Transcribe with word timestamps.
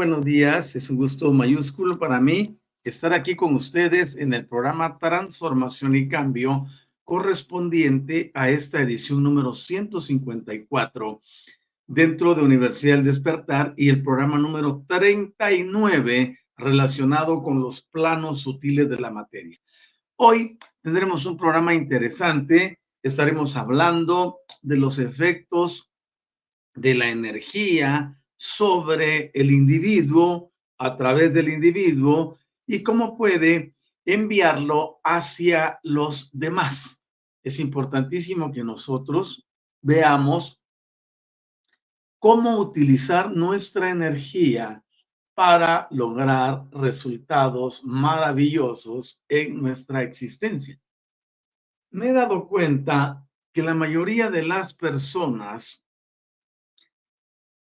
Buenos 0.00 0.24
días. 0.24 0.74
Es 0.76 0.88
un 0.88 0.96
gusto 0.96 1.30
mayúsculo 1.30 1.98
para 1.98 2.22
mí 2.22 2.58
estar 2.84 3.12
aquí 3.12 3.36
con 3.36 3.54
ustedes 3.54 4.16
en 4.16 4.32
el 4.32 4.46
programa 4.46 4.96
Transformación 4.96 5.94
y 5.94 6.08
Cambio 6.08 6.64
correspondiente 7.04 8.30
a 8.32 8.48
esta 8.48 8.80
edición 8.80 9.22
número 9.22 9.52
154 9.52 11.20
dentro 11.86 12.34
de 12.34 12.40
Universidad 12.42 12.96
del 12.96 13.04
Despertar 13.04 13.74
y 13.76 13.90
el 13.90 14.02
programa 14.02 14.38
número 14.38 14.86
39 14.88 16.38
relacionado 16.56 17.42
con 17.42 17.60
los 17.60 17.82
planos 17.82 18.40
sutiles 18.40 18.88
de 18.88 19.00
la 19.00 19.10
materia. 19.10 19.58
Hoy 20.16 20.56
tendremos 20.80 21.26
un 21.26 21.36
programa 21.36 21.74
interesante. 21.74 22.80
Estaremos 23.02 23.54
hablando 23.54 24.38
de 24.62 24.78
los 24.78 24.98
efectos 24.98 25.90
de 26.74 26.94
la 26.94 27.10
energía, 27.10 28.16
sobre 28.42 29.30
el 29.34 29.50
individuo, 29.50 30.50
a 30.78 30.96
través 30.96 31.34
del 31.34 31.50
individuo, 31.50 32.38
y 32.66 32.82
cómo 32.82 33.14
puede 33.14 33.74
enviarlo 34.06 34.98
hacia 35.04 35.78
los 35.82 36.30
demás. 36.32 36.98
Es 37.42 37.60
importantísimo 37.60 38.50
que 38.50 38.64
nosotros 38.64 39.46
veamos 39.82 40.58
cómo 42.18 42.56
utilizar 42.56 43.30
nuestra 43.30 43.90
energía 43.90 44.82
para 45.34 45.86
lograr 45.90 46.64
resultados 46.70 47.84
maravillosos 47.84 49.22
en 49.28 49.60
nuestra 49.60 50.02
existencia. 50.02 50.80
Me 51.90 52.08
he 52.08 52.12
dado 52.14 52.48
cuenta 52.48 53.28
que 53.52 53.62
la 53.62 53.74
mayoría 53.74 54.30
de 54.30 54.44
las 54.44 54.72
personas 54.72 55.84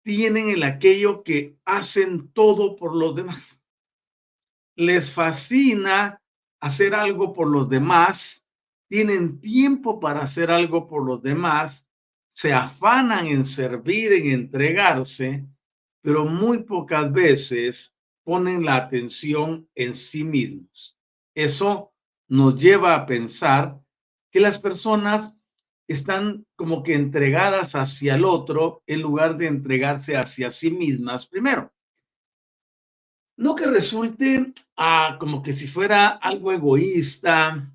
tienen 0.08 0.48
el 0.48 0.64
aquello 0.64 1.22
que 1.22 1.58
hacen 1.66 2.32
todo 2.32 2.78
por 2.78 2.96
los 2.96 3.14
demás. 3.14 3.62
Les 4.78 5.12
fascina 5.12 6.22
hacer 6.62 6.96
algo 6.96 7.34
por 7.34 7.50
los 7.50 7.68
demás, 7.68 8.42
tienen 8.88 9.42
tiempo 9.42 10.00
para 10.00 10.22
hacer 10.22 10.50
algo 10.50 10.88
por 10.88 11.06
los 11.06 11.22
demás, 11.22 11.86
se 12.32 12.54
afanan 12.54 13.28
en 13.28 13.44
servir, 13.44 14.14
en 14.14 14.30
entregarse, 14.30 15.46
pero 16.02 16.24
muy 16.24 16.64
pocas 16.64 17.12
veces 17.12 17.94
ponen 18.24 18.64
la 18.64 18.78
atención 18.78 19.68
en 19.76 19.94
sí 19.94 20.24
mismos. 20.24 20.98
Eso 21.36 21.92
nos 22.30 22.56
lleva 22.56 22.96
a 22.96 23.06
pensar 23.06 23.78
que 24.32 24.40
las 24.40 24.58
personas 24.58 25.34
están 25.88 26.46
como 26.56 26.84
que 26.84 26.94
entregadas 26.94 27.76
hacia 27.76 28.16
el 28.16 28.26
otro 28.26 28.84
en 28.86 29.02
lugar 29.02 29.38
de 29.38 29.48
entregarse 29.48 30.18
hacia 30.18 30.52
sí 30.52 30.70
mismas 30.70 31.28
primero. 31.28 31.72
No 33.38 33.56
que 33.56 33.68
resulte 33.68 34.54
ah, 34.76 35.18
como 35.20 35.42
que 35.42 35.54
si 35.54 35.68
fuera 35.68 36.10
algo 36.10 36.52
egoísta 36.52 37.72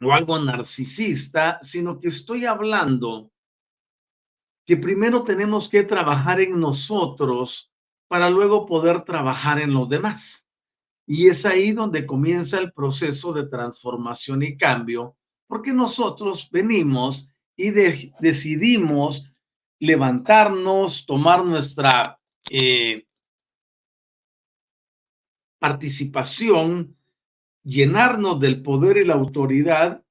o 0.00 0.12
algo 0.12 0.38
narcisista, 0.38 1.58
sino 1.62 2.00
que 2.00 2.08
estoy 2.08 2.46
hablando 2.46 3.30
que 4.66 4.76
primero 4.76 5.24
tenemos 5.24 5.68
que 5.68 5.82
trabajar 5.82 6.40
en 6.40 6.58
nosotros 6.58 7.70
para 8.08 8.30
luego 8.30 8.66
poder 8.66 9.02
trabajar 9.04 9.60
en 9.60 9.74
los 9.74 9.88
demás. 9.88 10.46
Y 11.06 11.28
es 11.28 11.44
ahí 11.44 11.72
donde 11.72 12.06
comienza 12.06 12.58
el 12.58 12.72
proceso 12.72 13.32
de 13.32 13.48
transformación 13.48 14.42
y 14.42 14.56
cambio 14.56 15.16
porque 15.50 15.72
nosotros 15.72 16.48
venimos 16.52 17.28
y 17.56 17.70
decidimos 17.72 19.28
levantarnos, 19.80 21.04
tomar 21.06 21.44
nuestra 21.44 22.20
eh, 22.48 23.04
participación, 25.58 26.96
llenarnos 27.64 28.38
del 28.38 28.62
poder 28.62 28.98
y 28.98 29.04
la 29.04 29.14
autoridad, 29.14 30.04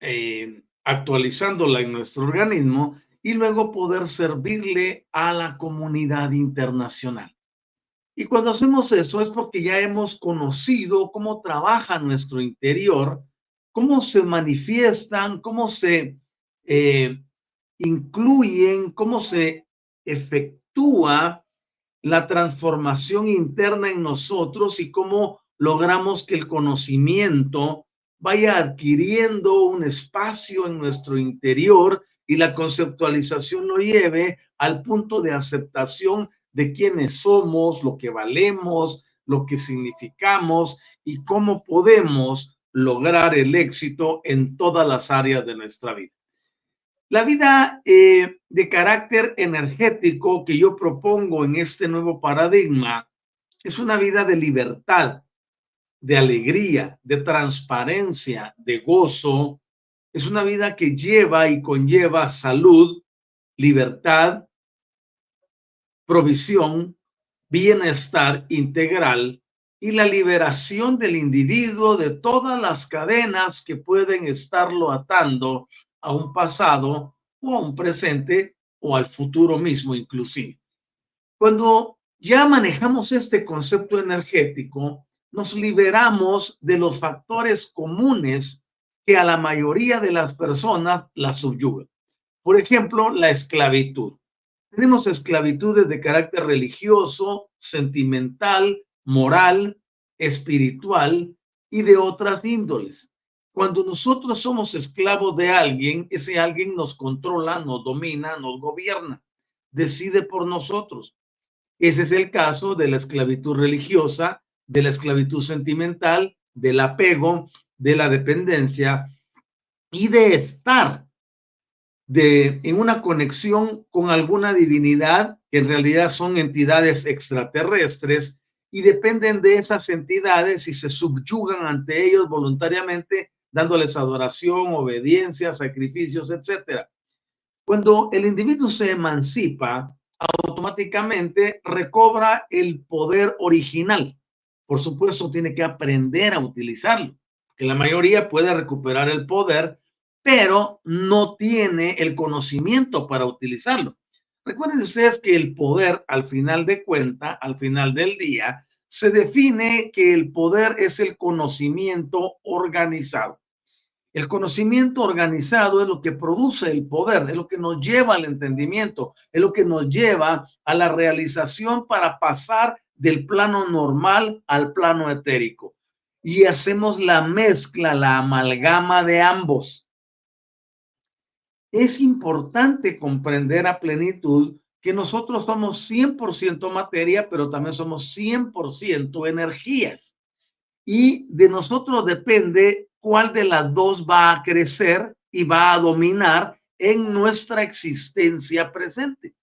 eh, 0.00 0.64
actualizándola 0.82 1.82
en 1.82 1.92
nuestro 1.92 2.24
organismo 2.24 3.00
y 3.22 3.34
luego 3.34 3.70
poder 3.70 4.08
servirle 4.08 5.06
a 5.12 5.32
la 5.32 5.56
comunidad 5.56 6.32
internacional. 6.32 7.32
Y 8.16 8.24
cuando 8.24 8.50
hacemos 8.50 8.90
eso 8.90 9.20
es 9.20 9.28
porque 9.28 9.62
ya 9.62 9.78
hemos 9.78 10.18
conocido 10.18 11.12
cómo 11.12 11.40
trabaja 11.42 12.00
nuestro 12.00 12.40
interior 12.40 13.22
cómo 13.72 14.02
se 14.02 14.22
manifiestan, 14.22 15.40
cómo 15.40 15.68
se 15.68 16.18
eh, 16.64 17.22
incluyen, 17.78 18.92
cómo 18.92 19.20
se 19.20 19.66
efectúa 20.04 21.44
la 22.02 22.26
transformación 22.26 23.28
interna 23.28 23.90
en 23.90 24.02
nosotros 24.02 24.80
y 24.80 24.90
cómo 24.90 25.40
logramos 25.58 26.24
que 26.24 26.34
el 26.34 26.48
conocimiento 26.48 27.86
vaya 28.18 28.58
adquiriendo 28.58 29.64
un 29.64 29.84
espacio 29.84 30.66
en 30.66 30.78
nuestro 30.78 31.18
interior 31.18 32.02
y 32.26 32.36
la 32.36 32.54
conceptualización 32.54 33.66
lo 33.66 33.78
lleve 33.78 34.38
al 34.58 34.82
punto 34.82 35.20
de 35.20 35.32
aceptación 35.32 36.28
de 36.52 36.72
quiénes 36.72 37.20
somos, 37.20 37.82
lo 37.82 37.96
que 37.96 38.10
valemos, 38.10 39.04
lo 39.26 39.46
que 39.46 39.58
significamos 39.58 40.78
y 41.04 41.24
cómo 41.24 41.62
podemos 41.64 42.58
lograr 42.72 43.36
el 43.36 43.54
éxito 43.54 44.20
en 44.24 44.56
todas 44.56 44.86
las 44.86 45.10
áreas 45.10 45.44
de 45.46 45.56
nuestra 45.56 45.94
vida. 45.94 46.12
La 47.08 47.24
vida 47.24 47.82
eh, 47.84 48.38
de 48.48 48.68
carácter 48.68 49.34
energético 49.36 50.44
que 50.44 50.56
yo 50.56 50.76
propongo 50.76 51.44
en 51.44 51.56
este 51.56 51.88
nuevo 51.88 52.20
paradigma 52.20 53.08
es 53.64 53.78
una 53.78 53.96
vida 53.96 54.24
de 54.24 54.36
libertad, 54.36 55.22
de 56.00 56.16
alegría, 56.16 56.98
de 57.02 57.18
transparencia, 57.18 58.54
de 58.56 58.78
gozo. 58.78 59.60
Es 60.12 60.26
una 60.26 60.44
vida 60.44 60.76
que 60.76 60.94
lleva 60.94 61.48
y 61.48 61.60
conlleva 61.60 62.28
salud, 62.28 63.02
libertad, 63.56 64.46
provisión, 66.06 66.96
bienestar 67.48 68.46
integral 68.48 69.42
y 69.80 69.92
la 69.92 70.04
liberación 70.04 70.98
del 70.98 71.16
individuo 71.16 71.96
de 71.96 72.10
todas 72.10 72.60
las 72.60 72.86
cadenas 72.86 73.62
que 73.62 73.76
pueden 73.76 74.28
estarlo 74.28 74.92
atando 74.92 75.68
a 76.02 76.12
un 76.12 76.34
pasado 76.34 77.16
o 77.40 77.54
a 77.56 77.60
un 77.60 77.74
presente 77.74 78.56
o 78.80 78.94
al 78.94 79.06
futuro 79.06 79.58
mismo 79.58 79.94
inclusive. 79.94 80.60
Cuando 81.38 81.98
ya 82.18 82.46
manejamos 82.46 83.10
este 83.12 83.46
concepto 83.46 83.98
energético, 83.98 85.06
nos 85.32 85.54
liberamos 85.54 86.58
de 86.60 86.76
los 86.76 86.98
factores 86.98 87.70
comunes 87.72 88.62
que 89.06 89.16
a 89.16 89.24
la 89.24 89.38
mayoría 89.38 90.00
de 90.00 90.12
las 90.12 90.34
personas 90.34 91.04
la 91.14 91.32
subyugan. 91.32 91.88
Por 92.42 92.60
ejemplo, 92.60 93.10
la 93.10 93.30
esclavitud. 93.30 94.18
Tenemos 94.70 95.06
esclavitudes 95.06 95.88
de 95.88 96.00
carácter 96.00 96.44
religioso, 96.44 97.50
sentimental, 97.58 98.82
moral, 99.10 99.76
espiritual 100.18 101.36
y 101.68 101.82
de 101.82 101.96
otras 101.96 102.44
índoles. 102.44 103.10
Cuando 103.52 103.82
nosotros 103.82 104.38
somos 104.38 104.76
esclavos 104.76 105.36
de 105.36 105.48
alguien, 105.48 106.06
ese 106.10 106.38
alguien 106.38 106.76
nos 106.76 106.94
controla, 106.94 107.58
nos 107.58 107.82
domina, 107.82 108.36
nos 108.38 108.60
gobierna, 108.60 109.20
decide 109.72 110.22
por 110.22 110.46
nosotros. 110.46 111.16
Ese 111.80 112.02
es 112.02 112.12
el 112.12 112.30
caso 112.30 112.76
de 112.76 112.86
la 112.86 112.98
esclavitud 112.98 113.56
religiosa, 113.56 114.44
de 114.68 114.82
la 114.82 114.90
esclavitud 114.90 115.42
sentimental, 115.42 116.36
del 116.54 116.78
apego, 116.78 117.50
de 117.78 117.96
la 117.96 118.08
dependencia 118.08 119.08
y 119.90 120.06
de 120.06 120.34
estar 120.36 121.08
de, 122.06 122.60
en 122.62 122.78
una 122.78 123.02
conexión 123.02 123.84
con 123.90 124.10
alguna 124.10 124.54
divinidad, 124.54 125.38
que 125.50 125.58
en 125.58 125.66
realidad 125.66 126.10
son 126.10 126.36
entidades 126.36 127.06
extraterrestres, 127.06 128.39
y 128.70 128.82
dependen 128.82 129.42
de 129.42 129.58
esas 129.58 129.88
entidades 129.88 130.68
y 130.68 130.72
se 130.72 130.88
subyugan 130.88 131.66
ante 131.66 132.06
ellos 132.06 132.28
voluntariamente, 132.28 133.32
dándoles 133.50 133.96
adoración, 133.96 134.74
obediencia, 134.74 135.54
sacrificios, 135.54 136.30
etc. 136.30 136.86
Cuando 137.64 138.10
el 138.12 138.26
individuo 138.26 138.70
se 138.70 138.92
emancipa, 138.92 139.94
automáticamente 140.18 141.60
recobra 141.64 142.46
el 142.50 142.84
poder 142.84 143.36
original 143.38 144.16
por 144.70 144.78
supuesto, 144.78 145.32
tiene 145.32 145.52
que 145.52 145.64
aprender 145.64 146.32
a 146.32 146.38
utilizarlo, 146.38 147.16
que 147.56 147.64
la 147.64 147.74
mayoría 147.74 148.28
puede 148.28 148.54
recuperar 148.54 149.08
el 149.08 149.26
poder, 149.26 149.80
pero 150.22 150.80
no 150.84 151.34
tiene 151.34 151.96
el 151.98 152.14
conocimiento 152.14 153.08
para 153.08 153.24
utilizarlo. 153.24 153.96
Recuerden 154.50 154.82
ustedes 154.82 155.20
que 155.20 155.36
el 155.36 155.54
poder, 155.54 156.04
al 156.08 156.24
final 156.24 156.66
de 156.66 156.82
cuenta, 156.82 157.34
al 157.34 157.54
final 157.54 157.94
del 157.94 158.18
día, 158.18 158.66
se 158.88 159.10
define 159.10 159.92
que 159.92 160.12
el 160.12 160.32
poder 160.32 160.74
es 160.80 160.98
el 160.98 161.16
conocimiento 161.16 162.38
organizado. 162.42 163.38
El 164.12 164.26
conocimiento 164.26 165.02
organizado 165.02 165.80
es 165.80 165.86
lo 165.86 166.00
que 166.02 166.10
produce 166.10 166.68
el 166.68 166.84
poder, 166.84 167.30
es 167.30 167.36
lo 167.36 167.46
que 167.46 167.58
nos 167.58 167.80
lleva 167.80 168.16
al 168.16 168.24
entendimiento, 168.24 169.14
es 169.30 169.40
lo 169.40 169.52
que 169.52 169.64
nos 169.64 169.88
lleva 169.88 170.44
a 170.64 170.74
la 170.74 170.88
realización 170.88 171.86
para 171.86 172.18
pasar 172.18 172.76
del 172.96 173.26
plano 173.26 173.68
normal 173.68 174.42
al 174.48 174.72
plano 174.72 175.12
etérico. 175.12 175.76
Y 176.24 176.46
hacemos 176.46 176.98
la 176.98 177.22
mezcla, 177.22 177.94
la 177.94 178.18
amalgama 178.18 179.04
de 179.04 179.22
ambos. 179.22 179.88
Es 181.72 182.00
importante 182.00 182.98
comprender 182.98 183.66
a 183.66 183.78
plenitud 183.78 184.56
que 184.80 184.92
nosotros 184.92 185.44
somos 185.44 185.90
100% 185.90 186.70
materia, 186.72 187.28
pero 187.28 187.50
también 187.50 187.74
somos 187.74 188.16
100% 188.16 189.28
energías. 189.28 190.16
Y 190.84 191.28
de 191.30 191.48
nosotros 191.48 192.04
depende 192.06 192.88
cuál 192.98 193.32
de 193.32 193.44
las 193.44 193.72
dos 193.72 194.06
va 194.08 194.32
a 194.32 194.42
crecer 194.42 195.14
y 195.30 195.44
va 195.44 195.74
a 195.74 195.78
dominar 195.78 196.58
en 196.78 197.12
nuestra 197.12 197.62
existencia 197.62 198.72
presente. 198.72 199.34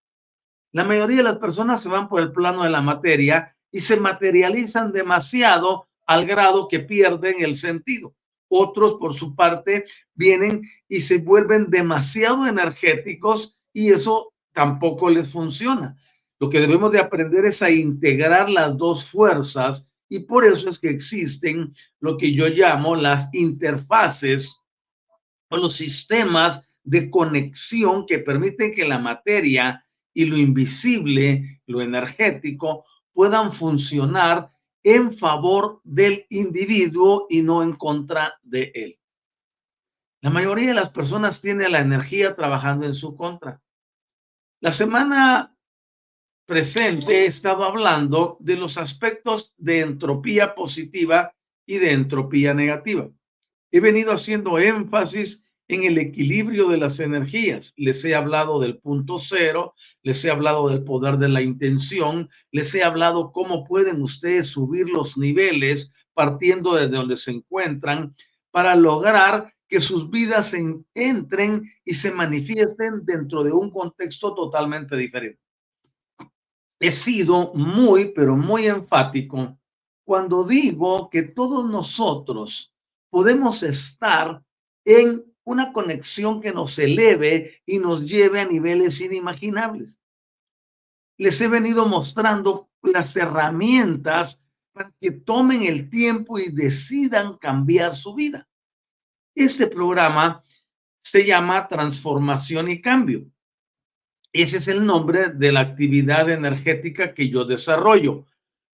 La 0.72 0.84
mayoría 0.84 1.18
de 1.18 1.24
las 1.24 1.38
personas 1.38 1.82
se 1.82 1.90
van 1.90 2.10
por 2.10 2.22
el 2.22 2.32
plano 2.32 2.64
de 2.64 2.70
la 2.70 2.82
materia 2.82 3.56
y 3.72 3.80
se 3.80 3.98
materializan 3.98 4.92
demasiado 4.92 5.88
al 6.06 6.26
grado 6.26 6.68
que 6.68 6.80
pierden 6.80 7.44
el 7.44 7.56
sentido. 7.56 8.16
Otros, 8.50 8.96
por 8.96 9.14
su 9.14 9.36
parte, 9.36 9.86
vienen 10.14 10.62
y 10.88 11.02
se 11.02 11.20
vuelven 11.20 11.70
demasiado 11.70 12.48
energéticos 12.48 13.58
y 13.74 13.90
eso 13.90 14.34
tampoco 14.54 15.10
les 15.10 15.32
funciona. 15.32 15.98
Lo 16.40 16.50
que 16.50 16.60
debemos 16.60 16.92
de 16.92 17.00
aprender 17.00 17.46
es 17.46 17.62
a 17.62 17.70
integrar 17.70 18.50
las 18.50 18.78
dos 18.78 19.10
fuerzas 19.10 19.88
y 20.10 20.20
por 20.20 20.46
eso 20.46 20.70
es 20.70 20.80
que 20.80 20.90
existen 20.90 21.74
lo 22.00 22.18
que 22.18 22.34
yo 22.34 22.48
llamo 22.48 22.96
las 22.96 23.34
interfaces 23.34 24.62
o 25.50 25.58
los 25.58 25.74
sistemas 25.76 26.62
de 26.84 27.10
conexión 27.10 28.06
que 28.06 28.20
permiten 28.20 28.74
que 28.74 28.88
la 28.88 29.00
materia 29.00 29.86
y 30.14 30.26
lo 30.26 30.38
invisible, 30.38 31.62
lo 31.68 31.82
energético, 31.82 32.86
puedan 33.14 33.52
funcionar 33.52 34.52
en 34.90 35.12
favor 35.12 35.82
del 35.84 36.26
individuo 36.30 37.28
y 37.30 37.42
no 37.42 37.62
en 37.62 37.74
contra 37.74 38.40
de 38.42 38.72
él. 38.74 38.98
La 40.22 40.30
mayoría 40.30 40.70
de 40.70 40.76
las 40.76 40.92
personas 40.92 41.42
tiene 41.42 41.68
la 41.68 41.80
energía 41.80 42.38
trabajando 42.38 42.86
en 42.86 42.94
su 42.94 43.14
contra. 43.18 43.62
La 44.62 44.72
semana 44.72 45.54
presente 46.46 47.24
he 47.24 47.26
estado 47.26 47.66
hablando 47.66 48.38
de 48.40 48.56
los 48.56 48.78
aspectos 48.78 49.54
de 49.58 49.82
entropía 49.82 50.56
positiva 50.56 51.36
y 51.66 51.80
de 51.80 51.92
entropía 51.92 52.54
negativa. 52.54 53.10
He 53.72 53.82
venido 53.82 54.14
haciendo 54.14 54.58
énfasis 54.58 55.44
en 55.68 55.84
el 55.84 55.98
equilibrio 55.98 56.70
de 56.70 56.78
las 56.78 57.00
energías. 57.00 57.74
Les 57.76 58.04
he 58.06 58.16
hablado 58.16 58.60
del 58.60 58.78
punto 58.78 59.20
cero, 59.20 59.74
les 60.04 60.24
he 60.24 60.32
hablado 60.32 60.70
del 60.70 60.84
poder 60.84 61.18
de 61.18 61.30
la 61.30 61.42
intención, 61.42 62.30
les 62.52 62.74
he 62.74 62.84
hablado 62.84 63.32
cómo 63.32 63.66
pueden 63.66 64.02
ustedes 64.02 64.48
subir 64.48 64.90
los 64.90 65.18
niveles 65.18 65.92
partiendo 66.14 66.74
desde 66.74 66.96
donde 66.96 67.16
se 67.16 67.32
encuentran 67.32 68.16
para 68.52 68.76
lograr 68.76 69.54
que 69.68 69.82
sus 69.82 70.10
vidas 70.10 70.54
entren 70.94 71.70
y 71.84 71.94
se 71.94 72.12
manifiesten 72.12 73.06
dentro 73.06 73.44
de 73.44 73.52
un 73.52 73.70
contexto 73.70 74.34
totalmente 74.34 74.96
diferente. 74.96 75.42
He 76.80 76.92
sido 76.92 77.54
muy, 77.54 78.14
pero 78.14 78.38
muy 78.38 78.68
enfático 78.68 79.58
cuando 80.06 80.46
digo 80.46 81.10
que 81.10 81.24
todos 81.24 81.70
nosotros 81.70 82.74
podemos 83.10 83.62
estar 83.62 84.42
en 84.86 85.26
una 85.48 85.72
conexión 85.72 86.42
que 86.42 86.52
nos 86.52 86.78
eleve 86.78 87.62
y 87.66 87.80
nos 87.80 88.06
lleve 88.06 88.42
a 88.42 88.46
niveles 88.46 89.00
inimaginables. 89.00 89.98
Les 91.18 91.40
he 91.40 91.48
venido 91.48 91.88
mostrando 91.88 92.70
las 92.84 93.16
herramientas 93.16 94.44
para 94.74 94.94
que 95.00 95.12
tomen 95.12 95.64
el 95.64 95.90
tiempo 95.90 96.38
y 96.38 96.52
decidan 96.52 97.38
cambiar 97.38 97.96
su 97.96 98.14
vida. 98.14 98.46
Este 99.34 99.68
programa 99.68 100.44
se 101.02 101.26
llama 101.26 101.70
Transformación 101.70 102.70
y 102.70 102.82
Cambio. 102.82 103.26
Ese 104.34 104.58
es 104.58 104.68
el 104.68 104.86
nombre 104.86 105.30
de 105.30 105.54
la 105.54 105.62
actividad 105.62 106.30
energética 106.30 107.14
que 107.14 107.30
yo 107.30 107.46
desarrollo. 107.46 108.26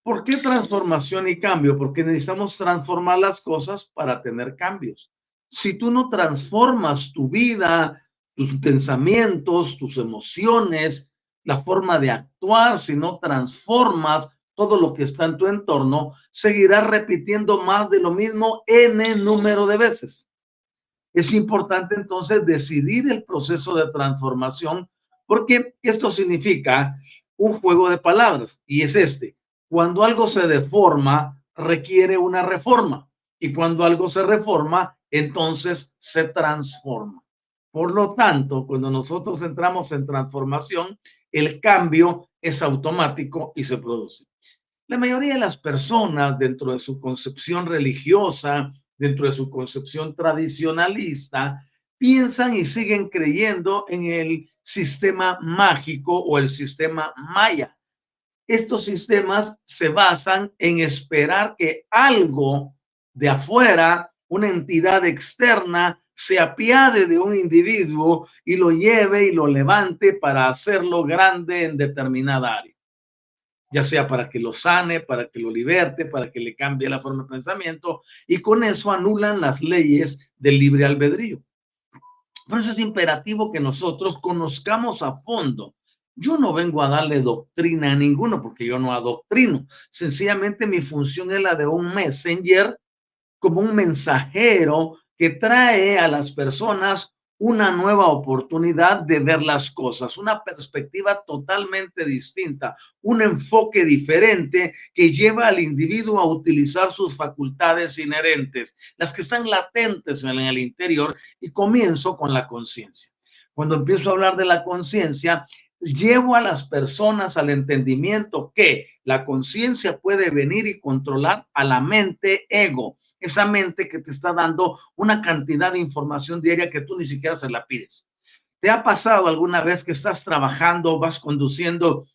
¿Por 0.01 0.23
qué 0.23 0.37
transformación 0.37 1.27
y 1.27 1.39
cambio? 1.39 1.77
Porque 1.77 2.03
necesitamos 2.03 2.57
transformar 2.57 3.19
las 3.19 3.41
cosas 3.41 3.91
para 3.93 4.23
tener 4.23 4.55
cambios 4.55 5.13
si 5.53 5.75
tú 5.75 5.91
no 5.91 6.09
transformas 6.09 7.13
tu 7.13 7.29
vida, 7.29 8.01
tus 8.35 8.55
pensamientos, 8.55 9.77
tus 9.77 9.97
emociones, 9.97 11.09
la 11.43 11.61
forma 11.61 11.99
de 11.99 12.09
actuar, 12.09 12.79
si 12.79 12.95
no 12.95 13.19
transformas 13.19 14.29
todo 14.55 14.79
lo 14.79 14.93
que 14.93 15.03
está 15.03 15.25
en 15.25 15.37
tu 15.37 15.47
entorno, 15.47 16.13
seguirás 16.31 16.87
repitiendo 16.87 17.61
más 17.61 17.89
de 17.89 17.99
lo 17.99 18.11
mismo 18.11 18.63
n 18.65 19.15
número 19.15 19.67
de 19.67 19.77
veces. 19.77 20.29
Es 21.13 21.31
importante 21.33 21.95
entonces 21.95 22.43
decidir 22.45 23.11
el 23.11 23.23
proceso 23.23 23.75
de 23.75 23.91
transformación 23.91 24.89
porque 25.27 25.75
esto 25.83 26.09
significa 26.09 26.95
un 27.37 27.59
juego 27.59 27.89
de 27.89 27.99
palabras 27.99 28.59
y 28.65 28.81
es 28.81 28.95
este. 28.95 29.37
Cuando 29.69 30.03
algo 30.03 30.27
se 30.27 30.47
deforma, 30.47 31.39
requiere 31.55 32.17
una 32.17 32.41
reforma 32.41 33.07
Y 33.39 33.53
cuando 33.53 33.83
algo 33.83 34.07
se 34.07 34.23
reforma, 34.23 34.97
entonces 35.13 35.93
se 35.99 36.23
transforma. 36.23 37.23
Por 37.71 37.93
lo 37.93 38.15
tanto, 38.15 38.65
cuando 38.65 38.89
nosotros 38.89 39.43
entramos 39.43 39.91
en 39.91 40.07
transformación, 40.07 40.99
el 41.31 41.61
cambio 41.61 42.31
es 42.41 42.63
automático 42.63 43.53
y 43.55 43.63
se 43.63 43.77
produce. 43.77 44.25
La 44.87 44.97
mayoría 44.97 45.35
de 45.35 45.39
las 45.39 45.55
personas 45.55 46.39
dentro 46.39 46.71
de 46.71 46.79
su 46.79 46.99
concepción 46.99 47.67
religiosa, 47.67 48.73
dentro 48.97 49.27
de 49.27 49.33
su 49.33 49.51
concepción 49.51 50.15
tradicionalista, 50.15 51.63
piensan 51.99 52.57
y 52.57 52.65
siguen 52.65 53.07
creyendo 53.09 53.85
en 53.89 54.05
el 54.05 54.49
sistema 54.63 55.37
mágico 55.41 56.17
o 56.17 56.39
el 56.39 56.49
sistema 56.49 57.13
maya. 57.15 57.77
Estos 58.47 58.85
sistemas 58.85 59.53
se 59.63 59.89
basan 59.89 60.51
en 60.57 60.79
esperar 60.79 61.55
que 61.55 61.85
algo 61.91 62.73
de 63.13 63.29
afuera, 63.29 64.12
una 64.33 64.49
entidad 64.49 65.05
externa, 65.05 66.01
se 66.15 66.39
apiade 66.39 67.05
de 67.05 67.19
un 67.19 67.35
individuo 67.35 68.27
y 68.43 68.55
lo 68.55 68.71
lleve 68.71 69.25
y 69.25 69.31
lo 69.31 69.45
levante 69.45 70.13
para 70.13 70.49
hacerlo 70.49 71.03
grande 71.03 71.65
en 71.65 71.77
determinada 71.77 72.57
área, 72.57 72.73
ya 73.71 73.83
sea 73.83 74.07
para 74.07 74.29
que 74.29 74.39
lo 74.39 74.51
sane, 74.51 75.01
para 75.01 75.29
que 75.29 75.39
lo 75.39 75.51
liberte, 75.51 76.05
para 76.05 76.31
que 76.31 76.39
le 76.39 76.55
cambie 76.55 76.89
la 76.89 76.99
forma 76.99 77.23
de 77.23 77.29
pensamiento, 77.29 78.01
y 78.27 78.39
con 78.39 78.63
eso 78.63 78.91
anulan 78.91 79.39
las 79.39 79.61
leyes 79.61 80.31
del 80.35 80.57
libre 80.57 80.85
albedrío. 80.85 81.39
Por 82.47 82.59
eso 82.59 82.71
es 82.71 82.79
imperativo 82.79 83.51
que 83.51 83.59
nosotros 83.59 84.19
conozcamos 84.19 85.03
a 85.03 85.13
fondo. 85.13 85.75
Yo 86.15 86.37
no 86.37 86.53
vengo 86.53 86.81
a 86.81 86.89
darle 86.89 87.21
doctrina 87.21 87.91
a 87.91 87.95
ninguno 87.95 88.41
porque 88.41 88.65
yo 88.65 88.79
no 88.79 88.93
adoctrino. 88.93 89.67
Sencillamente 89.91 90.65
mi 90.65 90.81
función 90.81 91.31
es 91.31 91.41
la 91.41 91.53
de 91.53 91.67
un 91.67 91.93
messenger, 91.93 92.77
como 93.43 93.59
un 93.59 93.75
mensajero 93.75 94.99
que 95.17 95.31
trae 95.31 95.99
a 95.99 96.07
las 96.07 96.31
personas 96.31 97.13
una 97.39 97.71
nueva 97.71 98.07
oportunidad 98.07 99.01
de 99.01 99.19
ver 99.19 99.43
las 99.43 99.69
cosas, 99.69 100.17
una 100.17 100.41
perspectiva 100.45 101.25
totalmente 101.27 102.05
distinta, 102.05 102.77
un 103.01 103.21
enfoque 103.21 103.83
diferente 103.83 104.73
que 104.93 105.11
lleva 105.11 105.49
al 105.49 105.59
individuo 105.59 106.21
a 106.21 106.25
utilizar 106.25 106.89
sus 106.89 107.17
facultades 107.17 107.99
inherentes, 107.99 108.77
las 108.95 109.11
que 109.11 109.23
están 109.23 109.49
latentes 109.49 110.23
en 110.23 110.39
el 110.39 110.57
interior, 110.57 111.13
y 111.41 111.51
comienzo 111.51 112.15
con 112.15 112.33
la 112.33 112.47
conciencia. 112.47 113.11
Cuando 113.53 113.75
empiezo 113.75 114.07
a 114.07 114.13
hablar 114.13 114.37
de 114.37 114.45
la 114.45 114.63
conciencia, 114.63 115.45
llevo 115.81 116.33
a 116.37 116.41
las 116.41 116.63
personas 116.69 117.35
al 117.35 117.49
entendimiento 117.49 118.53
que 118.55 118.87
la 119.03 119.25
conciencia 119.25 119.99
puede 119.99 120.29
venir 120.29 120.65
y 120.65 120.79
controlar 120.79 121.45
a 121.53 121.65
la 121.65 121.81
mente 121.81 122.45
ego 122.47 122.99
esa 123.25 123.45
mente 123.45 123.87
que 123.87 123.99
te 123.99 124.11
está 124.11 124.33
dando 124.33 124.79
una 124.95 125.21
cantidad 125.21 125.71
de 125.71 125.79
información 125.79 126.41
diaria 126.41 126.69
que 126.69 126.81
tú 126.81 126.97
ni 126.97 127.05
siquiera 127.05 127.35
se 127.35 127.49
la 127.49 127.65
pides. 127.65 128.07
¿Te 128.59 128.69
ha 128.69 128.83
pasado 128.83 129.27
alguna 129.27 129.61
vez 129.61 129.83
que 129.83 129.91
estás 129.91 130.23
trabajando, 130.23 130.99
vas 130.99 131.19
conduciendo 131.19 132.07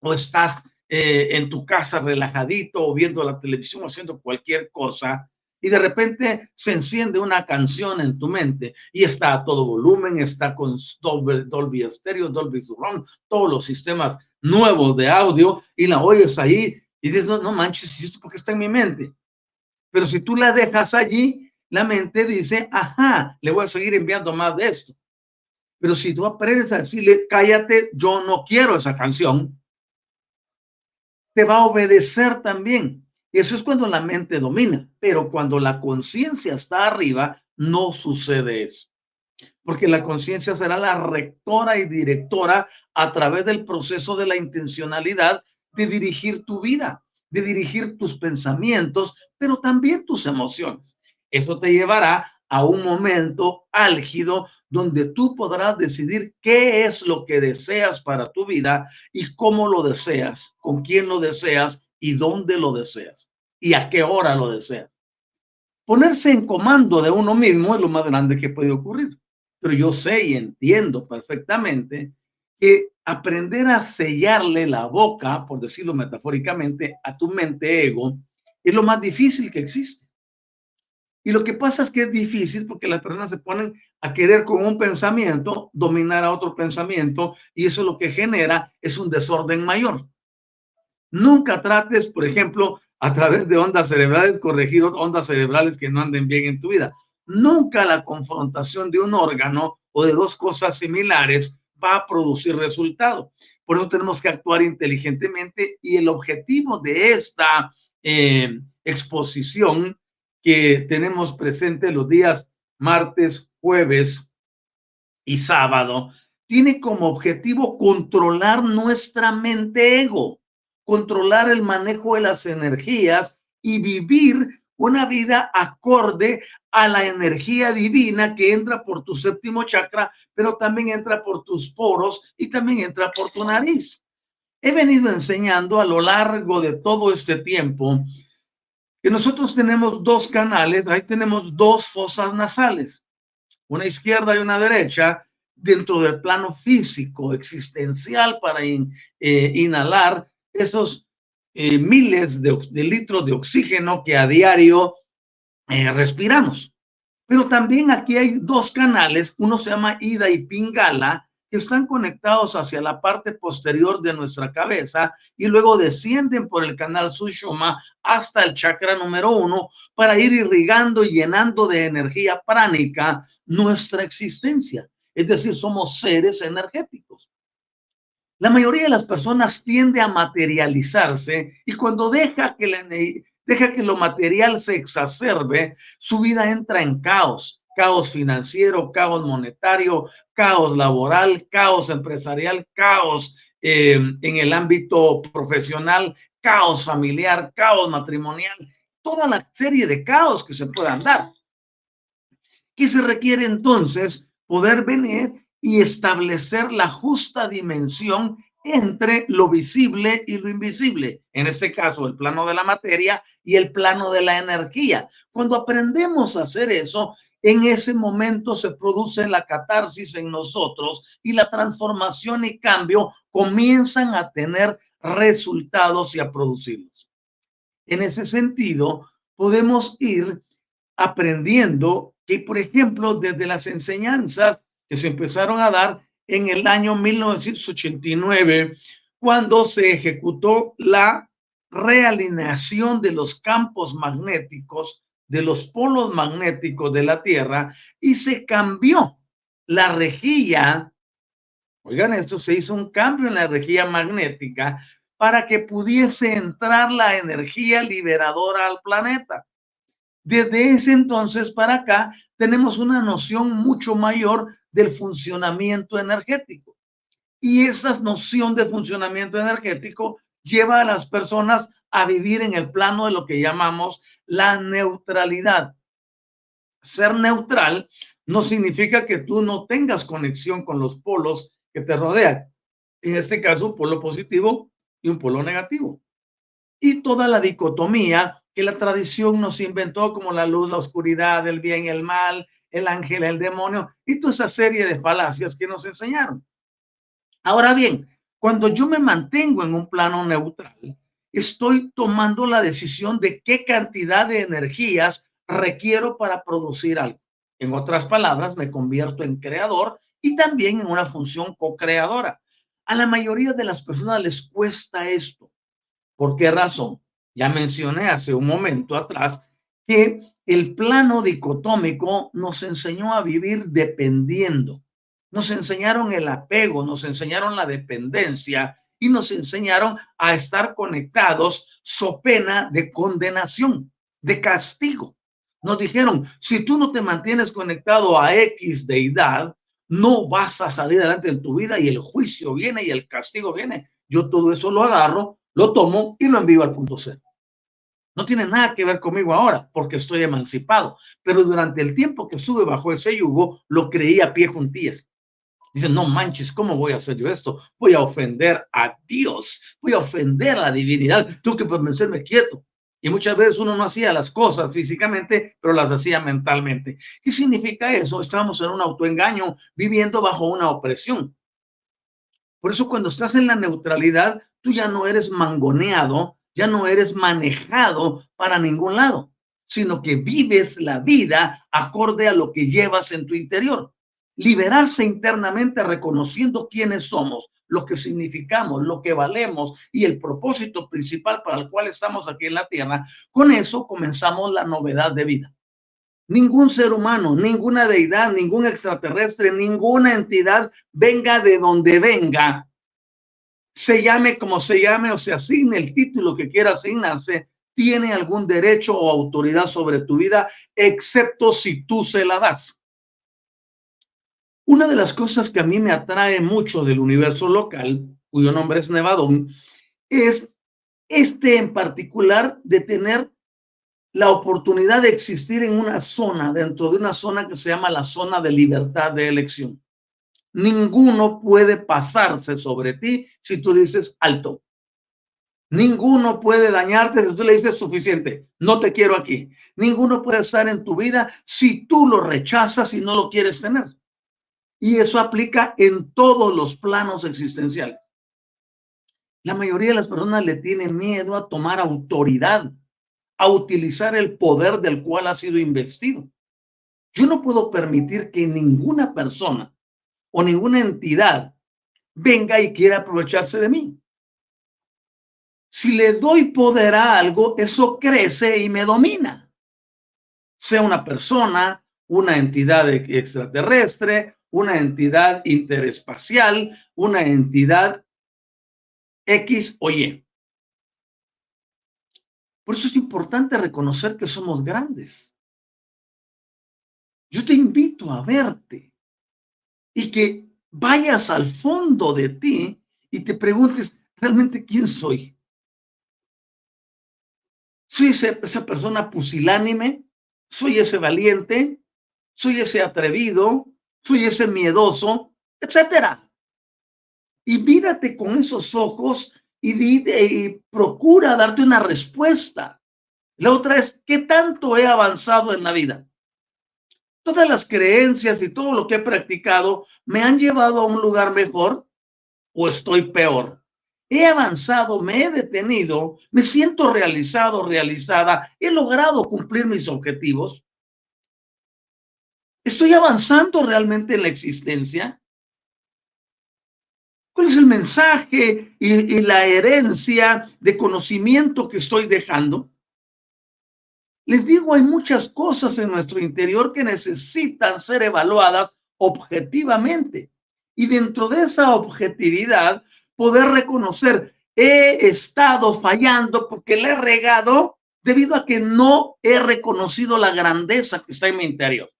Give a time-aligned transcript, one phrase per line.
[0.00, 5.28] o estás eh, en tu casa relajadito o viendo la televisión o haciendo cualquier cosa
[5.64, 10.20] y de repente se enciende una canción en tu mente y está a todo volumen,
[10.20, 16.02] está con Dolby, Dolby Stereo, Dolby Surround, todos los sistemas nuevos de audio y la
[16.02, 19.10] oyes ahí y dices, no, no manches, ¿esto porque está en mi mente?
[19.94, 24.32] Pero si tú la dejas allí, la mente dice, ajá, le voy a seguir enviando
[24.32, 24.92] más de esto.
[25.78, 29.56] Pero si tú aprendes a decirle, cállate, yo no quiero esa canción,
[31.32, 33.06] te va a obedecer también.
[33.30, 34.90] Eso es cuando la mente domina.
[34.98, 38.88] Pero cuando la conciencia está arriba, no sucede eso.
[39.62, 45.44] Porque la conciencia será la rectora y directora a través del proceso de la intencionalidad
[45.74, 47.03] de dirigir tu vida
[47.34, 51.00] de dirigir tus pensamientos, pero también tus emociones.
[51.32, 57.40] Eso te llevará a un momento álgido donde tú podrás decidir qué es lo que
[57.40, 62.72] deseas para tu vida y cómo lo deseas, con quién lo deseas y dónde lo
[62.72, 64.88] deseas y a qué hora lo deseas.
[65.84, 69.18] Ponerse en comando de uno mismo es lo más grande que puede ocurrir.
[69.58, 72.12] Pero yo sé y entiendo perfectamente
[72.60, 78.18] que aprender a sellarle la boca, por decirlo metafóricamente, a tu mente ego,
[78.62, 80.04] es lo más difícil que existe.
[81.26, 84.44] Y lo que pasa es que es difícil porque las personas se ponen a querer
[84.44, 89.64] con un pensamiento dominar a otro pensamiento y eso lo que genera es un desorden
[89.64, 90.06] mayor.
[91.10, 96.28] Nunca trates, por ejemplo, a través de ondas cerebrales, corregir ondas cerebrales que no anden
[96.28, 96.92] bien en tu vida.
[97.24, 103.32] Nunca la confrontación de un órgano o de dos cosas similares va a producir resultado.
[103.64, 109.98] Por eso tenemos que actuar inteligentemente y el objetivo de esta eh, exposición
[110.42, 114.30] que tenemos presente los días martes, jueves
[115.24, 116.10] y sábado,
[116.46, 120.40] tiene como objetivo controlar nuestra mente ego,
[120.84, 128.34] controlar el manejo de las energías y vivir una vida acorde a la energía divina
[128.34, 133.10] que entra por tu séptimo chakra, pero también entra por tus poros y también entra
[133.12, 134.02] por tu nariz.
[134.60, 138.04] He venido enseñando a lo largo de todo este tiempo
[139.02, 143.04] que nosotros tenemos dos canales, ahí tenemos dos fosas nasales,
[143.68, 148.80] una izquierda y una derecha, dentro del plano físico, existencial, para eh,
[149.20, 151.03] inhalar esos
[151.54, 154.96] eh, miles de, litros de oxígeno que a diario
[155.68, 156.72] eh, respiramos.
[157.26, 162.56] Pero también aquí hay dos canales, uno se llama Ida y Pingala, que están conectados
[162.56, 168.42] hacia la parte posterior de nuestra cabeza y luego descienden por el canal Sushoma hasta
[168.42, 174.88] el chakra número uno para ir irrigando y llenando de energía pránica nuestra existencia.
[175.14, 177.28] Es decir, somos seres energéticos.
[178.38, 183.96] La mayoría de las personas tiende a materializarse y cuando deja que, deja que lo
[183.96, 187.60] material se exacerbe, su vida entra en caos.
[187.76, 196.84] Caos financiero, caos monetario, caos laboral, caos empresarial, caos eh, en el ámbito profesional, caos
[196.84, 198.56] familiar, caos matrimonial.
[199.02, 201.32] toda la serie de caos que se puedan dar.
[202.76, 204.28] ¿Qué se requiere entonces?
[204.46, 211.72] Poder venir y establecer la justa dimensión entre lo visible y lo invisible, en este
[211.72, 215.08] caso el plano de la materia y el plano de la energía.
[215.32, 221.32] Cuando aprendemos a hacer eso, en ese momento se produce la catarsis en nosotros y
[221.32, 227.08] la transformación y cambio comienzan a tener resultados y a producirlos.
[227.86, 230.42] En ese sentido, podemos ir
[230.96, 234.63] aprendiendo que, por ejemplo, desde las enseñanzas
[234.96, 238.76] se empezaron a dar en el año 1989,
[239.18, 241.30] cuando se ejecutó la
[241.70, 249.18] realineación de los campos magnéticos, de los polos magnéticos de la Tierra, y se cambió
[249.66, 250.92] la rejilla.
[251.82, 254.80] Oigan, esto se hizo un cambio en la rejilla magnética
[255.16, 259.46] para que pudiese entrar la energía liberadora al planeta.
[260.22, 266.76] Desde ese entonces para acá tenemos una noción mucho mayor del funcionamiento energético.
[267.40, 273.06] Y esa noción de funcionamiento energético lleva a las personas a vivir en el plano
[273.06, 275.76] de lo que llamamos la neutralidad.
[276.82, 277.88] Ser neutral
[278.26, 282.52] no significa que tú no tengas conexión con los polos que te rodean.
[283.00, 286.00] En este caso, un polo positivo y un polo negativo.
[286.80, 291.60] Y toda la dicotomía que la tradición nos inventó como la luz, la oscuridad, el
[291.60, 295.68] bien y el mal, el ángel, el demonio y toda esa serie de falacias que
[295.68, 296.44] nos enseñaron.
[297.44, 298.08] Ahora bien,
[298.40, 300.98] cuando yo me mantengo en un plano neutral,
[301.30, 307.20] estoy tomando la decisión de qué cantidad de energías requiero para producir algo.
[307.60, 312.40] En otras palabras, me convierto en creador y también en una función co-creadora.
[312.86, 315.48] A la mayoría de las personas les cuesta esto.
[316.16, 317.00] ¿Por qué razón?
[317.36, 319.40] Ya mencioné hace un momento atrás
[319.86, 324.82] que el plano dicotómico nos enseñó a vivir dependiendo.
[325.30, 332.20] Nos enseñaron el apego, nos enseñaron la dependencia y nos enseñaron a estar conectados so
[332.20, 335.16] pena de condenación, de castigo.
[335.62, 339.56] Nos dijeron, si tú no te mantienes conectado a X deidad,
[339.88, 343.52] no vas a salir adelante en tu vida y el juicio viene y el castigo
[343.52, 343.90] viene.
[344.08, 347.23] Yo todo eso lo agarro, lo tomo y lo envío al punto cero.
[348.16, 352.36] No tiene nada que ver conmigo ahora porque estoy emancipado, pero durante el tiempo que
[352.36, 355.10] estuve bajo ese yugo, lo creí a pie juntillas.
[355.74, 357.60] Dicen, no manches, ¿cómo voy a hacer yo esto?
[357.78, 362.64] Voy a ofender a Dios, voy a ofender a la divinidad, tengo que permanecerme quieto.
[363.00, 366.96] Y muchas veces uno no hacía las cosas físicamente, pero las hacía mentalmente.
[367.20, 368.20] ¿Qué significa eso?
[368.20, 371.36] Estamos en un autoengaño, viviendo bajo una opresión.
[372.60, 377.14] Por eso cuando estás en la neutralidad, tú ya no eres mangoneado, ya no eres
[377.14, 379.30] manejado para ningún lado,
[379.66, 383.92] sino que vives la vida acorde a lo que llevas en tu interior.
[384.36, 391.42] Liberarse internamente reconociendo quiénes somos, lo que significamos, lo que valemos y el propósito principal
[391.44, 395.54] para el cual estamos aquí en la tierra, con eso comenzamos la novedad de vida.
[396.28, 402.66] Ningún ser humano, ninguna deidad, ningún extraterrestre, ninguna entidad, venga de donde venga,
[403.74, 408.46] se llame como se llame o se asigne el título que quiera asignarse, tiene algún
[408.46, 412.80] derecho o autoridad sobre tu vida, excepto si tú se la das.
[414.66, 418.80] Una de las cosas que a mí me atrae mucho del universo local, cuyo nombre
[418.80, 419.48] es Nevadón,
[420.08, 420.48] es
[421.08, 423.30] este en particular de tener
[424.12, 428.04] la oportunidad de existir en una zona, dentro de una zona que se llama la
[428.04, 429.83] zona de libertad de elección.
[430.54, 434.62] Ninguno puede pasarse sobre ti si tú dices alto.
[435.70, 438.46] Ninguno puede dañarte si tú le dices suficiente.
[438.60, 439.50] No te quiero aquí.
[439.74, 443.84] Ninguno puede estar en tu vida si tú lo rechazas y no lo quieres tener.
[444.78, 447.98] Y eso aplica en todos los planos existenciales.
[449.42, 452.72] La mayoría de las personas le tienen miedo a tomar autoridad,
[453.38, 456.28] a utilizar el poder del cual ha sido investido.
[457.12, 459.73] Yo no puedo permitir que ninguna persona
[460.36, 461.54] o ninguna entidad
[462.12, 464.00] venga y quiera aprovecharse de mí.
[465.70, 469.48] Si le doy poder a algo, eso crece y me domina.
[470.56, 478.04] Sea una persona, una entidad extraterrestre, una entidad interespacial, una entidad
[479.26, 480.26] X o Y.
[482.64, 485.32] Por eso es importante reconocer que somos grandes.
[487.30, 488.93] Yo te invito a verte
[489.94, 495.36] y que vayas al fondo de ti y te preguntes realmente quién soy.
[497.86, 500.04] Soy esa persona pusilánime,
[500.50, 501.80] soy ese valiente,
[502.34, 503.66] soy ese atrevido,
[504.02, 506.28] soy ese miedoso, etcétera.
[507.44, 512.82] Y mírate con esos ojos y, y procura darte una respuesta.
[513.36, 516.08] La otra es, ¿qué tanto he avanzado en la vida?
[517.24, 521.32] Todas las creencias y todo lo que he practicado me han llevado a un lugar
[521.32, 521.88] mejor
[522.52, 523.64] o estoy peor.
[524.10, 530.62] He avanzado, me he detenido, me siento realizado, realizada, he logrado cumplir mis objetivos.
[532.62, 535.20] ¿Estoy avanzando realmente en la existencia?
[537.32, 542.70] ¿Cuál es el mensaje y, la herencia de conocimiento que estoy dejando?
[544.26, 550.30] Les digo, hay muchas cosas en nuestro interior que necesitan ser evaluadas objetivamente.
[550.74, 552.84] Y dentro de esa objetividad,
[553.16, 560.18] poder reconocer, he estado fallando porque le he regado debido a que no he reconocido
[560.18, 561.90] la grandeza que está en mi interior.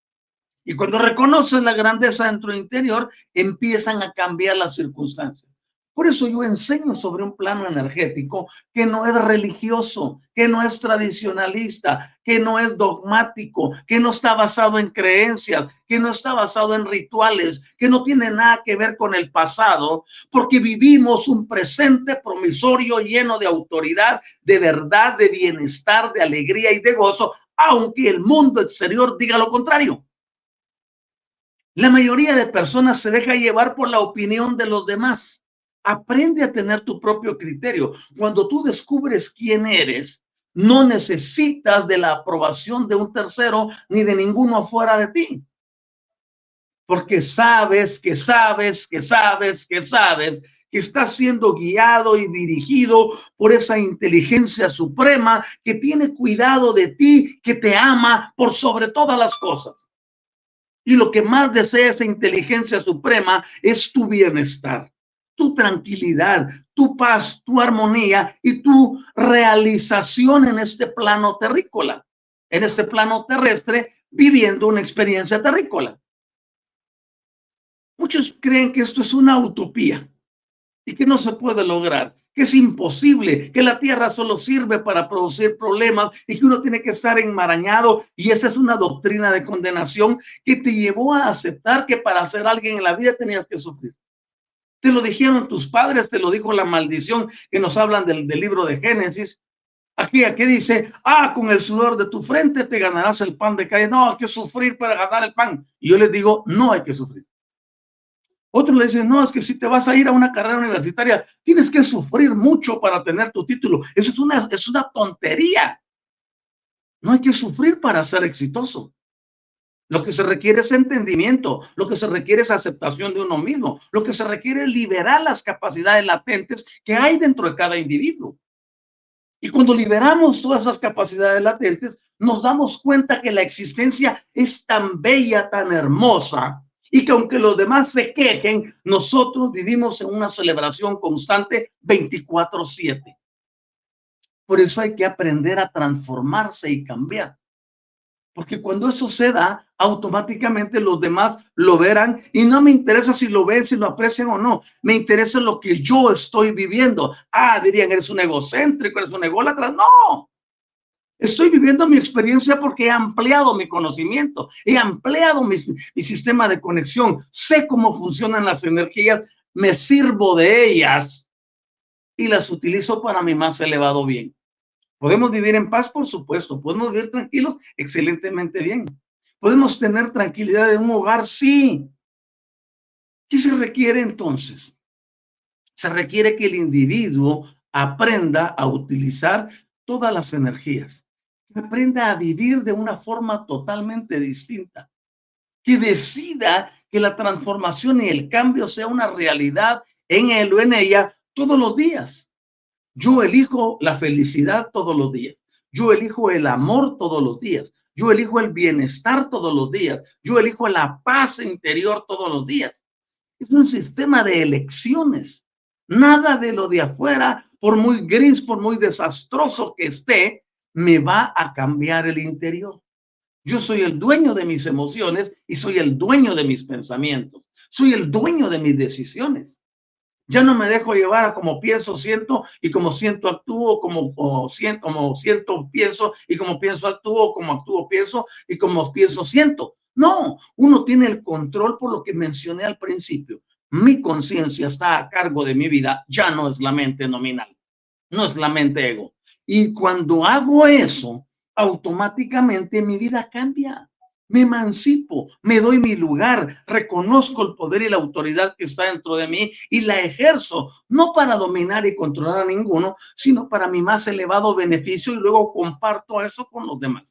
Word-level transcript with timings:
Y 0.65 0.77
cuando 0.77 0.99
reconoces 0.99 1.63
la 1.63 1.75
grandeza 1.75 2.29
en 2.29 2.41
tu 2.41 2.51
interior, 2.51 3.11
empiezan 3.35 4.03
a 4.03 4.13
cambiar 4.13 4.57
las 4.57 4.75
circunstancias. 4.75 5.54
Por 5.95 6.09
eso 6.09 6.27
yo 6.27 6.43
enseño 6.43 6.97
sobre 6.97 7.23
un 7.23 7.37
plano 7.37 7.69
energético 7.69 8.49
que 8.73 8.85
no 8.85 9.07
es 9.07 9.15
religioso, 9.15 10.21
que 10.35 10.49
no 10.49 10.61
es 10.61 10.81
tradicionalista, 10.81 12.19
que 12.25 12.41
no 12.41 12.59
es 12.59 12.77
dogmático, 12.77 13.73
que 13.87 14.01
no 14.01 14.11
está 14.11 14.35
basado 14.35 14.81
en 14.81 14.91
creencias, 14.91 15.69
que 15.87 16.01
no 16.01 16.11
está 16.11 16.35
basado 16.35 16.75
en 16.75 16.85
rituales, 16.85 17.63
que 17.79 17.89
no 17.89 18.03
tiene 18.03 18.29
nada 18.33 18.63
que 18.65 18.75
ver 18.75 18.97
con 18.97 19.15
el 19.15 19.31
pasado, 19.31 20.05
porque 20.33 20.59
vivimos 20.59 21.29
un 21.29 21.47
presente 21.47 22.17
promisorio 22.17 22.99
lleno 22.99 23.39
de 23.39 23.47
autoridad, 23.47 24.21
de 24.43 24.59
verdad, 24.59 25.17
de 25.17 25.29
bienestar, 25.29 26.13
de 26.13 26.23
alegría 26.23 26.73
y 26.73 26.81
de 26.81 26.95
gozo, 26.95 27.35
aunque 27.57 28.11
el 28.11 28.19
mundo 28.19 28.61
exterior 28.61 29.17
diga 29.17 29.39
lo 29.39 29.47
contrario. 29.47 30.05
La 31.77 31.89
mayoría 31.89 32.35
de 32.35 32.47
personas 32.47 33.01
se 33.01 33.13
deja 33.13 33.37
llevar 33.37 33.77
por 33.77 33.89
la 33.89 34.01
opinión 34.01 34.57
de 34.57 34.67
los 34.67 34.87
demás 34.87 35.44
Aprende 35.85 36.43
a 36.43 36.51
tener 36.51 36.81
tu 36.81 36.99
propio 36.99 37.37
criterio. 37.37 37.93
Cuando 38.17 38.49
tú 38.49 38.63
descubres 38.63 39.29
quién 39.31 39.67
eres, 39.67 40.25
no 40.55 40.85
necesitas 40.85 41.87
de 41.87 41.99
la 41.99 42.13
aprobación 42.13 42.89
de 42.89 42.95
un 42.95 43.13
tercero 43.13 43.69
ni 43.91 44.03
de 44.03 44.15
ninguno 44.15 44.57
afuera 44.59 44.97
de 44.97 45.09
ti. 45.09 45.45
Porque 46.87 47.21
sabes 47.21 47.99
que 47.99 48.15
sabes 48.15 48.87
que 48.87 49.03
sabes 49.03 49.67
que 49.67 49.83
sabes 49.83 50.41
que 50.71 50.79
estás 50.79 51.17
siendo 51.17 51.55
guiado 51.55 52.17
y 52.17 52.29
dirigido 52.29 53.11
por 53.37 53.53
esa 53.53 53.79
inteligencia 53.79 54.69
suprema 54.71 55.45
que 55.63 55.75
tiene 55.75 56.15
cuidado 56.15 56.73
de 56.73 56.89
ti, 56.89 57.41
que 57.43 57.55
te 57.55 57.77
ama 57.77 58.33
por 58.37 58.55
sobre 58.55 58.89
todas 58.89 59.19
las 59.19 59.37
cosas. 59.37 59.89
Y 60.85 60.97
lo 60.97 61.11
que 61.11 61.23
más 61.23 61.53
desea 61.53 61.91
esa 61.91 62.05
inteligencia 62.05 62.81
suprema 62.81 63.45
es 63.63 63.93
tu 63.93 64.07
bienestar 64.07 64.94
tu 65.35 65.55
tranquilidad, 65.55 66.49
tu 66.75 66.97
paz, 66.97 67.43
tu 67.45 67.61
armonía 67.61 68.39
y 68.43 68.63
tu 68.63 69.03
realización 69.15 70.47
en 70.47 70.59
este 70.59 70.87
plano 70.87 71.37
terrícola, 71.37 72.07
en 72.51 72.65
este 72.65 72.85
plano 72.85 73.25
terrestre, 73.27 73.95
viviendo 74.11 74.69
una 74.69 74.81
experiencia 74.81 75.43
terrícola. 75.43 75.99
Muchos 77.99 78.37
creen 78.41 78.73
que 78.73 78.83
esto 78.83 79.03
es 79.03 79.15
una 79.15 79.39
utopía 79.39 80.09
y 80.85 80.95
que 80.95 81.07
no 81.07 81.17
se 81.17 81.33
puede 81.33 81.65
lograr, 81.65 82.15
que 82.35 82.43
es 82.43 82.55
imposible, 82.55 83.53
que 83.53 83.63
la 83.63 83.79
tierra 83.79 84.11
solo 84.11 84.37
sirve 84.37 84.81
para 84.81 85.09
producir 85.09 85.57
problemas 85.57 86.11
y 86.27 86.39
que 86.39 86.45
uno 86.45 86.61
tiene 86.61 86.83
que 86.83 86.91
estar 86.91 87.19
enmarañado. 87.19 88.05
Y 88.17 88.31
esa 88.31 88.49
es 88.49 88.57
una 88.57 88.77
doctrina 88.77 89.31
de 89.33 89.45
condenación 89.45 90.21
que 90.45 90.57
te 90.57 90.73
llevó 90.73 91.15
a 91.15 91.29
aceptar 91.29 91.87
que 91.87 91.97
para 91.97 92.27
ser 92.27 92.47
alguien 92.47 92.79
en 92.79 92.85
la 92.85 92.97
vida 92.97 93.15
tenías 93.15 93.47
que 93.47 93.59
sufrir. 93.59 93.95
Te 94.85 94.93
lo 94.93 95.01
dijeron 95.01 95.49
tus 95.49 95.67
padres, 95.67 96.11
te 96.11 96.19
lo 96.19 96.31
dijo 96.31 96.53
la 96.53 96.67
maldición 96.67 97.31
que 97.51 97.59
nos 97.59 97.79
hablan 97.79 98.05
del, 98.05 98.27
libro 98.27 98.67
de 98.67 98.79
Génesis. 98.79 99.41
Aquí, 99.97 100.25
aquí 100.25 100.45
dice, 100.45 100.93
ah, 101.05 101.33
con 101.35 101.49
el 101.49 101.59
sudor 101.59 101.97
de 101.97 102.11
tu 102.11 102.23
frente 102.23 102.65
te 102.65 102.79
ganarás 102.79 103.23
el 103.23 103.35
pan 103.35 103.57
de 103.57 103.67
calle. 103.67 103.89
No, 103.89 104.11
hay 104.11 104.19
que 104.19 104.29
sufrir 104.29 104.77
para 104.77 104.95
ganar 104.95 105.25
el 105.25 105.33
pan. 105.33 105.67
Y 105.81 105.89
yo 105.89 105.97
les 105.97 106.13
digo, 106.13 106.45
no 106.45 106.73
hay 106.73 106.83
que 106.83 106.93
sufrir. 106.93 107.25
Otros 108.51 108.77
le 108.77 108.85
dicen, 108.85 109.09
no, 109.09 109.25
es 109.25 109.33
que 109.33 109.41
si 109.41 109.59
te 109.59 109.67
vas 109.67 109.89
a 109.89 109.97
ir 109.97 110.07
a 110.07 110.13
una 110.13 110.31
carrera 110.31 110.59
universitaria, 110.59 111.25
tienes 111.43 111.71
que 111.71 111.83
sufrir 111.83 112.35
mucho 112.35 112.79
para 112.79 113.03
tener 113.03 113.33
tu 113.33 113.47
título. 113.47 113.81
Eso 113.95 114.11
es 114.11 114.19
una, 114.19 114.47
es 114.51 114.69
una 114.69 114.91
tontería. 114.93 115.81
No 117.01 117.13
hay 117.13 117.23
que 117.23 117.33
sufrir 117.33 117.81
para 117.81 118.05
ser 118.05 118.23
exitoso. 118.25 118.93
Lo 119.89 120.03
que 120.03 120.13
se 120.13 120.23
requiere 120.23 120.61
es 120.61 120.73
entendimiento, 120.73 121.61
lo 121.77 121.87
que 121.87 121.97
se 121.97 122.07
requiere 122.07 122.43
es 122.43 122.51
aceptación 122.51 123.13
de 123.13 123.21
uno 123.21 123.37
mismo, 123.37 123.81
lo 123.93 124.03
que 124.03 124.13
se 124.13 124.25
requiere 124.25 124.63
es 124.63 124.69
liberar 124.69 125.23
las 125.23 125.43
capacidades 125.43 126.07
latentes 126.07 126.65
que 126.85 126.95
hay 126.95 127.19
dentro 127.19 127.49
de 127.49 127.57
cada 127.57 127.77
individuo. 127.77 128.39
Y 129.41 129.51
cuando 129.51 129.75
liberamos 129.75 130.41
todas 130.41 130.63
esas 130.63 130.79
capacidades 130.79 131.43
latentes, 131.43 131.99
nos 132.19 132.43
damos 132.43 132.81
cuenta 132.81 133.21
que 133.21 133.31
la 133.31 133.43
existencia 133.43 134.25
es 134.33 134.65
tan 134.65 135.03
bella, 135.03 135.51
tan 135.51 135.71
hermosa, 135.71 136.63
y 136.91 137.05
que 137.05 137.13
aunque 137.13 137.39
los 137.39 137.57
demás 137.57 137.91
se 137.91 138.15
quejen, 138.15 138.75
nosotros 138.85 139.51
vivimos 139.53 140.01
en 140.01 140.09
una 140.09 140.29
celebración 140.29 140.99
constante 141.01 141.73
24/7. 141.83 143.19
Por 144.47 144.61
eso 144.61 144.81
hay 144.81 144.95
que 144.95 145.05
aprender 145.05 145.59
a 145.59 145.69
transformarse 145.69 146.71
y 146.71 146.85
cambiar. 146.85 147.37
Porque 148.35 148.61
cuando 148.61 148.89
eso 148.89 149.09
se 149.09 149.33
da, 149.33 149.65
automáticamente 149.79 150.81
los 150.81 151.01
demás 151.01 151.39
lo 151.55 151.79
verán 151.79 152.21
y 152.33 152.43
no 152.43 152.61
me 152.61 152.73
interesa 152.73 153.13
si 153.13 153.29
lo 153.29 153.45
ven, 153.45 153.65
si 153.65 153.77
lo 153.77 153.87
aprecian 153.87 154.29
o 154.29 154.39
no. 154.39 154.63
Me 154.83 154.95
interesa 154.95 155.39
lo 155.39 155.61
que 155.61 155.81
yo 155.81 156.11
estoy 156.11 156.51
viviendo. 156.51 157.15
Ah, 157.31 157.61
dirían, 157.61 157.93
eres 157.93 158.11
un 158.11 158.19
egocéntrico, 158.19 158.99
eres 158.99 159.11
un 159.11 159.23
ególatra. 159.23 159.71
No. 159.71 160.29
Estoy 161.19 161.49
viviendo 161.49 161.89
mi 161.89 161.97
experiencia 161.97 162.59
porque 162.61 162.87
he 162.87 162.91
ampliado 162.91 163.55
mi 163.55 163.69
conocimiento, 163.69 164.51
he 164.65 164.77
ampliado 164.77 165.45
mi, 165.45 165.57
mi 165.95 166.03
sistema 166.03 166.49
de 166.49 166.61
conexión, 166.61 167.25
sé 167.31 167.69
cómo 167.69 167.97
funcionan 167.97 168.45
las 168.45 168.65
energías, 168.65 169.23
me 169.55 169.75
sirvo 169.75 170.35
de 170.35 170.71
ellas 170.71 171.29
y 172.17 172.27
las 172.27 172.51
utilizo 172.51 173.01
para 173.01 173.23
mi 173.23 173.35
más 173.35 173.61
elevado 173.61 174.05
bien. 174.05 174.35
¿Podemos 175.05 175.31
vivir 175.31 175.55
en 175.55 175.69
paz? 175.69 175.91
Por 175.91 176.07
supuesto. 176.07 176.63
¿Podemos 176.63 176.91
vivir 176.91 177.11
tranquilos? 177.11 177.57
Excelentemente 177.77 178.63
bien. 178.63 178.87
¿Podemos 179.39 179.79
tener 179.79 180.11
tranquilidad 180.13 180.73
en 180.73 180.81
un 180.81 180.93
hogar? 180.93 181.27
Sí. 181.27 181.87
¿Qué 183.29 183.37
se 183.37 183.55
requiere 183.55 184.01
entonces? 184.01 184.75
Se 185.75 185.91
requiere 185.91 186.37
que 186.37 186.47
el 186.47 186.55
individuo 186.55 187.47
aprenda 187.71 188.47
a 188.47 188.67
utilizar 188.67 189.51
todas 189.85 190.11
las 190.11 190.33
energías, 190.33 191.07
que 191.53 191.61
aprenda 191.61 192.11
a 192.11 192.15
vivir 192.15 192.63
de 192.63 192.73
una 192.73 192.97
forma 192.97 193.45
totalmente 193.45 194.19
distinta, 194.19 194.91
que 195.63 195.77
decida 195.77 196.73
que 196.91 196.99
la 196.99 197.15
transformación 197.15 198.01
y 198.01 198.09
el 198.09 198.31
cambio 198.31 198.69
sea 198.69 198.87
una 198.87 199.09
realidad 199.09 199.83
en 200.09 200.31
él 200.31 200.51
o 200.55 200.61
en 200.61 200.73
ella 200.73 201.15
todos 201.35 201.59
los 201.59 201.77
días. 201.77 202.31
Yo 202.95 203.23
elijo 203.23 203.79
la 203.81 203.97
felicidad 203.97 204.71
todos 204.73 204.97
los 204.97 205.13
días. 205.13 205.45
Yo 205.73 205.93
elijo 205.93 206.31
el 206.31 206.47
amor 206.47 206.97
todos 206.99 207.23
los 207.23 207.41
días. 207.41 207.75
Yo 207.97 208.13
elijo 208.13 208.41
el 208.41 208.53
bienestar 208.53 209.31
todos 209.31 209.55
los 209.55 209.71
días. 209.71 210.03
Yo 210.23 210.39
elijo 210.39 210.69
la 210.69 211.01
paz 211.03 211.39
interior 211.39 212.05
todos 212.07 212.29
los 212.29 212.47
días. 212.47 212.85
Es 213.39 213.51
un 213.51 213.67
sistema 213.67 214.23
de 214.23 214.43
elecciones. 214.43 215.47
Nada 215.89 216.37
de 216.37 216.53
lo 216.53 216.69
de 216.69 216.81
afuera, 216.81 217.51
por 217.61 217.77
muy 217.77 218.07
gris, 218.07 218.41
por 218.41 218.61
muy 218.61 218.77
desastroso 218.77 219.75
que 219.77 219.87
esté, 219.87 220.45
me 220.73 220.99
va 220.99 221.33
a 221.37 221.53
cambiar 221.53 222.07
el 222.07 222.19
interior. 222.19 222.81
Yo 223.45 223.61
soy 223.61 223.83
el 223.83 223.99
dueño 223.99 224.35
de 224.35 224.45
mis 224.45 224.67
emociones 224.67 225.33
y 225.47 225.57
soy 225.57 225.79
el 225.79 225.99
dueño 225.99 226.35
de 226.35 226.45
mis 226.45 226.63
pensamientos. 226.65 227.51
Soy 227.71 227.93
el 227.93 228.11
dueño 228.11 228.49
de 228.49 228.59
mis 228.59 228.79
decisiones. 228.79 229.61
Ya 230.27 230.43
no 230.43 230.55
me 230.55 230.69
dejo 230.69 230.95
llevar 230.95 231.25
a 231.27 231.35
como 231.35 231.61
pienso, 231.61 231.97
siento 231.97 232.45
y 232.63 232.71
como 232.71 232.93
siento 232.93 233.29
actúo, 233.29 233.81
como, 233.81 234.49
siento, 234.49 234.81
como 234.81 235.15
siento 235.17 235.69
pienso 235.71 236.15
y 236.27 236.37
como 236.37 236.59
pienso 236.59 236.87
actúo, 236.87 237.35
como 237.35 237.53
actúo 237.53 237.89
pienso 237.89 238.27
y 238.49 238.57
como 238.57 238.91
pienso 238.93 239.23
siento. 239.23 239.77
No, 239.95 240.39
uno 240.57 240.85
tiene 240.85 241.07
el 241.07 241.23
control 241.23 241.79
por 241.79 241.93
lo 241.93 242.03
que 242.03 242.15
mencioné 242.15 242.65
al 242.65 242.79
principio. 242.79 243.43
Mi 243.71 244.01
conciencia 244.01 244.69
está 244.69 244.99
a 244.99 245.09
cargo 245.09 245.45
de 245.45 245.55
mi 245.55 245.69
vida, 245.69 246.05
ya 246.09 246.31
no 246.31 246.49
es 246.49 246.61
la 246.61 246.73
mente 246.73 247.07
nominal, 247.07 247.55
no 248.11 248.27
es 248.27 248.37
la 248.37 248.49
mente 248.49 248.91
ego. 248.91 249.13
Y 249.47 249.75
cuando 249.75 250.25
hago 250.25 250.67
eso, 250.67 251.27
automáticamente 251.55 252.83
mi 252.83 252.99
vida 252.99 253.29
cambia 253.31 253.91
me 254.29 254.41
emancipo, 254.41 255.31
me 255.43 255.61
doy 255.61 255.79
mi 255.79 255.97
lugar, 255.97 256.65
reconozco 256.67 257.43
el 257.43 257.55
poder 257.55 257.83
y 257.83 257.89
la 257.89 257.97
autoridad 257.97 258.55
que 258.57 258.65
está 258.65 258.85
dentro 258.85 259.17
de 259.17 259.29
mí 259.29 259.53
y 259.71 259.83
la 259.83 260.01
ejerzo, 260.01 260.71
no 260.89 261.13
para 261.15 261.37
dominar 261.37 261.87
y 261.87 261.95
controlar 261.95 262.41
a 262.41 262.45
ninguno, 262.45 262.97
sino 263.17 263.49
para 263.49 263.69
mi 263.69 263.83
más 263.83 264.07
elevado 264.07 264.55
beneficio 264.55 265.13
y 265.13 265.17
luego 265.17 265.53
comparto 265.53 266.23
eso 266.23 266.47
con 266.51 266.67
los 266.67 266.81
demás. 266.81 267.05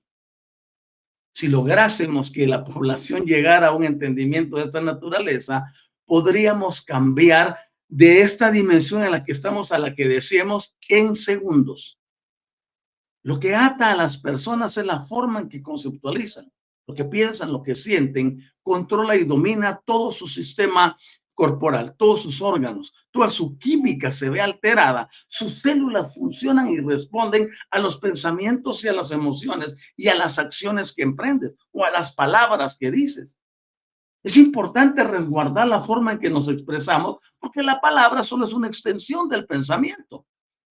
Si 1.34 1.48
lográsemos 1.48 2.32
que 2.32 2.48
la 2.48 2.64
población 2.64 3.26
llegara 3.26 3.68
a 3.68 3.74
un 3.74 3.84
entendimiento 3.84 4.58
de 4.58 4.64
esta 4.66 4.82
naturaleza, 4.82 5.66
podríamos 6.06 6.82
cambiar 6.82 7.58
de 7.88 8.22
esta 8.22 8.52
dimensión 8.52 9.04
en 9.04 9.12
la 9.12 9.24
que 9.24 9.32
estamos 9.32 9.72
a 9.72 9.80
la 9.80 9.96
que 9.96 10.08
deseemos 10.08 10.76
en 10.90 11.16
segundos. 11.16 12.00
Lo 13.24 13.40
que 13.40 13.56
ata 13.56 13.92
a 13.92 13.96
las 13.96 14.18
personas 14.18 14.78
es 14.78 14.86
la 14.86 15.02
forma 15.02 15.40
en 15.40 15.50
que 15.50 15.62
conceptualizan 15.62 16.52
lo 16.88 16.96
que 16.96 17.06
piensan, 17.06 17.52
lo 17.52 17.64
que 17.64 17.76
sienten, 17.76 18.42
controla 18.62 19.16
y 19.16 19.24
domina 19.24 19.82
todo 19.86 20.12
su 20.12 20.28
sistema 20.28 20.98
corporal, 21.34 21.96
todos 21.98 22.22
sus 22.22 22.42
órganos, 22.42 22.94
toda 23.12 23.30
su 23.30 23.58
química 23.58 24.12
se 24.12 24.30
ve 24.30 24.42
alterada, 24.42 25.10
sus 25.28 25.60
células 25.60 26.14
funcionan 26.14 26.70
y 26.70 26.80
responden 26.80 27.50
a 27.72 27.80
los 27.80 27.98
pensamientos 27.98 28.84
y 28.84 28.88
a 28.88 28.94
las 28.94 29.12
emociones 29.12 29.76
y 29.96 30.10
a 30.10 30.16
las 30.16 30.38
acciones 30.38 30.94
que 30.94 31.04
emprendes 31.04 31.58
o 31.72 31.86
a 31.86 31.92
las 31.92 32.14
palabras 32.14 32.78
que 32.78 32.92
dices. 32.92 33.40
Es 34.24 34.38
importante 34.38 35.04
resguardar 35.04 35.68
la 35.68 35.82
forma 35.82 36.14
en 36.14 36.20
que 36.20 36.30
nos 36.30 36.48
expresamos 36.48 37.18
porque 37.40 37.62
la 37.62 37.82
palabra 37.82 38.24
solo 38.24 38.46
es 38.46 38.54
una 38.54 38.68
extensión 38.68 39.28
del 39.28 39.46
pensamiento. 39.46 40.26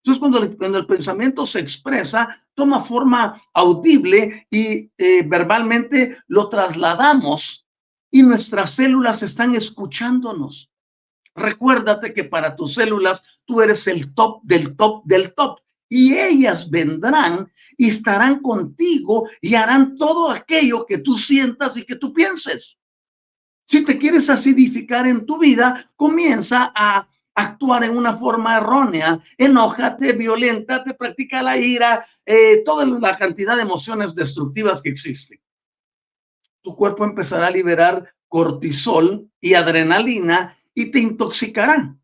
Entonces, 0.04 0.56
cuando, 0.56 0.78
el 0.78 0.86
pensamiento 0.86 1.46
se 1.46 1.60
expresa, 1.60 2.44
toma 2.54 2.80
forma 2.80 3.40
audible 3.54 4.48
y 4.50 4.90
eh, 4.98 5.22
verbalmente 5.24 6.18
lo 6.26 6.48
trasladamos 6.48 7.64
y 8.10 8.22
nuestras 8.22 8.72
células 8.72 9.22
están 9.22 9.54
escuchándonos. 9.54 10.70
Recuérdate 11.36 12.12
que 12.12 12.24
para 12.24 12.56
tus 12.56 12.74
células 12.74 13.22
tú 13.44 13.62
eres 13.62 13.86
el 13.86 14.12
top 14.12 14.42
del 14.42 14.76
top 14.76 15.04
del 15.04 15.34
top 15.34 15.60
y 15.88 16.14
ellas 16.14 16.68
vendrán 16.68 17.50
y 17.76 17.90
estarán 17.90 18.40
contigo 18.40 19.28
y 19.40 19.54
harán 19.54 19.96
todo 19.96 20.30
aquello 20.30 20.84
que 20.84 20.98
tú 20.98 21.16
sientas 21.16 21.76
y 21.76 21.84
que 21.84 21.96
tú 21.96 22.12
pienses. 22.12 22.78
Si 23.66 23.84
te 23.84 23.98
quieres 23.98 24.28
acidificar 24.28 25.06
en 25.06 25.24
tu 25.24 25.38
vida, 25.38 25.90
comienza 25.96 26.72
a 26.74 27.08
actuar 27.34 27.84
en 27.84 27.96
una 27.96 28.16
forma 28.16 28.58
errónea, 28.58 29.20
enójate, 29.38 30.12
violenta, 30.12 30.84
te 30.84 30.94
practica 30.94 31.42
la 31.42 31.56
ira, 31.56 32.06
eh, 32.26 32.62
toda 32.64 32.84
la 32.86 33.16
cantidad 33.16 33.56
de 33.56 33.62
emociones 33.62 34.14
destructivas 34.14 34.82
que 34.82 34.90
existen. 34.90 35.40
Tu 36.62 36.76
cuerpo 36.76 37.04
empezará 37.04 37.48
a 37.48 37.50
liberar 37.50 38.14
cortisol 38.28 39.28
y 39.40 39.54
adrenalina 39.54 40.56
y 40.74 40.90
te 40.90 41.00
intoxicará. 41.00 41.96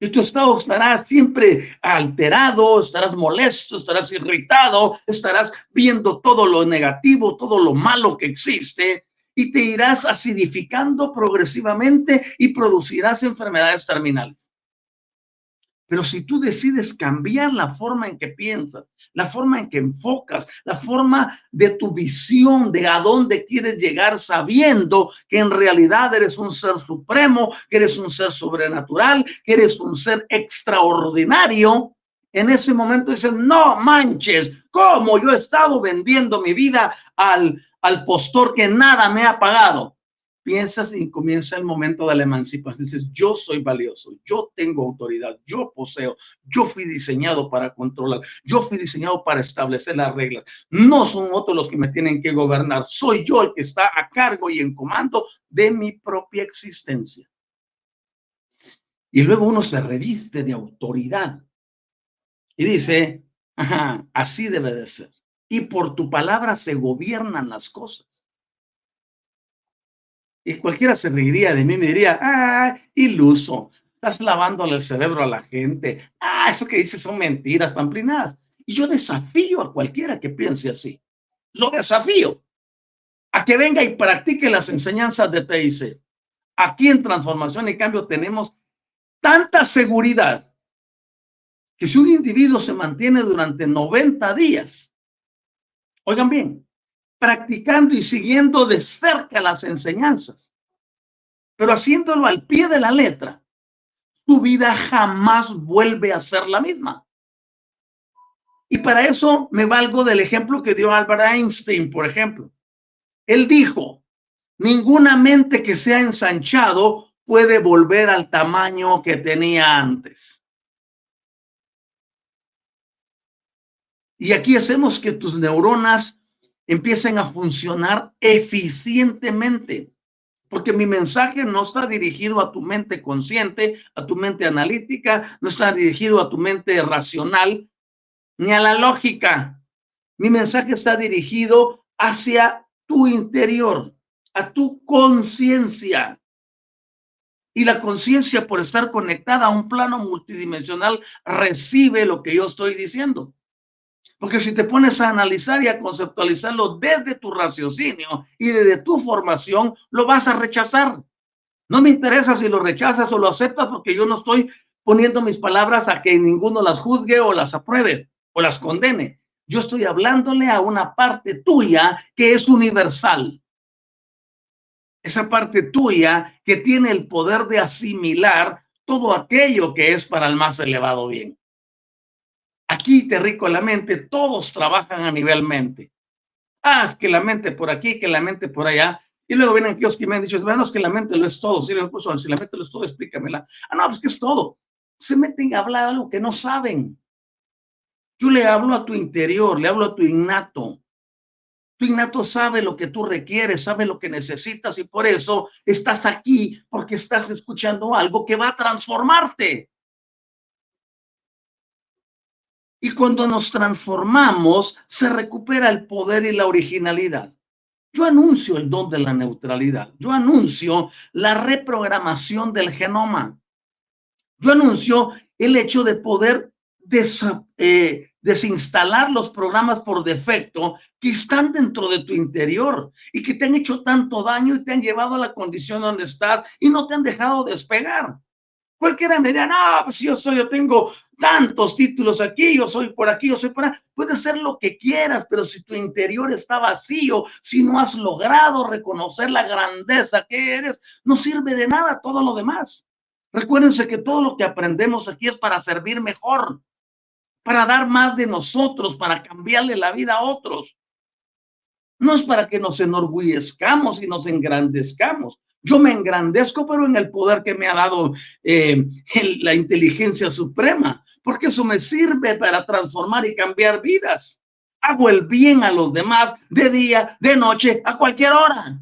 Y 0.00 0.08
tu 0.10 0.20
estado 0.20 0.56
estará 0.56 1.04
siempre 1.04 1.76
alterado, 1.82 2.80
estarás 2.80 3.16
molesto, 3.16 3.76
estarás 3.76 4.12
irritado, 4.12 4.98
estarás 5.06 5.52
viendo 5.70 6.20
todo 6.20 6.46
lo 6.46 6.64
negativo, 6.64 7.36
todo 7.36 7.58
lo 7.58 7.74
malo 7.74 8.16
que 8.16 8.26
existe 8.26 9.06
y 9.34 9.50
te 9.50 9.60
irás 9.60 10.04
acidificando 10.04 11.12
progresivamente 11.12 12.34
y 12.38 12.48
producirás 12.48 13.24
enfermedades 13.24 13.86
terminales. 13.86 14.47
Pero 15.88 16.04
si 16.04 16.20
tú 16.20 16.38
decides 16.38 16.92
cambiar 16.94 17.52
la 17.52 17.70
forma 17.70 18.06
en 18.06 18.18
que 18.18 18.28
piensas, 18.28 18.84
la 19.14 19.26
forma 19.26 19.58
en 19.58 19.70
que 19.70 19.78
enfocas, 19.78 20.46
la 20.64 20.76
forma 20.76 21.38
de 21.50 21.70
tu 21.70 21.92
visión 21.92 22.70
de 22.70 22.86
a 22.86 23.00
dónde 23.00 23.44
quieres 23.46 23.82
llegar 23.82 24.20
sabiendo 24.20 25.10
que 25.28 25.38
en 25.38 25.50
realidad 25.50 26.14
eres 26.14 26.36
un 26.38 26.52
ser 26.52 26.78
supremo, 26.78 27.52
que 27.70 27.78
eres 27.78 27.96
un 27.98 28.10
ser 28.10 28.30
sobrenatural, 28.30 29.24
que 29.44 29.54
eres 29.54 29.80
un 29.80 29.96
ser 29.96 30.26
extraordinario, 30.28 31.94
en 32.32 32.50
ese 32.50 32.74
momento 32.74 33.10
dices, 33.10 33.32
no 33.32 33.76
manches, 33.76 34.52
¿cómo 34.70 35.18
yo 35.18 35.30
he 35.30 35.38
estado 35.38 35.80
vendiendo 35.80 36.42
mi 36.42 36.52
vida 36.52 36.94
al, 37.16 37.64
al 37.80 38.04
postor 38.04 38.54
que 38.54 38.68
nada 38.68 39.08
me 39.08 39.24
ha 39.24 39.38
pagado? 39.38 39.97
Piensas 40.48 40.94
y 40.94 41.10
comienza 41.10 41.58
el 41.58 41.64
momento 41.64 42.08
de 42.08 42.14
la 42.14 42.22
emancipación. 42.22 42.86
Dices, 42.86 43.04
yo 43.12 43.34
soy 43.34 43.58
valioso, 43.62 44.12
yo 44.24 44.50
tengo 44.56 44.82
autoridad, 44.82 45.38
yo 45.44 45.70
poseo, 45.76 46.16
yo 46.46 46.64
fui 46.64 46.86
diseñado 46.86 47.50
para 47.50 47.74
controlar, 47.74 48.22
yo 48.44 48.62
fui 48.62 48.78
diseñado 48.78 49.22
para 49.24 49.42
establecer 49.42 49.96
las 49.96 50.14
reglas. 50.14 50.44
No 50.70 51.04
son 51.04 51.28
otros 51.32 51.54
los 51.54 51.68
que 51.68 51.76
me 51.76 51.88
tienen 51.88 52.22
que 52.22 52.32
gobernar, 52.32 52.86
soy 52.88 53.26
yo 53.26 53.42
el 53.42 53.52
que 53.54 53.60
está 53.60 53.90
a 53.94 54.08
cargo 54.08 54.48
y 54.48 54.60
en 54.60 54.74
comando 54.74 55.26
de 55.50 55.70
mi 55.70 55.92
propia 55.98 56.44
existencia. 56.44 57.28
Y 59.10 59.24
luego 59.24 59.46
uno 59.46 59.62
se 59.62 59.78
reviste 59.82 60.44
de 60.44 60.54
autoridad 60.54 61.42
y 62.56 62.64
dice, 62.64 63.22
así 64.14 64.48
debe 64.48 64.74
de 64.74 64.86
ser. 64.86 65.10
Y 65.46 65.60
por 65.60 65.94
tu 65.94 66.08
palabra 66.08 66.56
se 66.56 66.72
gobiernan 66.72 67.50
las 67.50 67.68
cosas. 67.68 68.17
Y 70.48 70.56
cualquiera 70.56 70.96
se 70.96 71.10
reiría 71.10 71.54
de 71.54 71.62
mí, 71.62 71.76
me 71.76 71.88
diría, 71.88 72.18
ah, 72.22 72.74
iluso, 72.94 73.70
estás 73.92 74.18
lavándole 74.18 74.76
el 74.76 74.80
cerebro 74.80 75.22
a 75.22 75.26
la 75.26 75.42
gente. 75.42 76.10
Ah, 76.18 76.46
eso 76.50 76.64
que 76.64 76.78
dices 76.78 77.02
son 77.02 77.18
mentiras, 77.18 77.72
pamplinadas. 77.72 78.38
Y 78.64 78.72
yo 78.72 78.86
desafío 78.86 79.60
a 79.60 79.74
cualquiera 79.74 80.18
que 80.18 80.30
piense 80.30 80.70
así. 80.70 81.02
Lo 81.52 81.68
desafío 81.68 82.42
a 83.30 83.44
que 83.44 83.58
venga 83.58 83.82
y 83.82 83.94
practique 83.96 84.48
las 84.48 84.70
enseñanzas 84.70 85.30
de 85.30 85.44
TIC. 85.44 86.00
Aquí 86.56 86.88
en 86.88 87.02
Transformación 87.02 87.68
y 87.68 87.76
Cambio 87.76 88.06
tenemos 88.06 88.56
tanta 89.20 89.66
seguridad 89.66 90.50
que 91.76 91.86
si 91.86 91.98
un 91.98 92.08
individuo 92.08 92.58
se 92.58 92.72
mantiene 92.72 93.20
durante 93.20 93.66
90 93.66 94.32
días, 94.32 94.94
oigan 96.04 96.30
bien, 96.30 96.66
practicando 97.18 97.94
y 97.94 98.02
siguiendo 98.02 98.64
de 98.66 98.80
cerca 98.80 99.40
las 99.40 99.64
enseñanzas, 99.64 100.54
pero 101.56 101.72
haciéndolo 101.72 102.26
al 102.26 102.46
pie 102.46 102.68
de 102.68 102.80
la 102.80 102.90
letra, 102.90 103.42
tu 104.24 104.40
vida 104.40 104.74
jamás 104.76 105.52
vuelve 105.54 106.12
a 106.12 106.20
ser 106.20 106.46
la 106.48 106.60
misma. 106.60 107.04
Y 108.68 108.78
para 108.78 109.06
eso 109.06 109.48
me 109.50 109.64
valgo 109.64 110.04
del 110.04 110.20
ejemplo 110.20 110.62
que 110.62 110.74
dio 110.74 110.92
Albert 110.92 111.22
Einstein, 111.32 111.90
por 111.90 112.06
ejemplo. 112.06 112.52
Él 113.26 113.48
dijo, 113.48 114.04
ninguna 114.58 115.16
mente 115.16 115.62
que 115.62 115.76
sea 115.76 116.00
ensanchado 116.00 117.14
puede 117.24 117.58
volver 117.58 118.10
al 118.10 118.30
tamaño 118.30 119.02
que 119.02 119.16
tenía 119.16 119.76
antes. 119.76 120.44
Y 124.18 124.32
aquí 124.32 124.56
hacemos 124.56 124.98
que 124.98 125.12
tus 125.12 125.38
neuronas 125.38 126.17
empiecen 126.68 127.18
a 127.18 127.32
funcionar 127.32 128.14
eficientemente. 128.20 129.92
Porque 130.48 130.72
mi 130.72 130.86
mensaje 130.86 131.44
no 131.44 131.62
está 131.62 131.86
dirigido 131.86 132.40
a 132.40 132.52
tu 132.52 132.62
mente 132.62 133.02
consciente, 133.02 133.82
a 133.94 134.06
tu 134.06 134.14
mente 134.14 134.46
analítica, 134.46 135.38
no 135.40 135.48
está 135.48 135.72
dirigido 135.72 136.20
a 136.20 136.30
tu 136.30 136.38
mente 136.38 136.80
racional, 136.82 137.68
ni 138.38 138.52
a 138.52 138.60
la 138.60 138.78
lógica. 138.78 139.60
Mi 140.16 140.30
mensaje 140.30 140.72
está 140.72 140.96
dirigido 140.96 141.84
hacia 141.98 142.66
tu 142.86 143.06
interior, 143.06 143.94
a 144.32 144.52
tu 144.52 144.82
conciencia. 144.84 146.18
Y 147.54 147.64
la 147.64 147.80
conciencia, 147.80 148.46
por 148.46 148.60
estar 148.60 148.90
conectada 148.90 149.46
a 149.46 149.50
un 149.50 149.68
plano 149.68 149.98
multidimensional, 149.98 151.00
recibe 151.24 152.06
lo 152.06 152.22
que 152.22 152.34
yo 152.34 152.46
estoy 152.46 152.74
diciendo. 152.74 153.34
Porque 154.18 154.40
si 154.40 154.52
te 154.52 154.64
pones 154.64 155.00
a 155.00 155.10
analizar 155.10 155.62
y 155.62 155.68
a 155.68 155.78
conceptualizarlo 155.78 156.76
desde 156.78 157.14
tu 157.14 157.30
raciocinio 157.30 158.26
y 158.36 158.48
desde 158.48 158.78
tu 158.78 158.98
formación, 158.98 159.74
lo 159.90 160.06
vas 160.06 160.26
a 160.26 160.38
rechazar. 160.38 161.02
No 161.68 161.80
me 161.80 161.90
interesa 161.90 162.34
si 162.34 162.48
lo 162.48 162.58
rechazas 162.58 163.12
o 163.12 163.18
lo 163.18 163.28
aceptas 163.28 163.68
porque 163.68 163.94
yo 163.94 164.06
no 164.06 164.18
estoy 164.18 164.50
poniendo 164.82 165.22
mis 165.22 165.38
palabras 165.38 165.86
a 165.86 166.02
que 166.02 166.18
ninguno 166.18 166.62
las 166.62 166.80
juzgue 166.80 167.20
o 167.20 167.32
las 167.32 167.54
apruebe 167.54 168.08
o 168.32 168.40
las 168.40 168.58
condene. 168.58 169.20
Yo 169.46 169.60
estoy 169.60 169.84
hablándole 169.84 170.50
a 170.50 170.60
una 170.60 170.94
parte 170.94 171.34
tuya 171.34 172.04
que 172.16 172.32
es 172.32 172.48
universal. 172.48 173.40
Esa 175.02 175.28
parte 175.28 175.62
tuya 175.62 176.40
que 176.44 176.56
tiene 176.56 176.90
el 176.90 177.06
poder 177.06 177.46
de 177.46 177.60
asimilar 177.60 178.62
todo 178.84 179.14
aquello 179.14 179.74
que 179.74 179.92
es 179.92 180.06
para 180.06 180.26
el 180.26 180.36
más 180.36 180.58
elevado 180.58 181.06
bien. 181.08 181.38
Aquí 182.78 183.08
te 183.08 183.18
rico 183.18 183.48
la 183.48 183.60
mente, 183.60 183.96
todos 183.96 184.52
trabajan 184.52 185.02
a 185.02 185.10
nivel 185.10 185.42
mente. 185.42 185.90
Ah, 186.62 186.96
que 186.98 187.08
la 187.08 187.20
mente 187.20 187.50
por 187.50 187.70
aquí, 187.70 187.98
que 187.98 188.06
la 188.06 188.20
mente 188.20 188.48
por 188.48 188.68
allá. 188.68 189.00
Y 189.26 189.34
luego 189.34 189.54
vienen 189.54 189.72
aquellos 189.72 189.96
que 189.96 190.06
me 190.06 190.14
han 190.14 190.22
dicho, 190.22 190.36
es 190.36 190.70
que 190.70 190.78
la 190.78 190.88
mente 190.88 191.16
lo 191.16 191.26
es 191.26 191.40
todo. 191.40 191.60
Si, 191.60 191.74
pues, 191.74 192.22
si 192.22 192.28
la 192.28 192.36
mente 192.36 192.56
lo 192.56 192.62
es 192.62 192.70
todo, 192.70 192.84
explícamela. 192.84 193.44
Ah, 193.68 193.76
no, 193.76 193.86
pues 193.86 194.00
que 194.00 194.06
es 194.06 194.18
todo. 194.20 194.58
Se 194.96 195.16
meten 195.16 195.54
a 195.54 195.58
hablar 195.58 195.88
algo 195.88 196.08
que 196.08 196.20
no 196.20 196.30
saben. 196.30 196.96
Yo 198.16 198.30
le 198.30 198.46
hablo 198.46 198.72
a 198.74 198.84
tu 198.84 198.94
interior, 198.94 199.58
le 199.58 199.66
hablo 199.66 199.86
a 199.86 199.94
tu 199.96 200.02
innato. 200.02 200.80
Tu 201.78 201.86
innato 201.86 202.24
sabe 202.24 202.62
lo 202.62 202.76
que 202.76 202.86
tú 202.86 203.04
requieres, 203.04 203.64
sabe 203.64 203.86
lo 203.86 203.98
que 203.98 204.08
necesitas 204.08 204.78
y 204.78 204.84
por 204.84 205.04
eso 205.04 205.48
estás 205.64 206.06
aquí, 206.06 206.62
porque 206.68 206.94
estás 206.94 207.28
escuchando 207.30 207.92
algo 207.92 208.24
que 208.24 208.36
va 208.36 208.50
a 208.50 208.56
transformarte. 208.56 209.68
Y 212.80 212.92
cuando 212.92 213.26
nos 213.26 213.50
transformamos, 213.50 214.76
se 214.86 215.08
recupera 215.08 215.68
el 215.70 215.86
poder 215.86 216.24
y 216.24 216.32
la 216.32 216.46
originalidad. 216.46 217.34
Yo 217.92 218.04
anuncio 218.04 218.56
el 218.56 218.70
don 218.70 218.90
de 218.90 218.98
la 218.98 219.12
neutralidad. 219.12 219.92
Yo 219.98 220.12
anuncio 220.12 220.90
la 221.12 221.34
reprogramación 221.34 222.52
del 222.52 222.70
genoma. 222.70 223.38
Yo 224.38 224.52
anuncio 224.52 225.12
el 225.36 225.56
hecho 225.56 225.82
de 225.82 225.96
poder 225.96 226.52
eh, 227.56 228.10
desinstalar 228.20 229.10
los 229.10 229.30
programas 229.30 229.80
por 229.80 230.04
defecto 230.04 230.76
que 231.00 231.10
están 231.10 231.52
dentro 231.52 231.88
de 231.88 232.04
tu 232.04 232.12
interior 232.12 232.92
y 233.12 233.22
que 233.22 233.34
te 233.34 233.46
han 233.46 233.54
hecho 233.54 233.82
tanto 233.82 234.22
daño 234.22 234.54
y 234.54 234.64
te 234.64 234.72
han 234.72 234.82
llevado 234.82 235.14
a 235.14 235.18
la 235.18 235.34
condición 235.34 235.82
donde 235.82 236.04
estás 236.04 236.48
y 236.60 236.68
no 236.68 236.86
te 236.86 236.94
han 236.94 237.02
dejado 237.02 237.44
despegar. 237.44 238.18
Cualquiera 238.78 239.18
me 239.18 239.28
dirá, 239.28 239.46
no, 239.46 239.84
pues 239.84 239.98
yo 239.98 240.16
soy, 240.16 240.36
yo 240.36 240.48
tengo 240.48 240.92
tantos 241.18 241.74
títulos 241.74 242.20
aquí, 242.20 242.56
yo 242.56 242.68
soy 242.68 242.92
por 242.92 243.08
aquí, 243.08 243.28
yo 243.28 243.36
soy 243.36 243.50
por 243.50 243.64
ahí. 243.64 243.72
Puedes 243.92 244.22
ser 244.22 244.38
lo 244.38 244.56
que 244.58 244.78
quieras, 244.78 245.26
pero 245.28 245.44
si 245.44 245.64
tu 245.64 245.74
interior 245.74 246.32
está 246.32 246.58
vacío, 246.60 247.24
si 247.42 247.64
no 247.64 247.80
has 247.80 247.94
logrado 247.94 248.64
reconocer 248.68 249.30
la 249.30 249.46
grandeza 249.46 250.24
que 250.28 250.54
eres, 250.54 250.80
no 251.04 251.16
sirve 251.16 251.56
de 251.56 251.66
nada 251.66 252.00
todo 252.00 252.22
lo 252.22 252.34
demás. 252.34 252.86
Recuérdense 253.32 253.88
que 253.88 253.98
todo 253.98 254.22
lo 254.22 254.36
que 254.36 254.44
aprendemos 254.44 255.08
aquí 255.08 255.26
es 255.26 255.36
para 255.36 255.58
servir 255.58 256.00
mejor, 256.00 256.62
para 257.42 257.66
dar 257.66 257.88
más 257.88 258.16
de 258.16 258.26
nosotros, 258.26 258.96
para 258.96 259.22
cambiarle 259.22 259.76
la 259.76 259.90
vida 259.90 260.14
a 260.14 260.22
otros. 260.22 260.76
No 261.98 262.14
es 262.14 262.22
para 262.22 262.46
que 262.46 262.58
nos 262.58 262.80
enorgullezcamos 262.80 264.02
y 264.02 264.06
nos 264.06 264.26
engrandezcamos. 264.26 265.40
Yo 265.62 265.78
me 265.78 265.92
engrandezco, 265.92 266.66
pero 266.66 266.86
en 266.86 266.96
el 266.96 267.10
poder 267.10 267.42
que 267.42 267.54
me 267.54 267.66
ha 267.66 267.74
dado 267.74 268.14
eh, 268.44 268.86
la 269.40 269.54
inteligencia 269.54 270.30
suprema, 270.30 271.04
porque 271.22 271.46
eso 271.46 271.64
me 271.64 271.80
sirve 271.80 272.36
para 272.36 272.64
transformar 272.64 273.26
y 273.26 273.34
cambiar 273.34 273.82
vidas. 273.82 274.40
Hago 274.80 275.08
el 275.08 275.26
bien 275.26 275.64
a 275.64 275.72
los 275.72 275.92
demás 275.92 276.34
de 276.50 276.70
día, 276.70 277.16
de 277.20 277.36
noche, 277.36 277.82
a 277.84 277.98
cualquier 277.98 278.32
hora. 278.32 278.80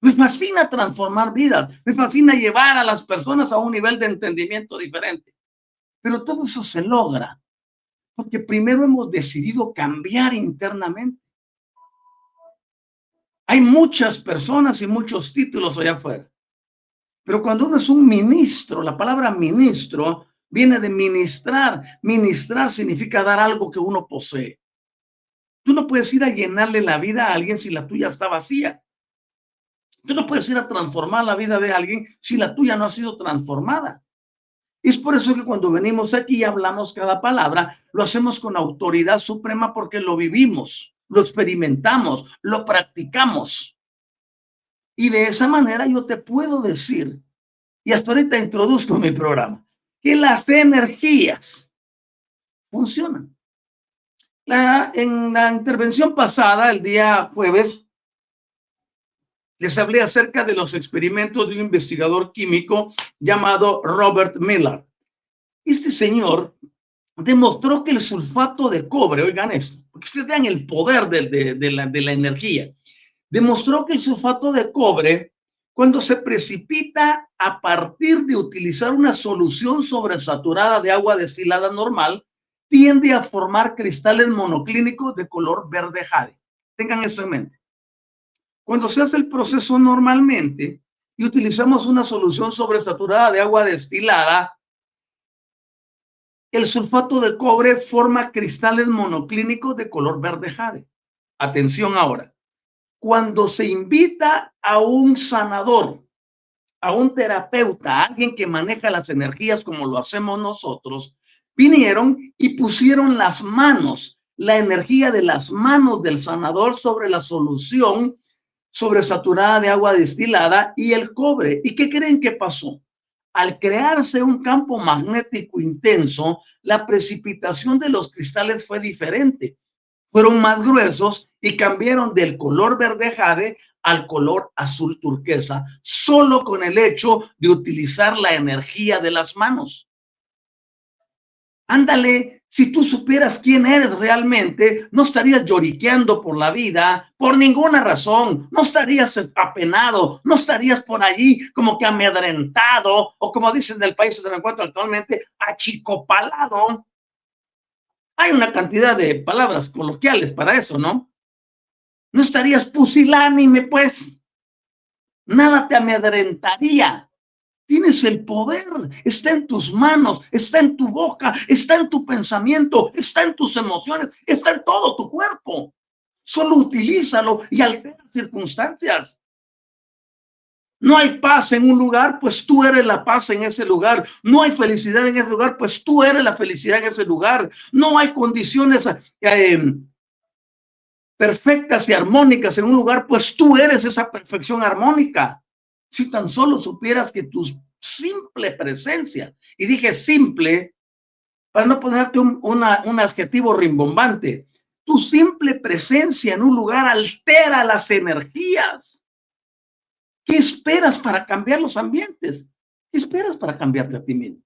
Me 0.00 0.12
fascina 0.12 0.68
transformar 0.68 1.32
vidas, 1.32 1.70
me 1.84 1.94
fascina 1.94 2.34
llevar 2.34 2.76
a 2.76 2.84
las 2.84 3.02
personas 3.02 3.50
a 3.50 3.58
un 3.58 3.72
nivel 3.72 3.98
de 3.98 4.06
entendimiento 4.06 4.76
diferente. 4.76 5.34
Pero 6.02 6.22
todo 6.24 6.44
eso 6.44 6.62
se 6.62 6.82
logra 6.82 7.40
porque 8.18 8.40
primero 8.40 8.82
hemos 8.82 9.12
decidido 9.12 9.72
cambiar 9.72 10.34
internamente. 10.34 11.22
Hay 13.50 13.62
muchas 13.62 14.18
personas 14.18 14.82
y 14.82 14.86
muchos 14.86 15.32
títulos 15.32 15.78
allá 15.78 15.92
afuera. 15.92 16.30
Pero 17.24 17.40
cuando 17.42 17.66
uno 17.66 17.78
es 17.78 17.88
un 17.88 18.06
ministro, 18.06 18.82
la 18.82 18.94
palabra 18.94 19.30
ministro 19.30 20.26
viene 20.50 20.78
de 20.78 20.90
ministrar. 20.90 21.98
Ministrar 22.02 22.70
significa 22.70 23.22
dar 23.22 23.40
algo 23.40 23.70
que 23.70 23.78
uno 23.78 24.06
posee. 24.06 24.60
Tú 25.62 25.72
no 25.72 25.86
puedes 25.86 26.12
ir 26.12 26.24
a 26.24 26.28
llenarle 26.28 26.82
la 26.82 26.98
vida 26.98 27.26
a 27.26 27.32
alguien 27.32 27.56
si 27.56 27.70
la 27.70 27.86
tuya 27.86 28.08
está 28.08 28.28
vacía. 28.28 28.82
Tú 30.06 30.14
no 30.14 30.26
puedes 30.26 30.46
ir 30.50 30.58
a 30.58 30.68
transformar 30.68 31.24
la 31.24 31.34
vida 31.34 31.58
de 31.58 31.72
alguien 31.72 32.06
si 32.20 32.36
la 32.36 32.54
tuya 32.54 32.76
no 32.76 32.84
ha 32.84 32.90
sido 32.90 33.16
transformada. 33.16 34.04
Y 34.82 34.90
es 34.90 34.98
por 34.98 35.14
eso 35.14 35.34
que 35.34 35.44
cuando 35.44 35.70
venimos 35.70 36.12
aquí 36.12 36.36
y 36.36 36.44
hablamos 36.44 36.92
cada 36.92 37.22
palabra, 37.22 37.82
lo 37.94 38.02
hacemos 38.02 38.40
con 38.40 38.58
autoridad 38.58 39.18
suprema 39.20 39.72
porque 39.72 40.00
lo 40.00 40.18
vivimos 40.18 40.94
lo 41.08 41.20
experimentamos, 41.20 42.30
lo 42.42 42.64
practicamos. 42.64 43.76
Y 44.96 45.10
de 45.10 45.24
esa 45.24 45.46
manera 45.46 45.86
yo 45.86 46.04
te 46.04 46.16
puedo 46.16 46.60
decir, 46.60 47.20
y 47.84 47.92
hasta 47.92 48.10
ahorita 48.10 48.38
introduzco 48.38 48.98
mi 48.98 49.12
programa, 49.12 49.64
que 50.00 50.16
las 50.16 50.48
energías 50.48 51.72
funcionan. 52.70 53.34
En 54.46 55.32
la 55.32 55.52
intervención 55.52 56.14
pasada, 56.14 56.70
el 56.70 56.82
día 56.82 57.30
jueves, 57.34 57.84
les 59.58 59.76
hablé 59.76 60.02
acerca 60.02 60.44
de 60.44 60.54
los 60.54 60.74
experimentos 60.74 61.48
de 61.48 61.54
un 61.56 61.66
investigador 61.66 62.32
químico 62.32 62.94
llamado 63.18 63.82
Robert 63.82 64.36
Miller. 64.36 64.84
Este 65.64 65.90
señor 65.90 66.56
demostró 67.18 67.82
que 67.82 67.90
el 67.90 68.00
sulfato 68.00 68.68
de 68.68 68.88
cobre, 68.88 69.22
oigan 69.22 69.50
esto, 69.52 69.76
porque 69.90 70.06
ustedes 70.06 70.26
vean 70.26 70.46
el 70.46 70.66
poder 70.66 71.08
de, 71.08 71.70
la, 71.70 71.86
de 71.86 72.00
la 72.02 72.12
energía, 72.12 72.72
demostró 73.28 73.84
que 73.84 73.94
el 73.94 73.98
sulfato 73.98 74.52
de 74.52 74.70
cobre, 74.70 75.32
cuando 75.72 76.00
se 76.00 76.16
precipita 76.16 77.28
a 77.38 77.60
partir 77.60 78.20
de 78.20 78.36
utilizar 78.36 78.92
una 78.92 79.12
solución 79.12 79.82
sobresaturada 79.82 80.80
de 80.80 80.92
agua 80.92 81.16
destilada 81.16 81.72
normal, 81.72 82.24
tiende 82.68 83.12
a 83.12 83.22
formar 83.22 83.74
cristales 83.74 84.28
monoclínicos 84.28 85.14
de 85.14 85.28
color 85.28 85.68
verde 85.70 86.04
jade. 86.04 86.38
Tengan 86.76 87.02
esto 87.02 87.22
en 87.22 87.30
mente. 87.30 87.60
Cuando 88.64 88.88
se 88.88 89.02
hace 89.02 89.16
el 89.16 89.28
proceso 89.28 89.78
normalmente 89.78 90.82
y 91.16 91.24
utilizamos 91.24 91.86
una 91.86 92.04
solución 92.04 92.52
sobresaturada 92.52 93.32
de 93.32 93.40
agua 93.40 93.64
destilada, 93.64 94.57
el 96.50 96.66
sulfato 96.66 97.20
de 97.20 97.36
cobre 97.36 97.76
forma 97.76 98.32
cristales 98.32 98.86
monoclínicos 98.86 99.76
de 99.76 99.90
color 99.90 100.20
verde 100.20 100.50
jade. 100.50 100.86
Atención 101.38 101.96
ahora. 101.96 102.34
Cuando 102.98 103.48
se 103.48 103.66
invita 103.66 104.54
a 104.60 104.78
un 104.78 105.16
sanador, 105.16 106.02
a 106.80 106.92
un 106.92 107.14
terapeuta, 107.14 107.92
a 107.92 108.04
alguien 108.04 108.34
que 108.34 108.46
maneja 108.46 108.90
las 108.90 109.10
energías 109.10 109.62
como 109.62 109.86
lo 109.86 109.98
hacemos 109.98 110.38
nosotros, 110.38 111.14
vinieron 111.54 112.32
y 112.38 112.56
pusieron 112.56 113.18
las 113.18 113.42
manos, 113.42 114.18
la 114.36 114.58
energía 114.58 115.10
de 115.10 115.22
las 115.22 115.50
manos 115.50 116.02
del 116.02 116.18
sanador 116.18 116.78
sobre 116.78 117.10
la 117.10 117.20
solución 117.20 118.16
sobresaturada 118.70 119.60
de 119.60 119.68
agua 119.68 119.94
destilada 119.94 120.72
y 120.76 120.92
el 120.92 121.12
cobre. 121.12 121.60
¿Y 121.64 121.74
qué 121.74 121.88
creen 121.90 122.20
que 122.20 122.32
pasó? 122.32 122.80
Al 123.38 123.60
crearse 123.60 124.20
un 124.20 124.42
campo 124.42 124.80
magnético 124.80 125.60
intenso, 125.60 126.42
la 126.62 126.84
precipitación 126.84 127.78
de 127.78 127.88
los 127.88 128.10
cristales 128.10 128.66
fue 128.66 128.80
diferente. 128.80 129.56
Fueron 130.10 130.40
más 130.40 130.60
gruesos 130.60 131.30
y 131.40 131.56
cambiaron 131.56 132.14
del 132.14 132.36
color 132.36 132.76
verde 132.76 133.12
jade 133.12 133.56
al 133.84 134.08
color 134.08 134.50
azul 134.56 134.98
turquesa, 135.00 135.64
solo 135.82 136.42
con 136.42 136.64
el 136.64 136.78
hecho 136.78 137.30
de 137.38 137.50
utilizar 137.50 138.18
la 138.18 138.34
energía 138.34 138.98
de 138.98 139.12
las 139.12 139.36
manos. 139.36 139.88
Ándale, 141.68 142.37
si 142.48 142.72
tú 142.72 142.82
supieras 142.82 143.38
quién 143.40 143.66
eres 143.66 143.90
realmente, 143.98 144.88
no 144.90 145.02
estarías 145.02 145.44
lloriqueando 145.44 146.22
por 146.22 146.36
la 146.36 146.50
vida 146.50 147.12
por 147.18 147.36
ninguna 147.36 147.84
razón, 147.84 148.48
no 148.50 148.62
estarías 148.62 149.18
apenado, 149.34 150.20
no 150.24 150.34
estarías 150.34 150.82
por 150.82 151.02
allí 151.02 151.50
como 151.52 151.78
que 151.78 151.84
amedrentado 151.84 153.14
o 153.18 153.32
como 153.32 153.52
dicen 153.52 153.78
del 153.78 153.94
país 153.94 154.16
donde 154.16 154.30
me 154.30 154.36
encuentro 154.36 154.64
actualmente, 154.64 155.26
achicopalado. 155.38 156.86
Hay 158.16 158.32
una 158.32 158.52
cantidad 158.52 158.96
de 158.96 159.16
palabras 159.16 159.68
coloquiales 159.68 160.32
para 160.32 160.56
eso, 160.56 160.78
¿no? 160.78 161.10
No 162.12 162.22
estarías 162.22 162.64
pusilánime, 162.64 163.62
pues. 163.62 164.06
Nada 165.26 165.68
te 165.68 165.76
amedrentaría. 165.76 167.07
Tienes 167.68 168.02
el 168.02 168.24
poder, 168.24 168.64
está 169.04 169.30
en 169.30 169.46
tus 169.46 169.70
manos, 169.70 170.22
está 170.32 170.58
en 170.58 170.74
tu 170.78 170.88
boca, 170.88 171.34
está 171.48 171.76
en 171.76 171.90
tu 171.90 172.06
pensamiento, 172.06 172.90
está 172.94 173.24
en 173.24 173.36
tus 173.36 173.58
emociones, 173.58 174.08
está 174.24 174.52
en 174.52 174.64
todo 174.64 174.96
tu 174.96 175.10
cuerpo. 175.10 175.74
Solo 176.24 176.56
utilízalo 176.56 177.42
y 177.50 177.60
altera 177.60 178.02
circunstancias. 178.10 179.20
No 180.80 180.96
hay 180.96 181.18
paz 181.18 181.52
en 181.52 181.70
un 181.70 181.78
lugar, 181.78 182.18
pues 182.18 182.46
tú 182.46 182.64
eres 182.64 182.86
la 182.86 183.04
paz 183.04 183.28
en 183.28 183.42
ese 183.42 183.66
lugar. 183.66 184.08
No 184.22 184.40
hay 184.42 184.52
felicidad 184.52 185.06
en 185.06 185.18
ese 185.18 185.28
lugar, 185.28 185.58
pues 185.58 185.84
tú 185.84 186.02
eres 186.02 186.24
la 186.24 186.36
felicidad 186.36 186.78
en 186.78 186.88
ese 186.88 187.04
lugar. 187.04 187.50
No 187.70 187.98
hay 187.98 188.14
condiciones 188.14 188.88
eh, 189.20 189.74
perfectas 191.18 191.86
y 191.86 191.92
armónicas 191.92 192.56
en 192.56 192.64
un 192.64 192.76
lugar, 192.76 193.06
pues 193.06 193.36
tú 193.36 193.58
eres 193.58 193.84
esa 193.84 194.10
perfección 194.10 194.62
armónica. 194.62 195.42
Si 195.90 196.10
tan 196.10 196.28
solo 196.28 196.60
supieras 196.60 197.10
que 197.10 197.24
tus 197.24 197.56
simple 197.80 198.52
presencia. 198.52 199.34
Y 199.56 199.66
dije 199.66 199.94
simple 199.94 200.74
para 201.52 201.66
no 201.66 201.80
ponerte 201.80 202.18
un, 202.18 202.40
un 202.42 203.00
adjetivo 203.00 203.54
rimbombante. 203.54 204.48
Tu 204.84 204.98
simple 204.98 205.56
presencia 205.56 206.34
en 206.34 206.42
un 206.42 206.54
lugar 206.54 206.86
altera 206.86 207.64
las 207.64 207.90
energías. 207.90 209.04
¿Qué 210.24 210.36
esperas 210.36 210.98
para 210.98 211.24
cambiar 211.26 211.60
los 211.60 211.76
ambientes? 211.76 212.46
¿Qué 212.90 212.98
esperas 212.98 213.36
para 213.36 213.56
cambiarte 213.56 213.96
a 213.96 214.04
ti 214.04 214.14
mismo? 214.14 214.42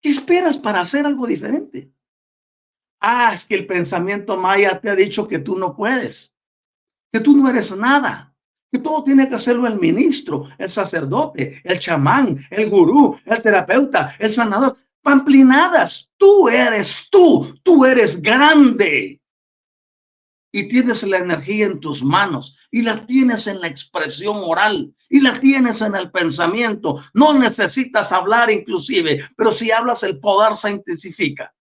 ¿Qué 0.00 0.08
esperas 0.08 0.56
para 0.58 0.80
hacer 0.80 1.06
algo 1.06 1.26
diferente? 1.26 1.92
Ah, 3.00 3.32
es 3.34 3.44
que 3.44 3.54
el 3.54 3.66
pensamiento 3.66 4.36
maya 4.36 4.80
te 4.80 4.90
ha 4.90 4.96
dicho 4.96 5.26
que 5.26 5.40
tú 5.40 5.56
no 5.56 5.76
puedes, 5.76 6.32
que 7.12 7.20
tú 7.20 7.36
no 7.36 7.48
eres 7.48 7.76
nada, 7.76 8.31
que 8.72 8.78
todo 8.78 9.04
tiene 9.04 9.28
que 9.28 9.34
hacerlo 9.34 9.66
el 9.66 9.78
ministro, 9.78 10.48
el 10.56 10.70
sacerdote, 10.70 11.60
el 11.62 11.78
chamán, 11.78 12.42
el 12.50 12.70
gurú, 12.70 13.18
el 13.26 13.42
terapeuta, 13.42 14.16
el 14.18 14.32
sanador. 14.32 14.78
Pamplinadas, 15.02 16.10
tú 16.16 16.48
eres 16.48 17.08
tú, 17.10 17.54
tú 17.62 17.84
eres 17.84 18.20
grande 18.22 19.20
y 20.52 20.68
tienes 20.68 21.02
la 21.02 21.18
energía 21.18 21.66
en 21.66 21.80
tus 21.80 22.02
manos 22.02 22.56
y 22.70 22.80
la 22.80 23.04
tienes 23.06 23.46
en 23.46 23.60
la 23.60 23.66
expresión 23.66 24.38
oral 24.38 24.94
y 25.10 25.20
la 25.20 25.38
tienes 25.38 25.82
en 25.82 25.94
el 25.94 26.10
pensamiento. 26.10 26.98
No 27.12 27.34
necesitas 27.34 28.10
hablar 28.10 28.50
inclusive, 28.50 29.28
pero 29.36 29.52
si 29.52 29.70
hablas 29.70 30.02
el 30.02 30.18
poder 30.18 30.56
se 30.56 30.70
intensifica. 30.70 31.52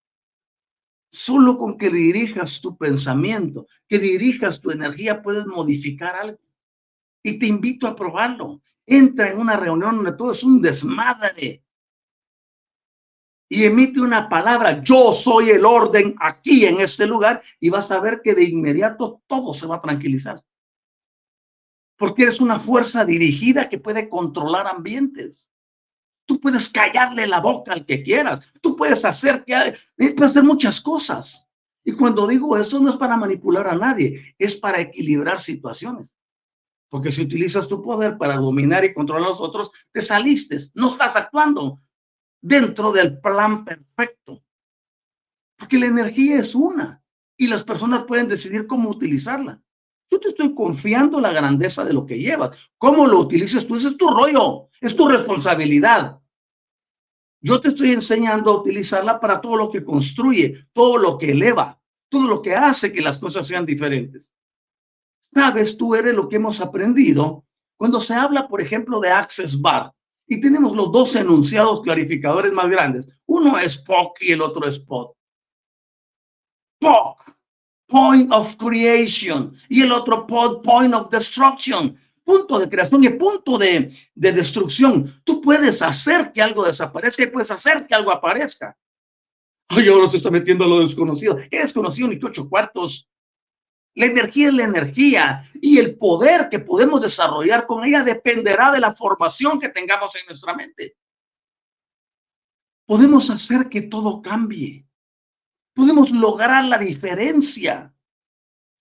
Solo 1.11 1.57
con 1.57 1.77
que 1.77 1.89
dirijas 1.89 2.61
tu 2.61 2.77
pensamiento, 2.77 3.67
que 3.89 3.99
dirijas 3.99 4.61
tu 4.61 4.71
energía, 4.71 5.21
puedes 5.21 5.45
modificar 5.45 6.15
algo. 6.15 6.39
Y 7.23 7.39
te 7.39 7.47
invito 7.47 7.87
a 7.87 7.95
probarlo. 7.95 8.61
Entra 8.85 9.29
en 9.29 9.39
una 9.39 9.57
reunión 9.57 9.97
donde 9.97 10.13
todo 10.13 10.31
es 10.31 10.43
un 10.43 10.61
desmadre 10.61 11.63
y 13.51 13.65
emite 13.65 13.99
una 13.99 14.29
palabra, 14.29 14.81
yo 14.81 15.13
soy 15.13 15.49
el 15.49 15.65
orden 15.65 16.15
aquí 16.21 16.65
en 16.65 16.79
este 16.79 17.05
lugar, 17.05 17.43
y 17.59 17.69
vas 17.69 17.91
a 17.91 17.99
ver 17.99 18.21
que 18.23 18.33
de 18.33 18.45
inmediato 18.45 19.21
todo 19.27 19.53
se 19.53 19.67
va 19.67 19.75
a 19.75 19.81
tranquilizar. 19.81 20.41
Porque 21.97 22.23
eres 22.23 22.39
una 22.39 22.61
fuerza 22.61 23.03
dirigida 23.03 23.67
que 23.67 23.77
puede 23.77 24.07
controlar 24.07 24.67
ambientes. 24.67 25.51
Tú 26.25 26.39
puedes 26.39 26.69
callarle 26.69 27.27
la 27.27 27.41
boca 27.41 27.73
al 27.73 27.85
que 27.85 28.01
quieras. 28.03 28.39
Tú 28.61 28.77
puedes 28.77 29.03
hacer 29.03 29.43
que 29.43 29.53
eh, 29.53 29.75
puedes 30.15 30.31
hacer 30.31 30.43
muchas 30.43 30.79
cosas. 30.79 31.45
Y 31.83 31.91
cuando 31.91 32.27
digo 32.27 32.55
eso 32.55 32.79
no 32.79 32.91
es 32.91 32.95
para 32.95 33.17
manipular 33.17 33.67
a 33.67 33.75
nadie, 33.75 34.33
es 34.39 34.55
para 34.55 34.79
equilibrar 34.79 35.41
situaciones. 35.41 36.09
Porque 36.91 37.09
si 37.09 37.21
utilizas 37.21 37.69
tu 37.69 37.81
poder 37.81 38.17
para 38.17 38.35
dominar 38.35 38.83
y 38.83 38.93
controlar 38.93 39.27
a 39.27 39.29
los 39.29 39.39
otros, 39.39 39.71
te 39.93 40.01
saliste, 40.01 40.57
no 40.73 40.89
estás 40.89 41.15
actuando, 41.15 41.79
dentro 42.41 42.91
del 42.91 43.17
plan 43.21 43.63
perfecto. 43.63 44.43
Porque 45.57 45.79
la 45.79 45.85
energía 45.85 46.37
es 46.37 46.53
una 46.53 47.01
y 47.37 47.47
las 47.47 47.63
personas 47.63 48.03
pueden 48.03 48.27
decidir 48.27 48.67
cómo 48.67 48.89
utilizarla. 48.89 49.61
Yo 50.09 50.19
te 50.19 50.29
estoy 50.29 50.53
confiando 50.53 51.21
la 51.21 51.31
grandeza 51.31 51.85
de 51.85 51.93
lo 51.93 52.05
que 52.05 52.19
llevas. 52.19 52.57
¿Cómo 52.77 53.07
lo 53.07 53.19
utilices 53.19 53.65
tú? 53.65 53.77
Ese 53.77 53.87
es 53.87 53.97
tu 53.97 54.09
rollo, 54.09 54.67
es 54.81 54.93
tu 54.93 55.07
responsabilidad. 55.07 56.19
Yo 57.39 57.61
te 57.61 57.69
estoy 57.69 57.93
enseñando 57.93 58.51
a 58.51 58.59
utilizarla 58.59 59.17
para 59.21 59.39
todo 59.39 59.55
lo 59.55 59.71
que 59.71 59.85
construye, 59.85 60.67
todo 60.73 60.97
lo 60.97 61.17
que 61.17 61.31
eleva, 61.31 61.81
todo 62.09 62.27
lo 62.27 62.41
que 62.41 62.53
hace 62.53 62.91
que 62.91 63.01
las 63.01 63.17
cosas 63.17 63.47
sean 63.47 63.65
diferentes. 63.65 64.33
Sabes, 65.33 65.77
tú 65.77 65.95
eres 65.95 66.13
lo 66.13 66.27
que 66.27 66.35
hemos 66.35 66.59
aprendido 66.59 67.45
cuando 67.77 67.99
se 67.99 68.13
habla, 68.13 68.47
por 68.47 68.61
ejemplo, 68.61 68.99
de 68.99 69.09
Access 69.09 69.59
Bar. 69.59 69.91
Y 70.27 70.39
tenemos 70.39 70.75
los 70.75 70.91
dos 70.91 71.15
enunciados 71.15 71.81
clarificadores 71.81 72.53
más 72.53 72.69
grandes. 72.69 73.09
Uno 73.25 73.57
es 73.57 73.77
POC 73.77 74.21
y 74.21 74.31
el 74.33 74.41
otro 74.41 74.67
es 74.67 74.79
POD. 74.79 75.13
POC, 76.79 77.35
Point 77.87 78.31
of 78.31 78.55
Creation, 78.55 79.57
y 79.67 79.81
el 79.81 79.91
otro 79.91 80.25
POD, 80.27 80.61
Point 80.61 80.93
of 80.93 81.09
Destruction. 81.09 81.97
Punto 82.23 82.59
de 82.59 82.69
creación 82.69 83.03
y 83.03 83.09
punto 83.09 83.57
de, 83.57 83.93
de 84.13 84.31
destrucción. 84.31 85.21
Tú 85.23 85.41
puedes 85.41 85.81
hacer 85.81 86.31
que 86.31 86.41
algo 86.41 86.63
desaparezca 86.63 87.23
y 87.23 87.27
puedes 87.27 87.51
hacer 87.51 87.87
que 87.87 87.95
algo 87.95 88.11
aparezca. 88.11 88.77
Ay, 89.69 89.87
ahora 89.87 90.09
se 90.09 90.17
está 90.17 90.29
metiendo 90.29 90.65
a 90.65 90.67
lo 90.67 90.81
desconocido. 90.81 91.37
¿Qué 91.49 91.59
desconocido 91.59 92.07
ni 92.07 92.19
ocho 92.21 92.47
cuartos? 92.47 93.09
La 93.95 94.05
energía 94.05 94.47
es 94.47 94.53
la 94.53 94.63
energía 94.63 95.51
y 95.53 95.77
el 95.77 95.97
poder 95.97 96.49
que 96.49 96.59
podemos 96.59 97.01
desarrollar 97.01 97.67
con 97.67 97.83
ella 97.83 98.03
dependerá 98.03 98.71
de 98.71 98.79
la 98.79 98.95
formación 98.95 99.59
que 99.59 99.69
tengamos 99.69 100.15
en 100.15 100.25
nuestra 100.27 100.55
mente. 100.55 100.95
Podemos 102.85 103.29
hacer 103.29 103.67
que 103.69 103.83
todo 103.83 104.21
cambie. 104.21 104.85
Podemos 105.73 106.09
lograr 106.11 106.65
la 106.65 106.77
diferencia. 106.77 107.93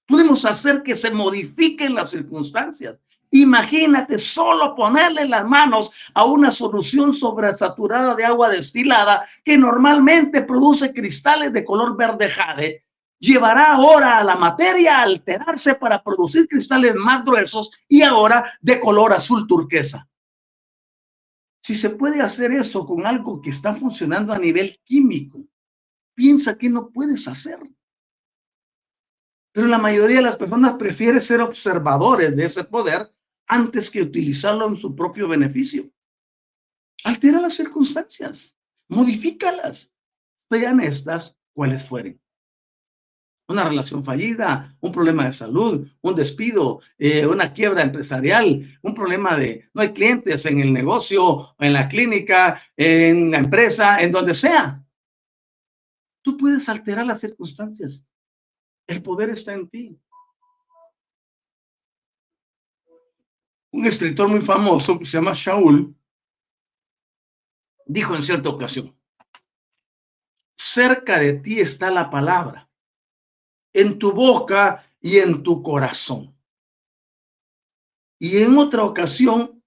Podemos 0.07 0.45
hacer 0.45 0.83
que 0.83 0.95
se 0.95 1.11
modifiquen 1.11 1.95
las 1.95 2.11
circunstancias. 2.11 2.99
Imagínate 3.33 4.19
solo 4.19 4.75
ponerle 4.75 5.27
las 5.27 5.45
manos 5.45 5.93
a 6.15 6.25
una 6.25 6.51
solución 6.51 7.13
sobresaturada 7.13 8.15
de 8.17 8.25
agua 8.25 8.49
destilada 8.49 9.25
que 9.45 9.57
normalmente 9.57 10.43
produce 10.43 10.93
cristales 10.93 11.53
de 11.53 11.65
color 11.65 11.97
verde 11.97 12.29
jade 12.29 12.85
llevará 13.21 13.75
ahora 13.75 14.19
a 14.19 14.25
la 14.25 14.35
materia 14.35 14.99
a 14.99 15.03
alterarse 15.03 15.75
para 15.75 16.03
producir 16.03 16.49
cristales 16.49 16.95
más 16.97 17.25
gruesos 17.25 17.71
y 17.87 18.03
ahora 18.03 18.59
de 18.61 18.81
color 18.81 19.13
azul 19.13 19.47
turquesa. 19.47 20.09
Si 21.63 21.75
se 21.75 21.91
puede 21.91 22.23
hacer 22.23 22.51
eso 22.53 22.87
con 22.87 23.07
algo 23.07 23.41
que 23.41 23.51
está 23.51 23.75
funcionando 23.75 24.33
a 24.33 24.39
nivel 24.39 24.81
químico, 24.83 25.47
piensa 26.15 26.57
que 26.57 26.71
no 26.71 26.89
puedes 26.91 27.29
hacer. 27.29 27.61
Pero 29.53 29.67
la 29.67 29.79
mayoría 29.79 30.17
de 30.17 30.23
las 30.23 30.37
personas 30.37 30.75
prefiere 30.75 31.21
ser 31.21 31.43
observadores 31.43 32.35
de 32.35 32.47
ese 32.47 32.65
poder 32.65 33.15
antes 33.47 33.91
que 33.91 34.01
utilizarlo 34.01 34.67
en 34.67 34.79
su 34.79 34.97
propio 34.97 35.29
beneficio. 35.29 35.91
Altera 37.05 37.41
las 37.41 37.55
circunstancias, 37.55 38.57
modifícalas, 38.89 39.93
sean 40.49 40.81
estas 40.81 41.37
cuales 41.53 41.85
fueren 41.85 42.21
una 43.51 43.69
relación 43.69 44.05
fallida, 44.05 44.77
un 44.81 44.93
problema 44.93 45.25
de 45.25 45.33
salud, 45.33 45.89
un 46.01 46.15
despido, 46.15 46.81
eh, 46.99 47.27
una 47.27 47.53
quiebra 47.53 47.83
empresarial, 47.83 48.79
un 48.83 48.95
problema 48.95 49.37
de 49.37 49.69
no 49.75 49.83
hay 49.83 49.93
clientes 49.93 50.47
en 50.47 50.61
el 50.61 50.73
negocio, 50.73 51.55
en 51.59 51.73
la 51.73 51.89
clínica, 51.89 52.61
en 52.77 53.33
la 53.33 53.39
empresa, 53.39 54.01
en 54.01 54.13
donde 54.13 54.35
sea. 54.35 54.85
Tú 56.23 56.37
puedes 56.37 56.69
alterar 56.69 57.05
las 57.07 57.21
circunstancias. 57.21 58.05
El 58.87 59.03
poder 59.03 59.31
está 59.31 59.53
en 59.53 59.69
ti. 59.69 59.99
Un 63.73 63.87
escritor 63.87 64.29
muy 64.29 64.41
famoso 64.41 64.99
que 64.99 65.05
se 65.05 65.13
llama 65.13 65.33
Shaul 65.35 65.95
dijo 67.87 68.15
en 68.15 68.23
cierta 68.23 68.49
ocasión, 68.49 68.97
cerca 70.57 71.19
de 71.19 71.33
ti 71.35 71.59
está 71.59 71.91
la 71.91 72.11
palabra 72.11 72.70
en 73.73 73.99
tu 73.99 74.13
boca 74.13 74.85
y 75.01 75.19
en 75.19 75.43
tu 75.43 75.63
corazón. 75.63 76.35
Y 78.19 78.43
en 78.43 78.59
otra 78.59 78.85
ocasión, 78.85 79.63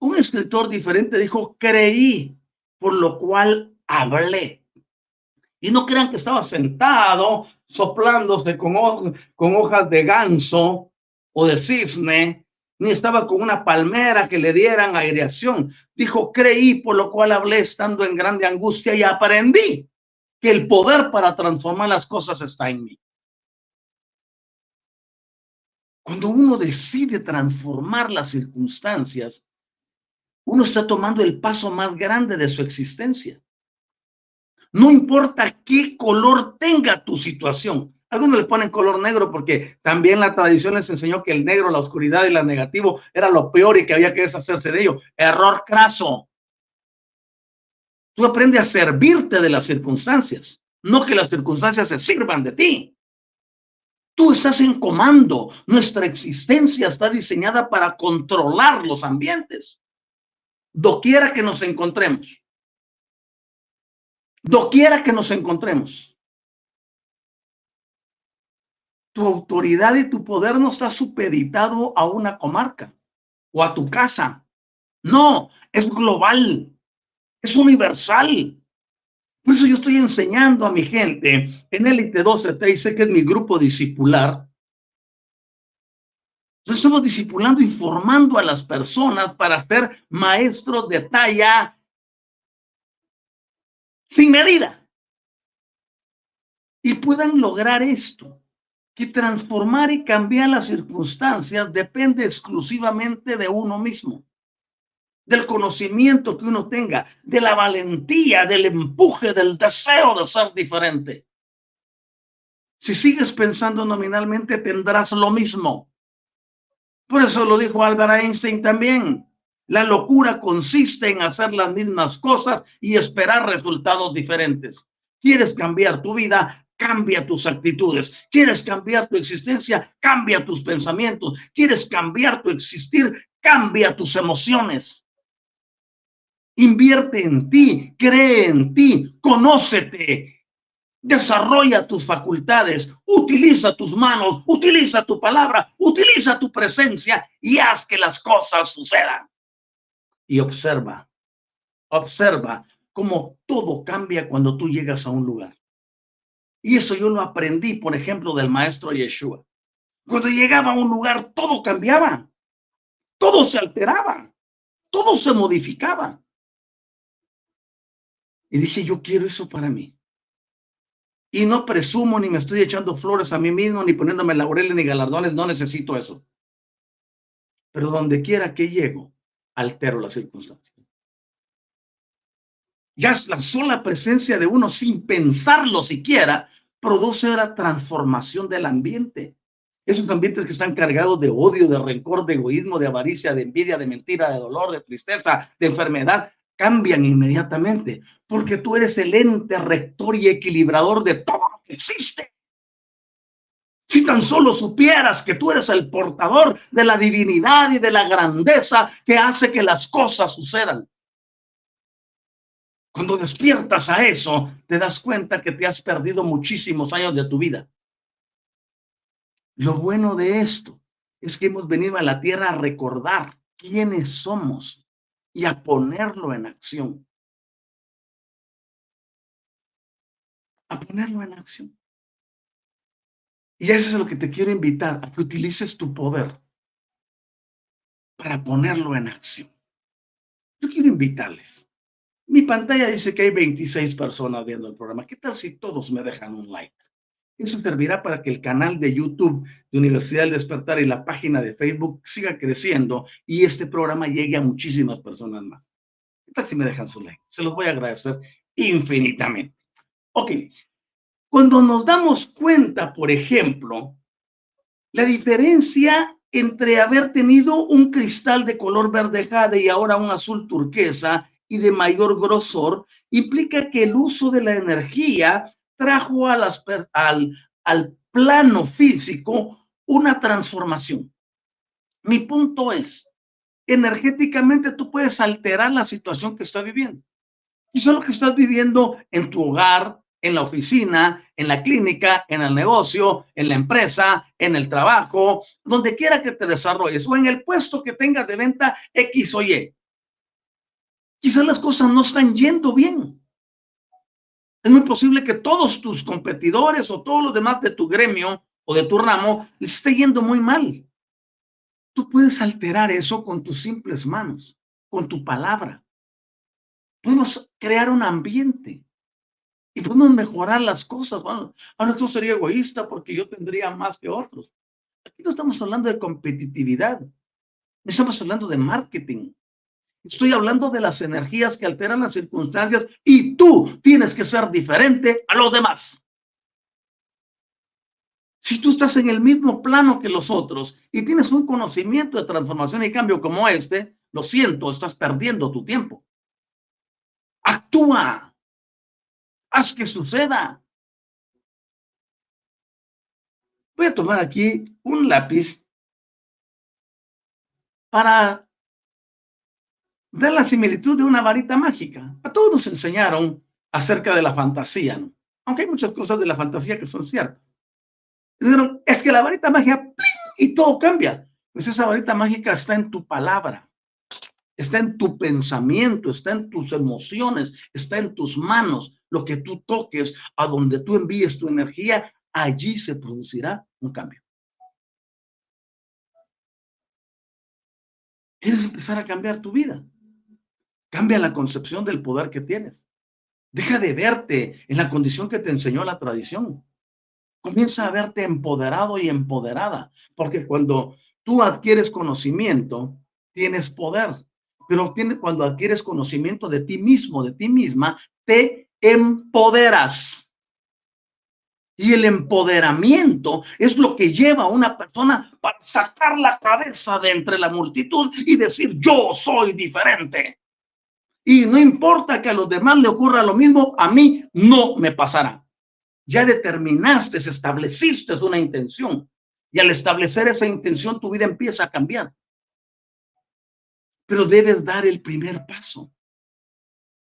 un 0.00 0.16
escritor 0.16 0.68
diferente 0.68 1.18
dijo, 1.18 1.56
creí, 1.58 2.36
por 2.78 2.92
lo 2.92 3.18
cual 3.18 3.74
hablé. 3.86 4.62
Y 5.60 5.70
no 5.70 5.86
crean 5.86 6.10
que 6.10 6.16
estaba 6.16 6.42
sentado 6.42 7.46
soplándose 7.66 8.56
con, 8.56 9.16
con 9.34 9.56
hojas 9.56 9.90
de 9.90 10.04
ganso 10.04 10.92
o 11.32 11.46
de 11.46 11.56
cisne, 11.56 12.44
ni 12.78 12.90
estaba 12.90 13.26
con 13.26 13.42
una 13.42 13.64
palmera 13.64 14.28
que 14.28 14.38
le 14.38 14.52
dieran 14.52 14.94
aireación. 14.94 15.72
Dijo, 15.94 16.30
creí, 16.30 16.82
por 16.82 16.94
lo 16.94 17.10
cual 17.10 17.32
hablé 17.32 17.60
estando 17.60 18.04
en 18.04 18.14
grande 18.14 18.46
angustia 18.46 18.94
y 18.94 19.02
aprendí 19.02 19.88
que 20.40 20.50
el 20.50 20.68
poder 20.68 21.10
para 21.10 21.34
transformar 21.34 21.88
las 21.88 22.06
cosas 22.06 22.40
está 22.40 22.70
en 22.70 22.84
mí. 22.84 22.98
Cuando 26.08 26.30
uno 26.30 26.56
decide 26.56 27.18
transformar 27.18 28.10
las 28.10 28.30
circunstancias, 28.30 29.44
uno 30.46 30.64
está 30.64 30.86
tomando 30.86 31.22
el 31.22 31.38
paso 31.38 31.70
más 31.70 31.94
grande 31.96 32.38
de 32.38 32.48
su 32.48 32.62
existencia. 32.62 33.38
No 34.72 34.90
importa 34.90 35.60
qué 35.62 35.98
color 35.98 36.56
tenga 36.56 37.04
tu 37.04 37.18
situación. 37.18 37.94
Algunos 38.08 38.38
le 38.38 38.46
ponen 38.46 38.70
color 38.70 38.98
negro 38.98 39.30
porque 39.30 39.78
también 39.82 40.18
la 40.18 40.34
tradición 40.34 40.76
les 40.76 40.88
enseñó 40.88 41.22
que 41.22 41.32
el 41.32 41.44
negro, 41.44 41.70
la 41.70 41.80
oscuridad 41.80 42.24
y 42.24 42.30
la 42.30 42.42
negativo 42.42 43.02
era 43.12 43.28
lo 43.28 43.52
peor 43.52 43.76
y 43.76 43.84
que 43.84 43.92
había 43.92 44.14
que 44.14 44.22
deshacerse 44.22 44.72
de 44.72 44.80
ello. 44.80 45.00
Error 45.14 45.62
craso. 45.66 46.30
Tú 48.14 48.24
aprendes 48.24 48.62
a 48.62 48.64
servirte 48.64 49.42
de 49.42 49.50
las 49.50 49.64
circunstancias, 49.64 50.58
no 50.82 51.04
que 51.04 51.14
las 51.14 51.28
circunstancias 51.28 51.86
se 51.88 51.98
sirvan 51.98 52.44
de 52.44 52.52
ti. 52.52 52.97
Tú 54.18 54.32
estás 54.32 54.60
en 54.60 54.80
comando. 54.80 55.54
Nuestra 55.64 56.04
existencia 56.04 56.88
está 56.88 57.08
diseñada 57.08 57.70
para 57.70 57.96
controlar 57.96 58.84
los 58.84 59.04
ambientes. 59.04 59.80
doquiera 60.72 61.32
que 61.32 61.40
nos 61.40 61.62
encontremos. 61.62 62.42
Doquiera 64.42 65.04
que 65.04 65.12
nos 65.12 65.30
encontremos. 65.30 66.18
Tu 69.12 69.24
autoridad 69.24 69.94
y 69.94 70.10
tu 70.10 70.24
poder 70.24 70.58
no 70.58 70.70
está 70.70 70.90
supeditado 70.90 71.96
a 71.96 72.08
una 72.08 72.38
comarca 72.38 72.92
o 73.52 73.62
a 73.62 73.72
tu 73.72 73.88
casa. 73.88 74.44
No, 75.04 75.48
es 75.70 75.88
global, 75.88 76.76
es 77.40 77.54
universal. 77.54 78.60
Por 79.48 79.54
eso 79.54 79.64
yo 79.64 79.76
estoy 79.76 79.96
enseñando 79.96 80.66
a 80.66 80.70
mi 80.70 80.82
gente 80.82 81.48
en 81.70 81.86
Elite 81.86 82.22
12T 82.22 82.70
y 82.70 82.76
sé 82.76 82.94
que 82.94 83.04
es 83.04 83.08
mi 83.08 83.22
grupo 83.22 83.58
discipular. 83.58 84.46
Entonces 86.60 86.84
estamos 86.84 87.02
discipulando 87.02 87.62
y 87.62 87.70
formando 87.70 88.36
a 88.36 88.42
las 88.42 88.62
personas 88.62 89.34
para 89.36 89.58
ser 89.58 90.04
maestros 90.10 90.86
de 90.90 91.00
talla 91.00 91.80
sin 94.10 94.32
medida. 94.32 94.86
Y 96.82 96.96
puedan 96.96 97.40
lograr 97.40 97.80
esto, 97.82 98.42
que 98.94 99.06
transformar 99.06 99.90
y 99.90 100.04
cambiar 100.04 100.50
las 100.50 100.66
circunstancias 100.66 101.72
depende 101.72 102.26
exclusivamente 102.26 103.38
de 103.38 103.48
uno 103.48 103.78
mismo 103.78 104.27
del 105.28 105.44
conocimiento 105.44 106.38
que 106.38 106.46
uno 106.46 106.68
tenga, 106.68 107.06
de 107.22 107.40
la 107.42 107.54
valentía, 107.54 108.46
del 108.46 108.64
empuje, 108.64 109.34
del 109.34 109.58
deseo 109.58 110.18
de 110.18 110.26
ser 110.26 110.54
diferente. 110.54 111.26
Si 112.78 112.94
sigues 112.94 113.30
pensando 113.32 113.84
nominalmente, 113.84 114.56
tendrás 114.56 115.12
lo 115.12 115.30
mismo. 115.30 115.92
Por 117.06 117.22
eso 117.22 117.44
lo 117.44 117.58
dijo 117.58 117.84
Albert 117.84 118.22
Einstein 118.22 118.62
también. 118.62 119.26
La 119.66 119.84
locura 119.84 120.40
consiste 120.40 121.10
en 121.10 121.20
hacer 121.20 121.52
las 121.52 121.74
mismas 121.74 122.16
cosas 122.16 122.62
y 122.80 122.96
esperar 122.96 123.46
resultados 123.46 124.14
diferentes. 124.14 124.88
¿Quieres 125.20 125.52
cambiar 125.52 126.00
tu 126.00 126.14
vida? 126.14 126.66
Cambia 126.78 127.26
tus 127.26 127.44
actitudes. 127.44 128.14
¿Quieres 128.30 128.62
cambiar 128.62 129.08
tu 129.08 129.16
existencia? 129.16 129.94
Cambia 130.00 130.42
tus 130.42 130.62
pensamientos. 130.62 131.38
¿Quieres 131.54 131.86
cambiar 131.86 132.42
tu 132.42 132.48
existir? 132.48 133.12
Cambia 133.40 133.94
tus 133.94 134.16
emociones. 134.16 135.04
Invierte 136.58 137.22
en 137.22 137.48
ti, 137.48 137.94
cree 137.96 138.48
en 138.48 138.74
ti, 138.74 139.16
conócete, 139.20 140.44
desarrolla 141.00 141.86
tus 141.86 142.04
facultades, 142.04 142.92
utiliza 143.06 143.76
tus 143.76 143.96
manos, 143.96 144.42
utiliza 144.44 145.04
tu 145.04 145.20
palabra, 145.20 145.72
utiliza 145.78 146.36
tu 146.36 146.50
presencia 146.50 147.24
y 147.40 147.58
haz 147.58 147.86
que 147.86 147.96
las 147.96 148.18
cosas 148.18 148.70
sucedan. 148.70 149.30
Y 150.26 150.40
observa, 150.40 151.08
observa 151.90 152.66
cómo 152.92 153.38
todo 153.46 153.84
cambia 153.84 154.28
cuando 154.28 154.56
tú 154.56 154.68
llegas 154.68 155.06
a 155.06 155.10
un 155.10 155.24
lugar. 155.24 155.56
Y 156.60 156.76
eso 156.78 156.96
yo 156.96 157.08
lo 157.08 157.20
aprendí, 157.20 157.74
por 157.74 157.94
ejemplo, 157.94 158.34
del 158.34 158.50
maestro 158.50 158.90
Yeshua. 158.90 159.44
Cuando 160.08 160.26
llegaba 160.26 160.72
a 160.72 160.76
un 160.76 160.88
lugar, 160.88 161.32
todo 161.34 161.62
cambiaba, 161.62 162.28
todo 163.16 163.46
se 163.46 163.58
alteraba, 163.58 164.34
todo 164.90 165.16
se 165.16 165.32
modificaba. 165.32 166.20
Y 168.50 168.58
dije, 168.58 168.84
yo 168.84 169.02
quiero 169.02 169.26
eso 169.26 169.48
para 169.48 169.68
mí. 169.68 169.98
Y 171.30 171.44
no 171.44 171.66
presumo 171.66 172.18
ni 172.18 172.30
me 172.30 172.38
estoy 172.38 172.60
echando 172.60 172.96
flores 172.96 173.32
a 173.32 173.38
mí 173.38 173.50
mismo, 173.50 173.84
ni 173.84 173.92
poniéndome 173.92 174.34
laureles 174.34 174.74
ni 174.74 174.84
galardones, 174.84 175.34
no 175.34 175.46
necesito 175.46 175.96
eso. 175.96 176.24
Pero 177.72 177.90
donde 177.90 178.22
quiera 178.22 178.54
que 178.54 178.70
llego, 178.70 179.12
altero 179.54 180.00
las 180.00 180.14
circunstancias. 180.14 180.74
Ya 182.96 183.14
la 183.28 183.38
sola 183.38 183.82
presencia 183.82 184.38
de 184.38 184.46
uno 184.46 184.68
sin 184.68 185.06
pensarlo 185.06 185.82
siquiera 185.82 186.48
produce 186.80 187.28
la 187.28 187.54
transformación 187.54 188.48
del 188.48 188.66
ambiente. 188.66 189.36
Esos 189.86 190.08
ambientes 190.10 190.44
que 190.44 190.52
están 190.52 190.74
cargados 190.74 191.20
de 191.20 191.30
odio, 191.30 191.68
de 191.68 191.78
rencor, 191.78 192.26
de 192.26 192.34
egoísmo, 192.34 192.78
de 192.78 192.88
avaricia, 192.88 193.34
de 193.34 193.42
envidia, 193.42 193.78
de 193.78 193.86
mentira, 193.86 194.32
de 194.32 194.40
dolor, 194.40 194.72
de 194.72 194.80
tristeza, 194.80 195.50
de 195.60 195.66
enfermedad, 195.66 196.32
cambian 196.58 197.04
inmediatamente, 197.04 198.02
porque 198.26 198.58
tú 198.58 198.74
eres 198.74 198.98
el 198.98 199.14
ente 199.14 199.56
rector 199.58 200.16
y 200.16 200.28
equilibrador 200.28 201.04
de 201.04 201.14
todo 201.14 201.38
lo 201.38 201.62
que 201.64 201.74
existe. 201.74 202.34
Si 203.88 204.04
tan 204.04 204.20
solo 204.20 204.52
supieras 204.52 205.22
que 205.22 205.36
tú 205.36 205.52
eres 205.52 205.68
el 205.68 205.88
portador 205.88 206.58
de 206.72 206.84
la 206.84 206.98
divinidad 206.98 207.70
y 207.70 207.78
de 207.78 207.90
la 207.92 208.06
grandeza 208.08 208.90
que 209.06 209.16
hace 209.16 209.50
que 209.52 209.62
las 209.62 209.86
cosas 209.86 210.34
sucedan. 210.34 210.86
Cuando 212.92 213.16
despiertas 213.16 213.88
a 213.88 214.04
eso, 214.04 214.50
te 214.66 214.78
das 214.78 214.98
cuenta 214.98 215.40
que 215.40 215.52
te 215.52 215.64
has 215.64 215.80
perdido 215.80 216.24
muchísimos 216.24 216.92
años 216.92 217.14
de 217.14 217.28
tu 217.28 217.38
vida. 217.38 217.68
Lo 219.54 219.74
bueno 219.74 220.16
de 220.16 220.40
esto 220.40 220.80
es 221.20 221.38
que 221.38 221.46
hemos 221.46 221.68
venido 221.68 221.96
a 221.96 222.02
la 222.02 222.20
tierra 222.20 222.50
a 222.50 222.56
recordar 222.56 223.38
quiénes 223.56 224.10
somos 224.10 224.87
y 225.38 225.44
a 225.44 225.62
ponerlo 225.62 226.34
en 226.34 226.46
acción. 226.46 227.06
A 230.68 230.80
ponerlo 230.80 231.22
en 231.22 231.32
acción. 231.32 231.78
Y 233.56 233.70
eso 233.70 233.90
es 233.90 233.94
lo 233.94 234.04
que 234.04 234.16
te 234.16 234.30
quiero 234.30 234.50
invitar, 234.50 234.98
a 235.00 235.12
que 235.12 235.20
utilices 235.20 235.76
tu 235.76 235.94
poder 235.94 236.40
para 238.16 238.42
ponerlo 238.42 238.96
en 238.96 239.06
acción. 239.06 239.48
Yo 240.60 240.68
quiero 240.68 240.88
invitarles. 240.88 241.70
Mi 242.26 242.42
pantalla 242.42 242.88
dice 242.88 243.14
que 243.14 243.22
hay 243.22 243.30
26 243.30 243.94
personas 243.94 244.44
viendo 244.44 244.66
el 244.66 244.74
programa. 244.74 245.06
¿Qué 245.06 245.14
tal 245.14 245.36
si 245.36 245.56
todos 245.56 245.92
me 245.92 246.02
dejan 246.02 246.34
un 246.34 246.50
like? 246.50 246.74
Eso 247.38 247.60
servirá 247.60 248.02
para 248.02 248.20
que 248.20 248.30
el 248.30 248.40
canal 248.40 248.80
de 248.80 248.92
YouTube 248.92 249.46
de 249.70 249.78
Universidad 249.78 250.22
del 250.22 250.32
Despertar 250.32 250.80
y 250.80 250.86
la 250.86 251.04
página 251.04 251.40
de 251.40 251.54
Facebook 251.54 252.02
siga 252.04 252.36
creciendo 252.36 253.06
y 253.24 253.44
este 253.44 253.66
programa 253.66 254.08
llegue 254.08 254.36
a 254.36 254.40
muchísimas 254.40 254.98
personas 254.98 255.44
más. 255.44 255.70
¿Qué 256.26 256.32
tal 256.32 256.46
si 256.46 256.56
me 256.56 256.64
dejan 256.64 256.88
su 256.88 257.00
like? 257.00 257.22
Se 257.28 257.44
los 257.44 257.54
voy 257.54 257.66
a 257.66 257.70
agradecer 257.70 258.18
infinitamente. 258.56 259.54
Ok. 260.12 260.32
Cuando 261.28 261.62
nos 261.62 261.86
damos 261.86 262.26
cuenta, 262.26 262.92
por 262.92 263.10
ejemplo, 263.10 263.94
la 264.92 265.04
diferencia 265.04 266.16
entre 266.32 266.80
haber 266.80 267.12
tenido 267.12 267.66
un 267.66 267.90
cristal 267.90 268.44
de 268.44 268.58
color 268.58 268.90
verde 268.90 269.28
jade 269.28 269.62
y 269.62 269.68
ahora 269.68 269.96
un 269.96 270.10
azul 270.10 270.48
turquesa 270.48 271.30
y 271.46 271.58
de 271.58 271.70
mayor 271.70 272.20
grosor, 272.20 272.84
implica 273.10 273.70
que 273.70 273.84
el 273.84 273.94
uso 273.94 274.30
de 274.30 274.42
la 274.42 274.56
energía 274.56 275.54
trajo 275.78 276.26
a 276.26 276.36
las, 276.36 276.62
al, 276.92 277.32
al 277.64 277.96
plano 278.10 278.66
físico 278.66 279.66
una 279.86 280.20
transformación. 280.20 281.12
Mi 282.02 282.20
punto 282.20 282.72
es, 282.72 283.10
energéticamente 283.66 284.72
tú 284.72 284.90
puedes 284.90 285.20
alterar 285.20 285.72
la 285.72 285.84
situación 285.84 286.36
que 286.36 286.42
estás 286.44 286.64
viviendo. 286.64 287.02
Es 287.72 287.86
lo 287.86 288.00
que 288.00 288.12
estás 288.12 288.34
viviendo 288.34 288.98
en 289.10 289.30
tu 289.30 289.42
hogar, 289.44 290.00
en 290.20 290.34
la 290.34 290.42
oficina, 290.42 291.24
en 291.36 291.48
la 291.48 291.62
clínica, 291.62 292.24
en 292.28 292.42
el 292.42 292.54
negocio, 292.54 293.26
en 293.34 293.48
la 293.48 293.54
empresa, 293.54 294.26
en 294.38 294.56
el 294.56 294.68
trabajo, 294.68 295.44
donde 295.64 295.94
quiera 295.94 296.22
que 296.22 296.32
te 296.32 296.46
desarrolles 296.46 297.06
o 297.06 297.16
en 297.16 297.26
el 297.26 297.44
puesto 297.44 297.82
que 297.82 297.92
tengas 297.92 298.26
de 298.26 298.36
venta 298.36 298.76
X 298.92 299.34
o 299.34 299.42
Y. 299.42 299.74
Quizás 301.20 301.46
las 301.46 301.58
cosas 301.58 301.90
no 301.90 302.02
están 302.02 302.34
yendo 302.34 302.72
bien. 302.74 303.17
Es 304.62 304.70
muy 304.70 304.82
posible 304.82 305.24
que 305.24 305.34
todos 305.34 305.80
tus 305.80 306.02
competidores 306.02 306.90
o 306.90 307.02
todos 307.02 307.24
los 307.24 307.34
demás 307.34 307.60
de 307.60 307.70
tu 307.70 307.88
gremio 307.88 308.44
o 308.64 308.74
de 308.74 308.84
tu 308.84 308.98
ramo 308.98 309.48
les 309.58 309.74
esté 309.74 309.94
yendo 309.94 310.20
muy 310.20 310.40
mal. 310.40 310.84
Tú 311.94 312.08
puedes 312.08 312.40
alterar 312.40 312.90
eso 312.90 313.24
con 313.24 313.42
tus 313.42 313.62
simples 313.62 314.04
manos, 314.06 314.58
con 314.88 315.08
tu 315.08 315.24
palabra. 315.24 315.84
Podemos 317.02 317.50
crear 317.58 317.88
un 317.90 318.02
ambiente 318.02 318.84
y 319.74 319.80
podemos 319.80 320.10
mejorar 320.10 320.60
las 320.60 320.84
cosas. 320.84 321.22
Bueno, 321.22 321.54
ahora 321.76 321.96
tú 321.96 322.08
sería 322.08 322.32
egoísta 322.32 322.88
porque 322.88 323.14
yo 323.14 323.28
tendría 323.28 323.70
más 323.70 323.98
que 323.98 324.08
otros. 324.08 324.50
Aquí 325.04 325.22
no 325.22 325.30
estamos 325.30 325.60
hablando 325.62 325.88
de 325.88 325.98
competitividad, 325.98 327.00
estamos 327.84 328.20
hablando 328.20 328.48
de 328.48 328.58
marketing. 328.58 329.32
Estoy 330.12 330.32
hablando 330.32 330.70
de 330.70 330.80
las 330.80 331.02
energías 331.02 331.58
que 331.58 331.66
alteran 331.66 332.00
las 332.00 332.14
circunstancias 332.14 332.86
y 333.04 333.36
tú 333.36 333.78
tienes 333.82 334.14
que 334.14 334.24
ser 334.24 334.50
diferente 334.50 335.22
a 335.28 335.34
los 335.36 335.52
demás. 335.52 336.02
Si 338.40 338.58
tú 338.58 338.70
estás 338.70 338.96
en 338.96 339.10
el 339.10 339.20
mismo 339.20 339.60
plano 339.60 340.00
que 340.00 340.08
los 340.08 340.30
otros 340.30 340.78
y 340.90 341.04
tienes 341.04 341.30
un 341.30 341.44
conocimiento 341.44 342.16
de 342.16 342.24
transformación 342.24 342.84
y 342.84 342.90
cambio 342.90 343.20
como 343.20 343.46
este, 343.48 343.98
lo 344.12 344.22
siento, 344.22 344.70
estás 344.70 344.94
perdiendo 344.94 345.52
tu 345.52 345.62
tiempo. 345.62 346.02
Actúa. 347.42 348.34
Haz 349.50 349.74
que 349.74 349.84
suceda. 349.84 350.64
Voy 353.76 353.86
a 353.86 353.94
tomar 353.94 354.20
aquí 354.20 354.74
un 354.82 355.06
lápiz 355.06 355.62
para 357.90 358.47
da 360.10 360.30
la 360.30 360.44
similitud 360.44 360.96
de 360.96 361.04
una 361.04 361.22
varita 361.22 361.56
mágica. 361.56 362.14
A 362.22 362.32
todos 362.32 362.52
nos 362.52 362.66
enseñaron 362.66 363.42
acerca 363.72 364.14
de 364.14 364.22
la 364.22 364.34
fantasía, 364.34 364.98
¿no? 364.98 365.12
aunque 365.44 365.62
hay 365.62 365.68
muchas 365.68 365.92
cosas 365.92 366.18
de 366.18 366.26
la 366.26 366.36
fantasía 366.36 366.78
que 366.78 366.86
son 366.86 367.02
ciertas. 367.02 367.42
Dijeron, 368.38 368.82
es 368.84 369.02
que 369.02 369.10
la 369.10 369.22
varita 369.22 369.50
mágica, 369.50 369.92
y 370.36 370.54
todo 370.54 370.78
cambia. 370.78 371.28
Pues 371.52 371.66
esa 371.66 371.86
varita 371.86 372.14
mágica 372.14 372.52
está 372.52 372.74
en 372.74 372.90
tu 372.90 373.06
palabra, 373.06 373.68
está 374.56 374.78
en 374.78 374.98
tu 374.98 375.16
pensamiento, 375.16 376.10
está 376.10 376.32
en 376.32 376.50
tus 376.50 376.72
emociones, 376.72 377.52
está 377.72 377.98
en 377.98 378.14
tus 378.14 378.36
manos. 378.36 378.92
Lo 379.10 379.24
que 379.24 379.38
tú 379.38 379.64
toques, 379.66 380.14
a 380.36 380.46
donde 380.46 380.80
tú 380.80 380.96
envíes 380.96 381.38
tu 381.38 381.48
energía, 381.48 382.12
allí 382.32 382.76
se 382.76 382.96
producirá 382.96 383.66
un 383.80 383.92
cambio. 383.92 384.22
Quieres 388.40 388.64
empezar 388.64 388.98
a 388.98 389.04
cambiar 389.04 389.40
tu 389.40 389.50
vida. 389.50 389.82
Cambia 390.90 391.18
la 391.18 391.32
concepción 391.32 391.84
del 391.84 392.02
poder 392.02 392.30
que 392.30 392.40
tienes. 392.40 392.82
Deja 393.52 393.78
de 393.78 393.92
verte 393.92 394.64
en 394.68 394.76
la 394.76 394.90
condición 394.90 395.28
que 395.28 395.38
te 395.38 395.50
enseñó 395.50 395.84
la 395.84 395.98
tradición. 395.98 396.64
Comienza 397.40 397.86
a 397.86 397.90
verte 397.90 398.24
empoderado 398.24 398.98
y 398.98 399.08
empoderada, 399.08 399.90
porque 400.14 400.46
cuando 400.46 400.96
tú 401.22 401.42
adquieres 401.42 401.90
conocimiento, 401.90 402.96
tienes 403.32 403.70
poder. 403.70 404.14
Pero 404.68 404.94
cuando 405.20 405.44
adquieres 405.44 405.82
conocimiento 405.82 406.48
de 406.48 406.60
ti 406.60 406.78
mismo, 406.78 407.22
de 407.22 407.32
ti 407.32 407.48
misma, 407.48 407.98
te 408.24 408.68
empoderas. 408.80 410.30
Y 411.76 411.94
el 411.94 412.04
empoderamiento 412.04 413.44
es 413.58 413.78
lo 413.78 413.94
que 413.94 414.12
lleva 414.12 414.42
a 414.42 414.48
una 414.48 414.76
persona 414.76 415.30
para 415.40 415.56
sacar 415.60 416.18
la 416.18 416.38
cabeza 416.38 416.98
de 416.98 417.12
entre 417.12 417.38
la 417.38 417.48
multitud 417.48 418.12
y 418.26 418.36
decir, 418.36 418.74
yo 418.78 419.14
soy 419.14 419.52
diferente. 419.52 420.40
Y 421.30 421.44
no 421.44 421.58
importa 421.58 422.22
que 422.22 422.30
a 422.30 422.32
los 422.32 422.48
demás 422.48 422.78
le 422.78 422.88
ocurra 422.88 423.22
lo 423.22 423.34
mismo, 423.34 423.74
a 423.76 423.92
mí 423.92 424.24
no 424.32 424.76
me 424.76 424.92
pasará. 424.92 425.44
Ya 426.06 426.24
determinaste, 426.24 427.18
estableciste 427.18 428.14
una 428.14 428.38
intención. 428.38 429.06
Y 429.52 429.60
al 429.60 429.70
establecer 429.70 430.26
esa 430.28 430.46
intención, 430.46 430.98
tu 430.98 431.10
vida 431.10 431.26
empieza 431.26 431.64
a 431.64 431.70
cambiar. 431.70 432.14
Pero 434.06 434.24
debes 434.24 434.64
dar 434.64 434.86
el 434.86 435.02
primer 435.02 435.44
paso. 435.44 435.92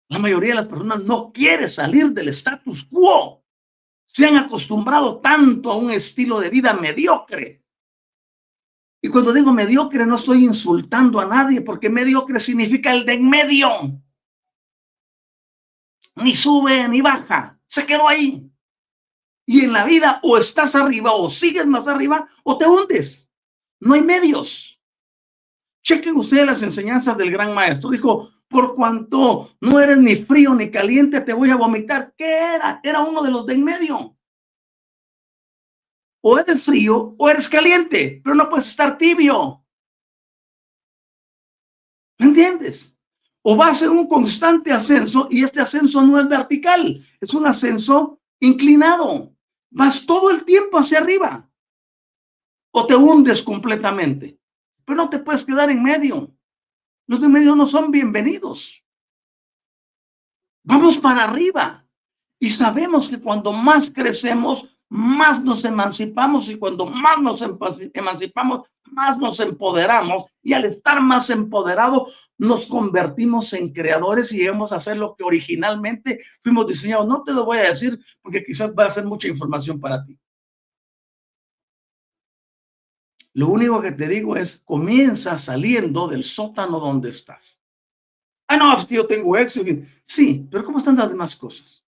La 0.10 0.20
mayoría 0.20 0.50
de 0.50 0.56
las 0.56 0.68
personas 0.68 1.06
no 1.06 1.32
quiere 1.32 1.70
salir 1.70 2.08
del 2.08 2.28
status 2.28 2.84
quo 2.84 3.46
se 4.08 4.26
han 4.26 4.36
acostumbrado 4.36 5.22
tanto 5.22 5.72
a 5.72 5.78
un 5.78 5.90
estilo 5.90 6.42
de 6.42 6.50
vida 6.50 6.74
mediocre. 6.74 7.61
Y 9.02 9.10
cuando 9.10 9.34
digo 9.34 9.52
mediocre 9.52 10.06
no 10.06 10.16
estoy 10.16 10.46
insultando 10.46 11.20
a 11.20 11.26
nadie 11.26 11.62
porque 11.62 11.90
mediocre 11.90 12.40
significa 12.40 12.94
el 12.94 13.06
de 13.06 13.14
en 13.14 13.30
medio. 13.30 13.70
Ni 16.16 16.36
sube 16.36 16.88
ni 16.88 17.02
baja, 17.02 17.60
se 17.66 17.86
quedó 17.86 18.08
ahí. 18.08 18.48
Y 19.48 19.66
en 19.66 19.74
la 19.74 19.86
vida 19.86 20.20
o 20.22 20.38
estás 20.38 20.76
arriba 20.76 21.14
o 21.14 21.30
sigues 21.30 21.66
más 21.66 21.88
arriba 21.88 22.30
o 22.44 22.58
te 22.58 22.68
hundes. 22.68 23.30
No 23.80 23.96
hay 23.96 24.02
medios. 24.02 24.80
Chequen 25.84 26.16
ustedes 26.16 26.46
las 26.46 26.62
enseñanzas 26.62 27.18
del 27.18 27.32
gran 27.32 27.56
maestro. 27.56 27.90
Dijo, 27.90 28.30
por 28.48 28.76
cuanto 28.76 29.50
no 29.62 29.80
eres 29.80 29.98
ni 29.98 30.18
frío 30.18 30.54
ni 30.54 30.70
caliente, 30.70 31.22
te 31.22 31.34
voy 31.34 31.50
a 31.50 31.56
vomitar. 31.56 32.14
¿Qué 32.16 32.38
era? 32.56 32.80
Era 32.84 33.02
uno 33.02 33.24
de 33.24 33.32
los 33.32 33.46
de 33.48 33.54
en 33.56 33.64
medio. 33.64 34.16
O 36.22 36.38
eres 36.38 36.64
frío 36.64 37.16
o 37.18 37.30
eres 37.30 37.50
caliente, 37.50 38.22
pero 38.24 38.36
no 38.36 38.50
puedes 38.50 38.68
estar 38.68 38.98
tibio. 38.98 39.64
¿Me 42.20 42.28
entiendes? 42.28 42.96
O 43.42 43.58
va 43.58 43.70
a 43.70 43.76
ser 43.76 43.90
un 43.90 44.08
constante 44.08 44.72
ascenso 44.72 45.28
y 45.32 45.44
este 45.44 45.60
ascenso 45.60 46.04
no 46.04 46.20
es 46.20 46.30
vertical, 46.30 47.04
es 47.20 47.34
un 47.34 47.48
ascenso 47.48 48.22
inclinado. 48.40 49.36
Vas 49.72 50.06
todo 50.06 50.30
el 50.30 50.46
tiempo 50.46 50.78
hacia 50.78 51.00
arriba. 51.00 51.50
O 52.72 52.86
te 52.86 52.96
hundes 52.96 53.42
completamente, 53.42 54.40
pero 54.86 54.98
no 54.98 55.10
te 55.10 55.20
puedes 55.20 55.44
quedar 55.44 55.72
en 55.72 55.82
medio. 55.82 56.32
Los 57.08 57.20
de 57.20 57.28
medio 57.28 57.56
no 57.56 57.68
son 57.68 57.90
bienvenidos. 57.90 58.84
Vamos 60.64 61.00
para 61.00 61.24
arriba. 61.24 61.86
Y 62.40 62.52
sabemos 62.52 63.10
que 63.10 63.20
cuando 63.20 63.52
más 63.52 63.90
crecemos, 63.90 64.68
más 64.92 65.42
nos 65.42 65.64
emancipamos 65.64 66.50
y 66.50 66.58
cuando 66.58 66.86
más 66.86 67.18
nos 67.22 67.42
emancipamos, 67.94 68.68
más 68.92 69.18
nos 69.18 69.40
empoderamos 69.40 70.26
y 70.44 70.52
al 70.52 70.66
estar 70.66 71.02
más 71.02 71.30
empoderados 71.30 72.30
nos 72.38 72.66
convertimos 72.66 73.54
en 73.54 73.72
creadores 73.72 74.34
y 74.34 74.40
llegamos 74.40 74.74
a 74.74 74.76
hacer 74.76 74.98
lo 74.98 75.16
que 75.16 75.24
originalmente 75.24 76.20
fuimos 76.42 76.68
diseñados. 76.68 77.08
No 77.08 77.24
te 77.24 77.32
lo 77.32 77.46
voy 77.46 77.60
a 77.60 77.70
decir 77.70 78.04
porque 78.22 78.44
quizás 78.44 78.74
va 78.78 78.88
a 78.88 78.92
ser 78.92 79.06
mucha 79.06 79.30
información 79.30 79.80
para 79.80 80.06
ti. 80.06 80.20
Lo 83.34 83.48
único 83.48 83.80
que 83.80 83.94
te 83.94 84.10
digo 84.10 84.36
es, 84.36 84.60
comienza 84.66 85.38
saliendo 85.38 86.10
del 86.10 86.26
sótano 86.26 86.82
donde 86.82 87.12
estás. 87.12 87.62
Ah, 88.46 88.58
no, 88.58 88.78
es 88.78 88.86
que 88.86 88.96
yo 88.96 89.08
tengo 89.08 89.38
éxito. 89.38 89.88
Sí, 90.04 90.46
pero 90.52 90.66
¿cómo 90.66 90.80
están 90.80 90.98
las 90.98 91.08
demás 91.08 91.34
cosas? 91.38 91.88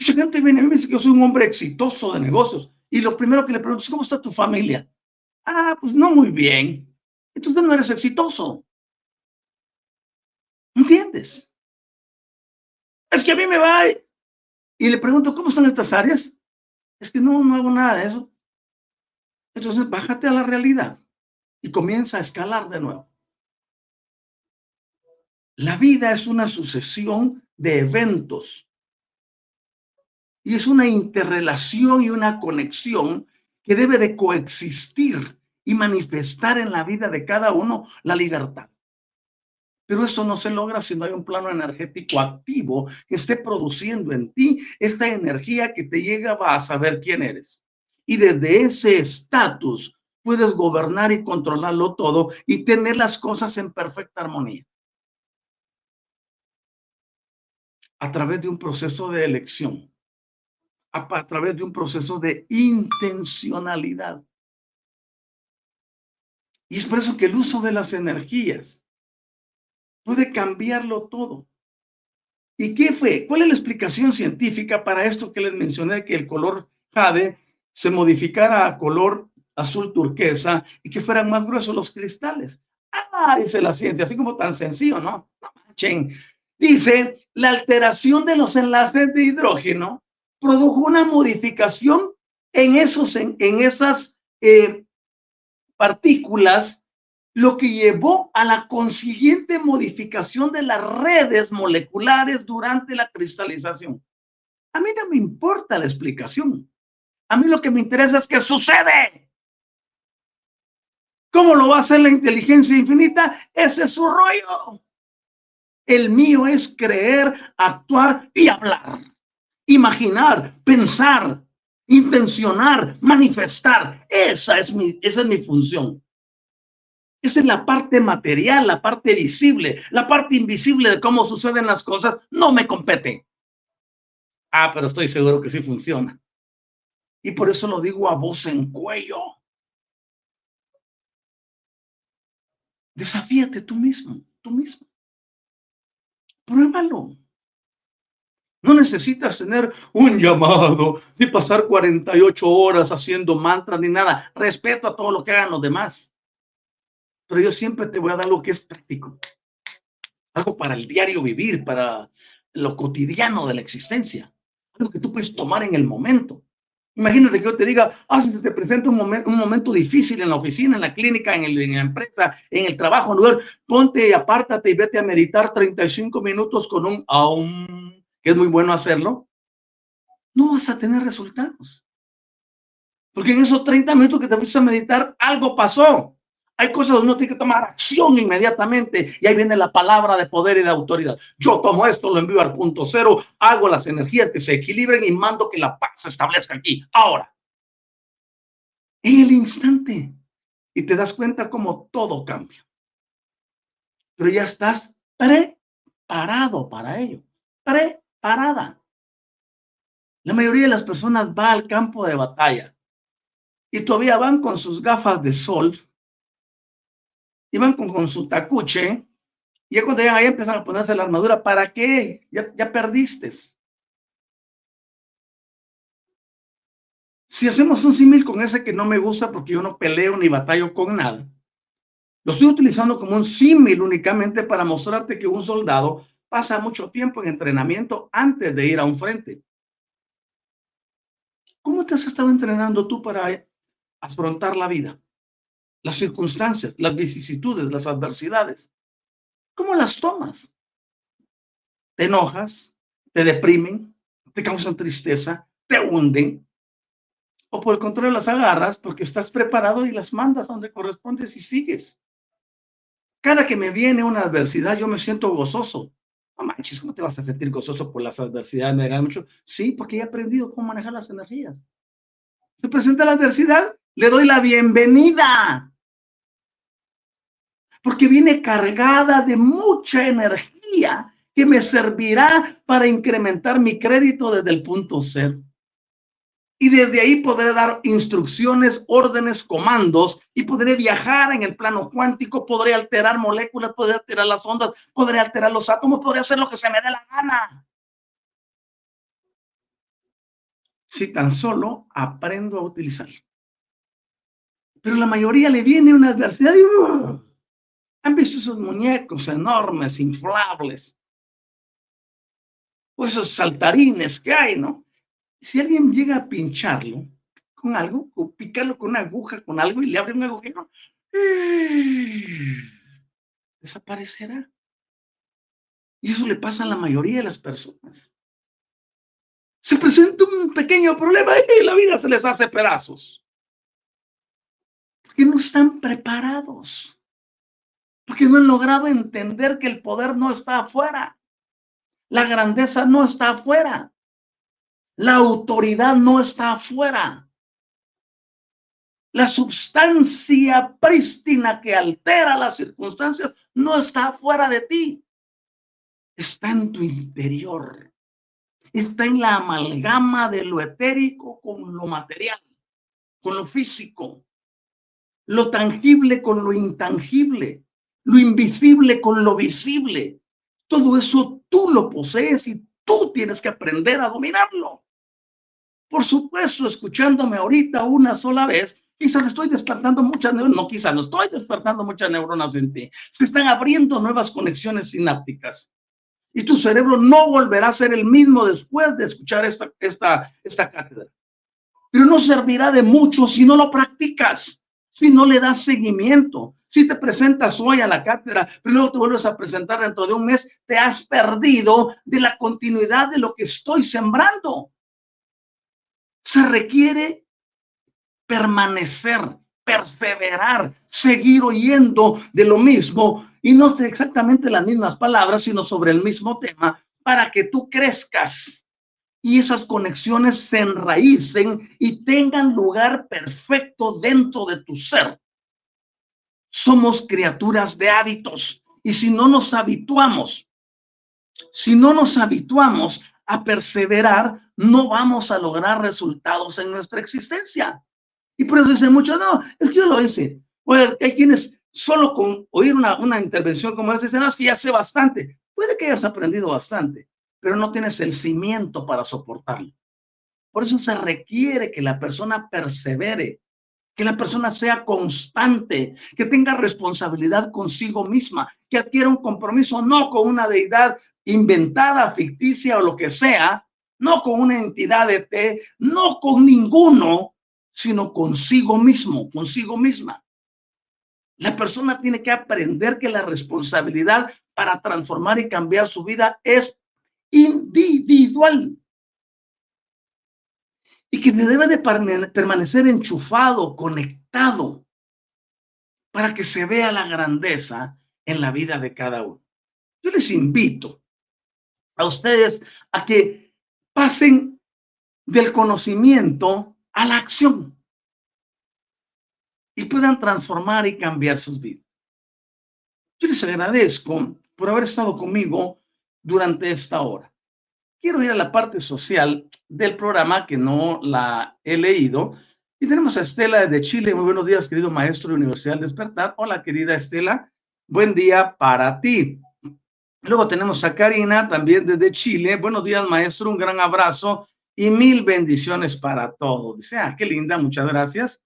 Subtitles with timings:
[0.00, 2.70] Mucha gente viene y me dice que yo soy un hombre exitoso de negocios.
[2.88, 4.90] Y lo primero que le pregunto es, ¿cómo está tu familia?
[5.44, 6.96] Ah, pues no muy bien.
[7.34, 8.64] Entonces no eres exitoso.
[10.74, 11.52] ¿Entiendes?
[13.10, 16.32] Es que a mí me va y le pregunto, ¿cómo están estas áreas?
[16.98, 18.32] Es que no, no hago nada de eso.
[19.54, 20.98] Entonces, bájate a la realidad
[21.60, 23.10] y comienza a escalar de nuevo.
[25.56, 28.69] La vida es una sucesión de eventos
[30.42, 33.26] y es una interrelación y una conexión
[33.62, 38.68] que debe de coexistir y manifestar en la vida de cada uno la libertad.
[39.86, 44.12] Pero eso no se logra si no hay un plano energético activo que esté produciendo
[44.12, 47.62] en ti esta energía que te llega a saber quién eres
[48.06, 54.22] y desde ese estatus puedes gobernar y controlarlo todo y tener las cosas en perfecta
[54.22, 54.66] armonía.
[58.00, 59.89] A través de un proceso de elección,
[60.92, 64.22] a, través de un proceso de intencionalidad.
[66.68, 68.82] Y es por eso que el uso de las energías
[70.04, 71.46] puede cambiarlo todo.
[72.56, 73.26] ¿Y qué fue?
[73.26, 77.38] ¿Cuál es la explicación científica para esto que les mencioné, que el color jade
[77.72, 79.30] se modificara a color
[79.60, 82.60] azul turquesa y que fueran más gruesos los cristales.
[82.92, 85.30] Ah, dice la ciencia, así como tan sencillo, ¿no?
[85.40, 85.50] No.
[86.58, 90.02] Dice, la alteración de los enlaces de hidrógeno
[90.40, 92.12] produjo una modificación
[92.52, 94.84] en, esos, en, esas eh,
[95.76, 96.82] partículas,
[97.34, 104.02] lo que llevó a la consiguiente modificación de las redes moleculares durante la cristalización.
[104.72, 106.68] A mí no me importa la explicación.
[107.28, 109.30] A mí lo que me interesa es qué sucede.
[111.32, 113.48] ¿Cómo lo va a hacer la inteligencia infinita?
[113.54, 114.82] Ese es su rollo.
[115.86, 119.09] El mío es creer, actuar y hablar.
[119.70, 121.44] Imaginar, pensar,
[121.86, 124.04] intencionar, manifestar.
[124.10, 126.02] Esa es mi, esa es mi función.
[127.22, 131.84] Esa es la parte material, la parte visible, la parte invisible de cómo suceden las
[131.84, 133.28] cosas, no me compete.
[134.50, 136.20] Ah, pero estoy seguro que sí funciona.
[137.22, 139.20] Y por eso lo digo a voz en cuello.
[142.96, 144.84] Desafíate tú mismo, tú mismo.
[146.44, 147.19] Pruébalo.
[148.62, 154.30] No necesitas tener un llamado ni pasar 48 horas haciendo mantras ni nada.
[154.34, 156.12] Respeto a todo lo que hagan los demás.
[157.26, 159.18] Pero yo siempre te voy a dar lo que es práctico.
[160.34, 162.10] Algo para el diario vivir, para
[162.52, 164.32] lo cotidiano de la existencia.
[164.78, 166.42] Algo que tú puedes tomar en el momento.
[166.96, 170.28] Imagínate que yo te diga, ah, si te presenta un, momento, un momento difícil en
[170.28, 173.38] la oficina, en la clínica, en, el, en la empresa, en el trabajo, en lugar,
[173.64, 177.79] ponte y apártate y vete a meditar 35 minutos con un aum,
[178.22, 179.28] que es muy bueno hacerlo.
[180.34, 181.84] No vas a tener resultados.
[183.12, 186.16] Porque en esos 30 minutos que te fuiste a meditar, algo pasó.
[186.56, 190.26] Hay cosas donde uno tiene que tomar acción inmediatamente y ahí viene la palabra de
[190.26, 191.18] poder y de autoridad.
[191.38, 195.10] Yo tomo esto, lo envío al punto cero, hago las energías que se equilibren y
[195.10, 197.34] mando que la paz se establezca aquí, ahora.
[199.02, 200.12] En el instante.
[200.74, 202.64] Y te das cuenta cómo todo cambia.
[204.16, 207.22] Pero ya estás preparado para ello.
[208.20, 208.78] Preparada.
[210.24, 212.76] La mayoría de las personas va al campo de batalla
[213.70, 215.78] y todavía van con sus gafas de sol
[217.52, 219.04] iban con, con su tacuche,
[219.68, 222.28] y ya cuando llegan ahí empiezan a ponerse la armadura, ¿para qué?
[222.30, 223.32] Ya, ya perdiste.
[227.28, 230.28] Si hacemos un símil con ese que no me gusta porque yo no peleo ni
[230.28, 231.26] batallo con nada,
[232.24, 237.22] lo estoy utilizando como un símil únicamente para mostrarte que un soldado pasa mucho tiempo
[237.22, 239.42] en entrenamiento antes de ir a un frente.
[241.60, 243.46] ¿Cómo te has estado entrenando tú para
[244.00, 244.98] afrontar la vida?
[245.82, 248.72] las circunstancias, las vicisitudes, las adversidades.
[249.54, 250.50] ¿Cómo las tomas?
[251.96, 252.74] ¿Te enojas?
[253.12, 253.94] ¿Te deprimen?
[254.32, 255.48] ¿Te causan tristeza?
[255.66, 256.46] ¿Te hunden?
[257.50, 261.40] O por el contrario las agarras porque estás preparado y las mandas donde correspondes y
[261.40, 261.98] sigues.
[263.22, 265.92] Cada que me viene una adversidad, yo me siento gozoso.
[266.40, 268.74] No manches, ¿cómo te vas a sentir gozoso por las adversidades?
[268.74, 269.26] Me mucho.
[269.44, 271.54] Sí, porque he aprendido cómo manejar las energías.
[272.62, 275.70] Se presenta la adversidad, le doy la bienvenida
[277.82, 284.62] porque viene cargada de mucha energía que me servirá para incrementar mi crédito desde el
[284.62, 285.42] punto cero.
[286.62, 292.44] Y desde ahí podré dar instrucciones, órdenes, comandos y podré viajar en el plano cuántico,
[292.44, 296.58] podré alterar moléculas, podré alterar las ondas, podré alterar los átomos, podré hacer lo que
[296.58, 297.66] se me dé la gana.
[300.86, 303.18] Si tan solo aprendo a utilizarlo.
[304.82, 307.24] Pero la mayoría le viene una adversidad y uh,
[308.02, 310.94] ¿Han visto esos muñecos enormes, inflables?
[312.96, 314.84] O esos saltarines que hay, ¿no?
[315.40, 317.06] Si alguien llega a pincharlo
[317.54, 320.70] con algo, o picarlo con una aguja, con algo, y le abre un agujero,
[323.60, 324.50] desaparecerá.
[326.00, 328.12] Y eso le pasa a la mayoría de las personas.
[329.62, 333.22] Se presenta un pequeño problema y la vida se les hace pedazos.
[335.02, 337.00] Porque no están preparados
[338.10, 341.16] porque no han logrado entender que el poder no está afuera.
[342.08, 343.92] La grandeza no está afuera.
[345.00, 347.26] La autoridad no está afuera.
[349.12, 355.04] La sustancia prístina que altera las circunstancias no está afuera de ti.
[356.14, 357.90] Está en tu interior.
[358.74, 362.40] Está en la amalgama de lo etérico con lo material,
[363.22, 364.22] con lo físico,
[365.26, 367.64] lo tangible con lo intangible
[368.04, 370.20] lo invisible con lo visible.
[370.66, 374.84] Todo eso tú lo posees y tú tienes que aprender a dominarlo.
[375.90, 381.00] Por supuesto, escuchándome ahorita una sola vez, quizás estoy despertando muchas neuronas, no, quizás no
[381.00, 382.88] estoy despertando muchas neuronas en ti.
[383.10, 385.68] Se están abriendo nuevas conexiones sinápticas.
[386.32, 390.70] Y tu cerebro no volverá a ser el mismo después de escuchar esta, esta, esta
[390.70, 391.06] cátedra.
[391.90, 396.86] Pero no servirá de mucho si no lo practicas, si no le das seguimiento, si
[396.86, 400.24] te presentas hoy a la cátedra, pero luego te vuelves a presentar dentro de un
[400.24, 404.70] mes, te has perdido de la continuidad de lo que estoy sembrando.
[406.30, 407.26] Se requiere
[408.24, 415.90] permanecer, perseverar, seguir oyendo de lo mismo y no exactamente las mismas palabras, sino sobre
[415.90, 418.64] el mismo tema para que tú crezcas
[419.20, 425.20] y esas conexiones se enraícen y tengan lugar perfecto dentro de tu ser.
[426.52, 428.62] somos criaturas de hábitos.
[428.84, 430.46] Y si no nos habituamos,
[431.50, 437.82] si no nos habituamos a perseverar, no vamos a lograr resultados en nuestra existencia.
[438.36, 440.38] Y por eso dicen muchos, no, es que yo lo hice.
[441.00, 444.56] Hay quienes solo con oír una, una intervención como esta dicen, no, es que ya
[444.56, 445.38] sé bastante.
[445.54, 447.08] Puede que hayas aprendido bastante,
[447.40, 449.72] pero no tienes el cimiento para soportarlo.
[450.52, 453.40] Por eso se requiere que la persona persevere,
[453.94, 460.10] que la persona sea constante, que tenga responsabilidad consigo misma, que adquiera un compromiso no
[460.10, 463.64] con una deidad inventada, ficticia o lo que sea,
[464.00, 467.34] no con una entidad de té, no con ninguno,
[467.72, 470.24] sino consigo mismo, consigo misma.
[471.36, 476.76] La persona tiene que aprender que la responsabilidad para transformar y cambiar su vida es
[477.30, 478.76] individual
[481.10, 484.84] y que debe de permanecer enchufado, conectado,
[486.12, 489.42] para que se vea la grandeza en la vida de cada uno.
[490.02, 491.02] Yo les invito
[491.96, 493.39] a ustedes a que
[494.00, 494.60] pasen
[495.26, 497.76] del conocimiento a la acción
[499.76, 501.84] y puedan transformar y cambiar sus vidas.
[503.18, 505.82] Yo les agradezco por haber estado conmigo
[506.22, 507.30] durante esta hora
[508.00, 512.36] quiero ir a la parte social del programa que no la he leído.
[512.80, 514.14] Y tenemos a Estela de Chile.
[514.14, 516.34] Muy buenos días, querido maestro de Universidad Despertar.
[516.38, 517.52] Hola, querida Estela.
[517.86, 519.40] Buen día para ti.
[520.22, 522.56] Luego tenemos a Karina, también desde Chile.
[522.56, 523.50] Buenos días, maestro.
[523.50, 524.46] Un gran abrazo
[524.76, 526.76] y mil bendiciones para todos.
[526.78, 528.42] Dice, ah, qué linda, muchas gracias.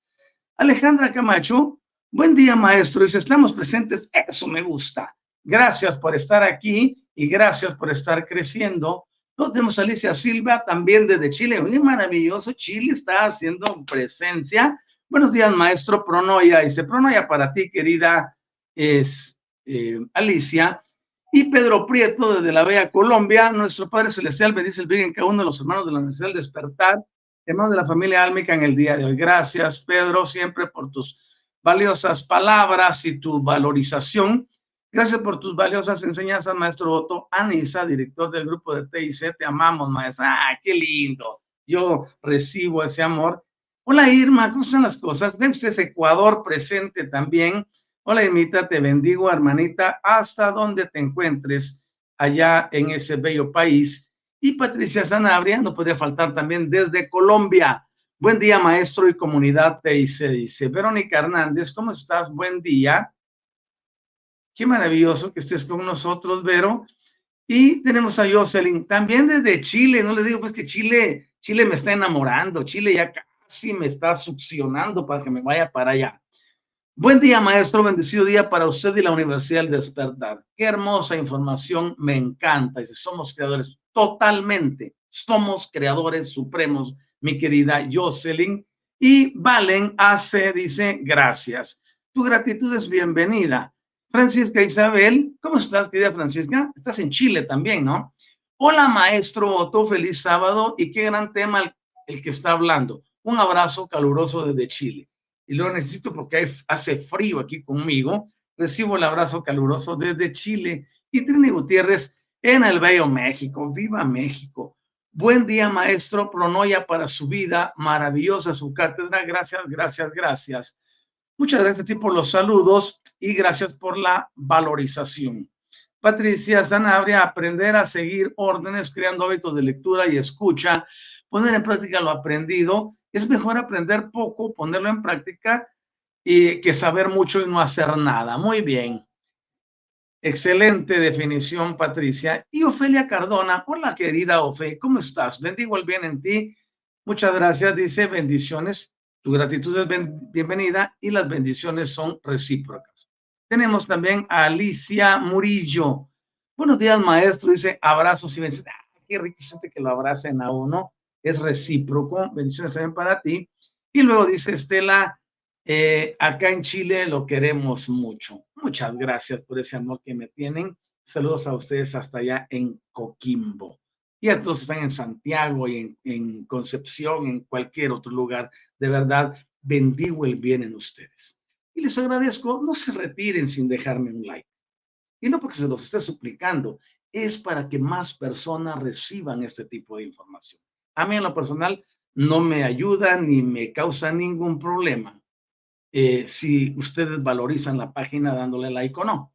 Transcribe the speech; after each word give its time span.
Alejandra 0.56 1.12
Camacho, 1.12 1.78
buen 2.10 2.34
día, 2.34 2.54
maestro. 2.54 3.02
Dice, 3.04 3.18
estamos 3.18 3.52
presentes. 3.52 4.08
Eso 4.12 4.46
me 4.46 4.62
gusta. 4.62 5.14
Gracias 5.42 5.96
por 5.98 6.14
estar 6.14 6.42
aquí 6.42 7.04
y 7.14 7.26
gracias 7.26 7.74
por 7.74 7.90
estar 7.90 8.26
creciendo 8.26 9.04
Luego 9.36 9.52
tenemos 9.52 9.78
a 9.78 9.82
Alicia 9.82 10.14
Silva, 10.14 10.64
también 10.64 11.08
desde 11.08 11.30
Chile. 11.30 11.60
Muy 11.60 11.78
maravilloso, 11.80 12.52
Chile 12.52 12.92
está 12.92 13.26
haciendo 13.26 13.84
presencia. 13.84 14.78
Buenos 15.08 15.32
días, 15.32 15.52
maestro 15.52 16.04
Pronoya. 16.04 16.60
Dice, 16.60 16.84
Pronoya 16.84 17.26
para 17.26 17.52
ti, 17.52 17.68
querida 17.68 18.36
es, 18.76 19.36
eh, 19.66 19.98
Alicia. 20.12 20.84
Y 21.36 21.50
Pedro 21.50 21.84
Prieto, 21.84 22.34
desde 22.34 22.52
la 22.52 22.62
Bella 22.62 22.92
Colombia. 22.92 23.50
Nuestro 23.50 23.90
Padre 23.90 24.12
Celestial 24.12 24.52
bendice 24.52 24.82
el 24.82 24.86
bien 24.86 25.02
en 25.02 25.12
cada 25.12 25.26
uno 25.26 25.38
de 25.38 25.46
los 25.46 25.58
hermanos 25.58 25.84
de 25.84 25.90
la 25.90 25.98
Universidad 25.98 26.28
del 26.28 26.36
Despertar, 26.36 27.04
hermanos 27.44 27.72
de 27.72 27.76
la 27.78 27.84
familia 27.84 28.22
Álmica 28.22 28.54
en 28.54 28.62
el 28.62 28.76
día 28.76 28.96
de 28.96 29.04
hoy. 29.04 29.16
Gracias, 29.16 29.80
Pedro, 29.80 30.26
siempre 30.26 30.68
por 30.68 30.92
tus 30.92 31.18
valiosas 31.60 32.22
palabras 32.22 33.04
y 33.04 33.18
tu 33.18 33.42
valorización 33.42 34.48
Gracias 34.92 35.22
por 35.22 35.40
tus 35.40 35.56
valiosas 35.56 36.04
enseñanzas, 36.04 36.54
maestro 36.54 36.92
Otto. 36.92 37.26
Anisa, 37.32 37.84
director 37.84 38.30
del 38.30 38.46
grupo 38.46 38.76
de 38.76 38.86
TIC, 38.86 39.36
te 39.36 39.44
amamos, 39.44 39.90
maestra. 39.90 40.36
¡Ah, 40.38 40.56
qué 40.62 40.72
lindo! 40.72 41.40
Yo 41.66 42.06
recibo 42.22 42.84
ese 42.84 43.02
amor. 43.02 43.44
Hola, 43.82 44.08
Irma, 44.08 44.52
¿cómo 44.52 44.62
están 44.62 44.82
las 44.82 44.96
cosas? 44.96 45.36
Ven, 45.36 45.50
es 45.50 45.78
Ecuador 45.80 46.44
presente 46.44 47.08
también. 47.08 47.66
Hola, 48.06 48.22
Irmita, 48.22 48.68
te 48.68 48.80
bendigo, 48.80 49.30
hermanita, 49.30 49.98
hasta 50.02 50.52
donde 50.52 50.84
te 50.84 50.98
encuentres 50.98 51.82
allá 52.18 52.68
en 52.70 52.90
ese 52.90 53.16
bello 53.16 53.50
país. 53.50 54.10
Y 54.38 54.52
Patricia 54.58 55.06
Sanabria, 55.06 55.56
no 55.62 55.72
podría 55.72 55.96
faltar 55.96 56.34
también 56.34 56.68
desde 56.68 57.08
Colombia. 57.08 57.82
Buen 58.18 58.38
día, 58.38 58.58
maestro 58.58 59.08
y 59.08 59.16
comunidad 59.16 59.80
TIC, 59.82 60.28
dice. 60.28 60.68
Verónica 60.68 61.20
Hernández, 61.20 61.72
¿cómo 61.72 61.92
estás? 61.92 62.30
Buen 62.30 62.60
día. 62.60 63.10
Qué 64.54 64.66
maravilloso 64.66 65.32
que 65.32 65.40
estés 65.40 65.64
con 65.64 65.86
nosotros, 65.86 66.42
Vero. 66.42 66.84
Y 67.46 67.82
tenemos 67.82 68.18
a 68.18 68.30
Jocelyn, 68.30 68.86
también 68.86 69.28
desde 69.28 69.62
Chile. 69.62 70.02
No 70.02 70.12
le 70.12 70.24
digo 70.24 70.40
pues 70.40 70.52
que 70.52 70.66
Chile, 70.66 71.30
Chile 71.40 71.64
me 71.64 71.76
está 71.76 71.94
enamorando. 71.94 72.64
Chile 72.64 72.92
ya 72.92 73.10
casi 73.10 73.72
me 73.72 73.86
está 73.86 74.14
succionando 74.14 75.06
para 75.06 75.24
que 75.24 75.30
me 75.30 75.40
vaya 75.40 75.72
para 75.72 75.92
allá. 75.92 76.20
Buen 76.96 77.18
día, 77.18 77.40
maestro. 77.40 77.82
Bendecido 77.82 78.24
día 78.24 78.48
para 78.48 78.68
usted 78.68 78.94
y 78.96 79.02
la 79.02 79.10
Universidad 79.10 79.62
del 79.62 79.72
Despertar. 79.72 80.44
Qué 80.56 80.64
hermosa 80.64 81.16
información. 81.16 81.96
Me 81.98 82.16
encanta. 82.16 82.78
Dice, 82.78 82.94
somos 82.94 83.34
creadores 83.34 83.76
totalmente. 83.92 84.94
Somos 85.08 85.68
creadores 85.72 86.30
supremos, 86.30 86.94
mi 87.20 87.36
querida 87.36 87.84
Jocelyn. 87.92 88.64
Y 89.00 89.36
Valen 89.36 89.94
hace, 89.98 90.52
dice, 90.52 91.00
gracias. 91.02 91.82
Tu 92.12 92.22
gratitud 92.22 92.72
es 92.76 92.88
bienvenida. 92.88 93.74
Francisca 94.12 94.62
Isabel, 94.62 95.34
¿cómo 95.40 95.58
estás, 95.58 95.88
querida 95.88 96.12
Francisca? 96.12 96.70
Estás 96.76 97.00
en 97.00 97.10
Chile 97.10 97.42
también, 97.42 97.84
¿no? 97.84 98.14
Hola, 98.56 98.86
maestro 98.86 99.56
Otto, 99.56 99.84
feliz 99.88 100.22
sábado 100.22 100.76
y 100.78 100.92
qué 100.92 101.06
gran 101.06 101.32
tema 101.32 101.74
el, 102.06 102.22
que 102.22 102.30
está 102.30 102.52
hablando. 102.52 103.02
Un 103.24 103.36
abrazo 103.38 103.88
caluroso 103.88 104.46
desde 104.46 104.68
Chile. 104.68 105.08
Y 105.46 105.54
lo 105.54 105.72
necesito 105.72 106.12
porque 106.12 106.48
hace 106.68 106.98
frío 106.98 107.40
aquí 107.40 107.62
conmigo. 107.62 108.32
Recibo 108.56 108.96
el 108.96 109.02
abrazo 109.02 109.42
caluroso 109.42 109.96
desde 109.96 110.32
Chile. 110.32 110.86
Y 111.10 111.24
Trini 111.24 111.50
Gutiérrez 111.50 112.14
en 112.42 112.64
el 112.64 112.80
Bello 112.80 113.06
México. 113.06 113.72
¡Viva 113.72 114.04
México! 114.04 114.76
Buen 115.12 115.46
día, 115.46 115.68
maestro. 115.68 116.30
Pronoya 116.30 116.86
para 116.86 117.06
su 117.06 117.28
vida. 117.28 117.72
Maravillosa 117.76 118.54
su 118.54 118.72
cátedra. 118.72 119.24
Gracias, 119.24 119.62
gracias, 119.66 120.10
gracias. 120.12 120.76
Muchas 121.36 121.60
gracias 121.60 121.80
a 121.82 121.84
ti 121.84 121.94
por 121.96 122.14
los 122.14 122.30
saludos 122.30 123.02
y 123.18 123.34
gracias 123.34 123.74
por 123.74 123.98
la 123.98 124.30
valorización. 124.34 125.50
Patricia 126.00 126.64
Sanabria, 126.64 127.22
aprender 127.22 127.74
a 127.76 127.86
seguir 127.86 128.32
órdenes, 128.36 128.92
creando 128.92 129.24
hábitos 129.24 129.54
de 129.54 129.62
lectura 129.62 130.06
y 130.06 130.16
escucha, 130.16 130.86
poner 131.28 131.54
en 131.54 131.62
práctica 131.62 132.00
lo 132.00 132.10
aprendido. 132.10 132.96
Es 133.14 133.28
mejor 133.28 133.56
aprender 133.56 134.10
poco, 134.10 134.52
ponerlo 134.52 134.90
en 134.90 135.00
práctica 135.00 135.66
y 136.22 136.60
que 136.60 136.74
saber 136.74 137.08
mucho 137.08 137.40
y 137.40 137.46
no 137.46 137.60
hacer 137.60 137.96
nada. 137.96 138.36
Muy 138.36 138.60
bien. 138.60 139.06
Excelente 140.20 140.98
definición, 140.98 141.76
Patricia. 141.76 142.46
Y 142.50 142.64
Ofelia 142.64 143.06
Cardona, 143.06 143.64
hola 143.66 143.94
querida 143.94 144.42
Ofe, 144.42 144.78
¿cómo 144.78 144.98
estás? 144.98 145.40
Bendigo 145.40 145.76
el 145.76 145.84
bien 145.84 146.04
en 146.04 146.20
ti. 146.20 146.56
Muchas 147.06 147.34
gracias, 147.34 147.76
dice 147.76 148.06
bendiciones 148.06 148.94
tu 149.24 149.32
gratitud 149.32 149.74
es 149.78 149.88
bienvenida 150.32 150.94
y 151.00 151.10
las 151.10 151.26
bendiciones 151.26 151.94
son 151.94 152.20
recíprocas. 152.22 153.10
Tenemos 153.48 153.86
también 153.86 154.26
a 154.28 154.44
Alicia 154.44 155.16
Murillo. 155.16 156.10
Buenos 156.54 156.78
días, 156.78 157.00
maestro. 157.00 157.52
Dice 157.52 157.78
abrazos 157.80 158.36
y 158.36 158.42
bendiciones. 158.42 158.74
Ah, 158.76 159.00
qué 159.08 159.18
rico 159.18 159.38
que 159.62 159.80
lo 159.80 159.88
abracen 159.88 160.42
a 160.42 160.50
uno. 160.50 160.92
Es 161.24 161.38
recíproco. 161.38 162.30
Bendiciones 162.32 162.74
también 162.74 162.94
para 162.94 163.20
ti. 163.20 163.48
Y 163.92 164.02
luego 164.02 164.26
dice 164.26 164.52
Estela, 164.52 165.18
eh, 165.64 166.14
acá 166.18 166.50
en 166.50 166.62
Chile 166.62 167.06
lo 167.06 167.24
queremos 167.24 167.88
mucho. 167.88 168.44
Muchas 168.56 168.94
gracias 168.96 169.40
por 169.40 169.58
ese 169.58 169.76
amor 169.76 170.02
que 170.04 170.14
me 170.14 170.28
tienen. 170.28 170.76
Saludos 171.02 171.46
a 171.46 171.54
ustedes 171.54 171.94
hasta 171.94 172.18
allá 172.18 172.46
en 172.50 172.80
Coquimbo 172.92 173.80
y 174.20 174.28
a 174.28 174.42
todos 174.42 174.62
están 174.62 174.78
en 174.78 174.90
Santiago 174.90 175.68
y 175.68 175.78
en, 175.78 175.98
en 176.04 176.44
Concepción, 176.44 177.26
en 177.26 177.40
cualquier 177.40 177.92
otro 177.92 178.12
lugar. 178.12 178.50
De 178.78 178.88
verdad, 178.88 179.34
bendigo 179.60 180.24
el 180.26 180.36
bien 180.36 180.62
en 180.62 180.74
ustedes. 180.74 181.38
Y 181.74 181.82
les 181.82 181.96
agradezco, 181.98 182.62
no 182.62 182.74
se 182.74 182.92
retiren 182.92 183.48
sin 183.48 183.68
dejarme 183.68 184.12
un 184.12 184.26
like. 184.26 184.48
Y 185.20 185.28
no 185.28 185.40
porque 185.40 185.56
se 185.56 185.68
los 185.68 185.82
esté 185.82 186.00
suplicando, 186.00 186.78
es 187.12 187.38
para 187.38 187.68
que 187.68 187.78
más 187.78 188.14
personas 188.14 188.82
reciban 188.82 189.42
este 189.42 189.64
tipo 189.66 189.96
de 189.96 190.04
información. 190.04 190.60
A 190.94 191.06
mí 191.06 191.16
en 191.16 191.22
lo 191.22 191.34
personal 191.34 191.84
no 192.14 192.40
me 192.40 192.64
ayuda 192.64 193.16
ni 193.20 193.42
me 193.42 193.72
causa 193.72 194.12
ningún 194.12 194.58
problema 194.58 195.20
eh, 195.92 196.26
si 196.26 196.74
ustedes 196.76 197.22
valorizan 197.22 197.78
la 197.78 197.92
página 197.92 198.34
dándole 198.34 198.70
like 198.70 198.98
o 199.00 199.04
no. 199.04 199.32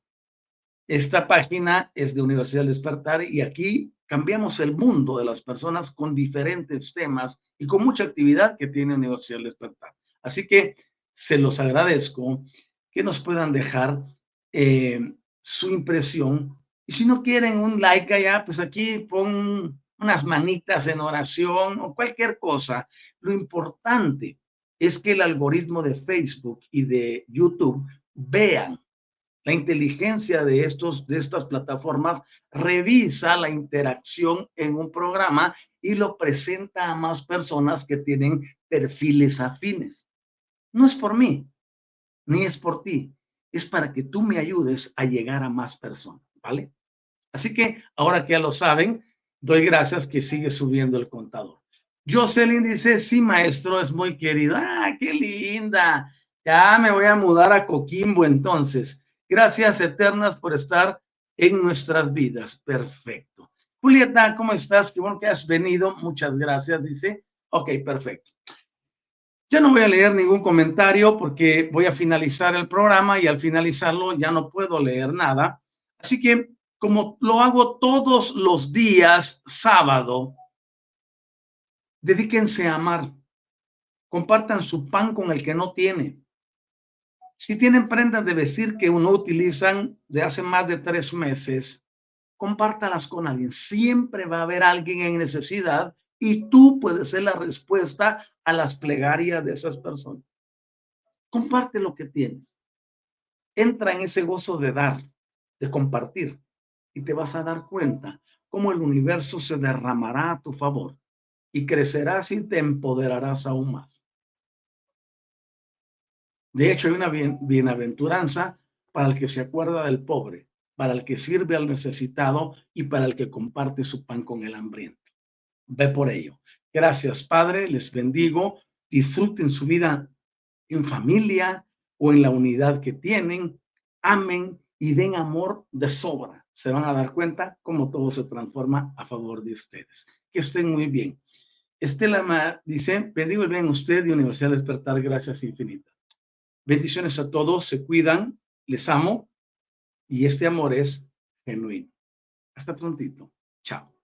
Esta 0.88 1.28
página 1.28 1.92
es 1.94 2.16
de 2.16 2.22
Universidad 2.22 2.62
del 2.62 2.74
Despertar 2.74 3.24
y 3.24 3.42
aquí 3.42 3.94
cambiamos 4.08 4.60
el 4.60 4.76
mundo 4.76 5.18
de 5.18 5.26
las 5.26 5.42
personas 5.42 5.92
con 5.92 6.16
diferentes 6.16 6.94
temas 6.94 7.40
y 7.58 7.68
con 7.68 7.86
mucha 7.86 8.06
actividad 8.06 8.58
que 8.58 8.68
tiene 8.68 8.96
Universidad 8.96 9.38
del 9.38 9.46
Despertar. 9.46 9.94
Así 10.24 10.48
que 10.48 10.76
se 11.14 11.38
los 11.38 11.60
agradezco 11.60 12.44
que 12.92 13.04
nos 13.04 13.20
puedan 13.20 13.54
dejar 13.54 14.04
eh, 14.52 15.14
su 15.42 15.70
impresión. 15.70 16.58
Y 16.88 16.94
si 16.94 17.06
no 17.06 17.22
quieren 17.22 17.60
un 17.60 17.80
like 17.80 18.14
allá, 18.14 18.44
pues 18.44 18.60
aquí 18.60 19.00
pon 19.00 19.80
unas 20.00 20.24
manitas 20.24 20.88
en 20.88 21.00
oración 21.02 21.80
o 21.80 21.94
cualquier 21.94 22.40
cosa. 22.40 22.88
Lo 23.20 23.34
importante 23.34 24.38
es 24.80 25.00
que 25.00 25.12
el 25.12 25.22
algoritmo 25.22 25.84
de 25.84 25.96
Facebook 25.96 26.62
y 26.72 26.84
de 26.84 27.26
YouTube 27.28 27.86
vean 28.14 28.80
la 29.46 29.54
inteligencia 29.54 30.44
de, 30.44 30.64
estos, 30.64 31.08
de 31.08 31.18
estas 31.18 31.46
plataformas 31.46 32.22
revisa 32.52 33.38
la 33.38 33.50
interacción 33.50 34.48
en 34.56 34.76
un 34.76 34.92
programa 34.92 35.56
y 35.82 35.96
lo 35.96 36.18
presenta 36.18 36.92
a 36.92 36.96
más 36.96 37.26
personas 37.26 37.86
que 37.86 37.98
tienen 37.98 38.44
perfiles 38.68 39.40
afines. 39.40 40.06
No 40.74 40.86
es 40.86 40.94
por 40.94 41.18
mí, 41.18 41.48
ni 42.26 42.44
es 42.44 42.58
por 42.58 42.84
ti, 42.84 43.14
es 43.52 43.66
para 43.66 43.92
que 43.92 44.04
tú 44.04 44.22
me 44.22 44.38
ayudes 44.38 44.94
a 44.96 45.06
llegar 45.06 45.42
a 45.42 45.50
más 45.50 45.78
personas, 45.78 46.22
¿vale? 46.44 46.72
Así 47.34 47.54
que 47.54 47.82
ahora 47.96 48.26
que 48.26 48.34
ya 48.34 48.40
lo 48.40 48.52
saben, 48.52 49.04
doy 49.42 49.66
gracias 49.66 50.08
que 50.08 50.22
sigue 50.22 50.50
subiendo 50.50 50.98
el 50.98 51.10
contador. 51.10 51.60
Jocelyn 52.08 52.64
dice, 52.64 53.00
sí, 53.00 53.22
maestro, 53.22 53.80
es 53.80 53.92
muy 53.92 54.18
querida. 54.18 54.62
¡Ah, 54.64 54.98
qué 55.00 55.14
linda! 55.14 56.12
Ya 56.44 56.78
me 56.80 56.92
voy 56.92 57.06
a 57.06 57.16
mudar 57.16 57.54
a 57.54 57.66
Coquimbo 57.66 58.26
entonces. 58.26 59.04
Gracias 59.28 59.80
eternas 59.80 60.38
por 60.38 60.54
estar 60.54 61.00
en 61.38 61.62
nuestras 61.62 62.12
vidas. 62.12 62.60
Perfecto. 62.66 63.52
Julieta, 63.82 64.36
¿cómo 64.36 64.54
estás? 64.54 64.92
Qué 64.92 65.00
bueno 65.00 65.20
que 65.20 65.28
has 65.28 65.46
venido. 65.46 65.96
Muchas 65.98 66.36
gracias, 66.38 66.84
dice. 66.84 67.24
Ok, 67.50 67.70
perfecto. 67.86 68.32
Ya 69.52 69.60
no 69.60 69.72
voy 69.72 69.82
a 69.82 69.88
leer 69.88 70.14
ningún 70.14 70.42
comentario 70.42 71.18
porque 71.18 71.70
voy 71.72 71.86
a 71.86 71.92
finalizar 71.92 72.56
el 72.56 72.68
programa 72.68 73.20
y 73.20 73.28
al 73.28 73.40
finalizarlo 73.40 74.14
ya 74.18 74.32
no 74.32 74.50
puedo 74.50 74.80
leer 74.80 75.14
nada. 75.14 75.62
Así 75.98 76.22
que 76.22 76.50
como 76.80 77.18
lo 77.20 77.42
hago 77.42 77.78
todos 77.78 78.34
los 78.34 78.72
días 78.72 79.44
sábado, 79.46 80.36
dedíquense 82.02 82.68
a 82.68 82.76
amar. 82.76 83.14
Compartan 84.08 84.64
su 84.64 84.90
pan 84.90 85.14
con 85.14 85.32
el 85.32 85.44
que 85.44 85.54
no 85.54 85.74
tiene. 85.74 86.20
Si 87.38 87.58
tienen 87.58 87.88
prendas 87.88 88.26
de 88.26 88.34
vestir 88.34 88.78
que 88.78 88.90
uno 88.90 89.12
utilizan 89.12 90.00
de 90.08 90.24
hace 90.24 90.42
más 90.42 90.68
de 90.68 90.78
tres 90.78 91.14
meses, 91.14 91.86
compártalas 92.38 93.08
con 93.08 93.28
alguien. 93.28 93.52
Siempre 93.52 94.26
va 94.26 94.40
a 94.40 94.44
haber 94.44 94.64
alguien 94.64 95.02
en 95.02 95.18
necesidad 95.18 95.96
y 96.18 96.50
tú 96.50 96.80
puedes 96.80 97.10
ser 97.10 97.24
la 97.24 97.34
respuesta 97.34 98.26
a 98.44 98.54
las 98.54 98.76
plegarias 98.76 99.44
de 99.44 99.54
esas 99.54 99.78
personas. 99.78 100.24
Comparte 101.30 101.80
lo 101.80 101.94
que 101.94 102.06
tienes. 102.06 102.54
Entra 103.56 103.92
en 103.92 104.02
ese 104.02 104.22
gozo 104.22 104.58
de 104.58 104.72
dar, 104.72 105.04
de 105.60 105.70
compartir, 105.70 106.40
y 106.94 107.02
te 107.02 107.14
vas 107.14 107.36
a 107.36 107.44
dar 107.44 107.68
cuenta 107.68 108.22
cómo 108.50 108.72
el 108.72 108.82
universo 108.82 109.40
se 109.40 109.58
derramará 109.58 110.32
a 110.32 110.42
tu 110.42 110.52
favor 110.52 110.98
y 111.52 111.66
crecerás 111.66 112.32
y 112.32 112.42
te 112.42 112.58
empoderarás 112.58 113.46
aún 113.46 113.72
más. 113.72 114.04
De 116.54 116.72
hecho, 116.72 116.88
hay 116.88 116.96
una 116.96 117.10
bienaventuranza 117.10 118.60
para 118.92 119.08
el 119.08 119.18
que 119.18 119.28
se 119.28 119.42
acuerda 119.42 119.86
del 119.86 120.04
pobre, 120.04 120.48
para 120.76 120.94
el 120.94 121.06
que 121.06 121.18
sirve 121.18 121.56
al 121.56 121.68
necesitado 121.68 122.56
y 122.74 122.84
para 122.84 123.06
el 123.06 123.16
que 123.16 123.30
comparte 123.30 123.84
su 123.84 124.06
pan 124.06 124.24
con 124.24 124.44
el 124.44 124.56
hambriento. 124.56 125.00
Ve 125.68 125.90
por 125.90 126.10
ello. 126.10 126.40
Gracias, 126.74 127.24
Padre, 127.24 127.68
les 127.68 127.92
bendigo. 127.92 128.60
Disfruten 128.90 129.50
su 129.50 129.66
vida 129.66 130.10
en 130.68 130.84
familia 130.84 131.66
o 131.98 132.12
en 132.12 132.24
la 132.24 132.30
unidad 132.30 132.82
que 132.82 132.94
tienen. 132.94 133.60
Amen 134.02 134.60
y 134.80 134.94
den 134.94 135.16
amor 135.16 135.66
de 135.72 135.90
sobra. 135.90 136.46
Se 136.60 136.74
van 136.74 136.84
a 136.84 136.92
dar 136.92 137.14
cuenta 137.14 137.58
cómo 137.62 137.90
todo 137.90 138.12
se 138.12 138.26
transforma 138.26 138.94
a 138.98 139.06
favor 139.06 139.42
de 139.42 139.54
ustedes. 139.54 140.06
Que 140.30 140.40
estén 140.42 140.70
muy 140.70 140.88
bien. 140.88 141.18
Estela 141.80 142.62
dice, 142.66 143.14
bendigo 143.16 143.44
el 143.44 143.50
bien 143.50 143.70
usted 143.70 144.06
y 144.06 144.12
Universidad 144.12 144.52
Despertar. 144.52 145.02
Gracias 145.02 145.42
infinitas. 145.46 145.96
Bendiciones 146.66 147.18
a 147.18 147.32
todos, 147.32 147.66
se 147.66 147.86
cuidan, 147.86 148.38
les 148.66 148.90
amo 148.90 149.30
y 150.10 150.26
este 150.26 150.48
amor 150.48 150.74
es 150.74 151.08
genuino. 151.46 151.90
Hasta 152.56 152.76
prontito. 152.76 153.32
Chao. 153.64 153.99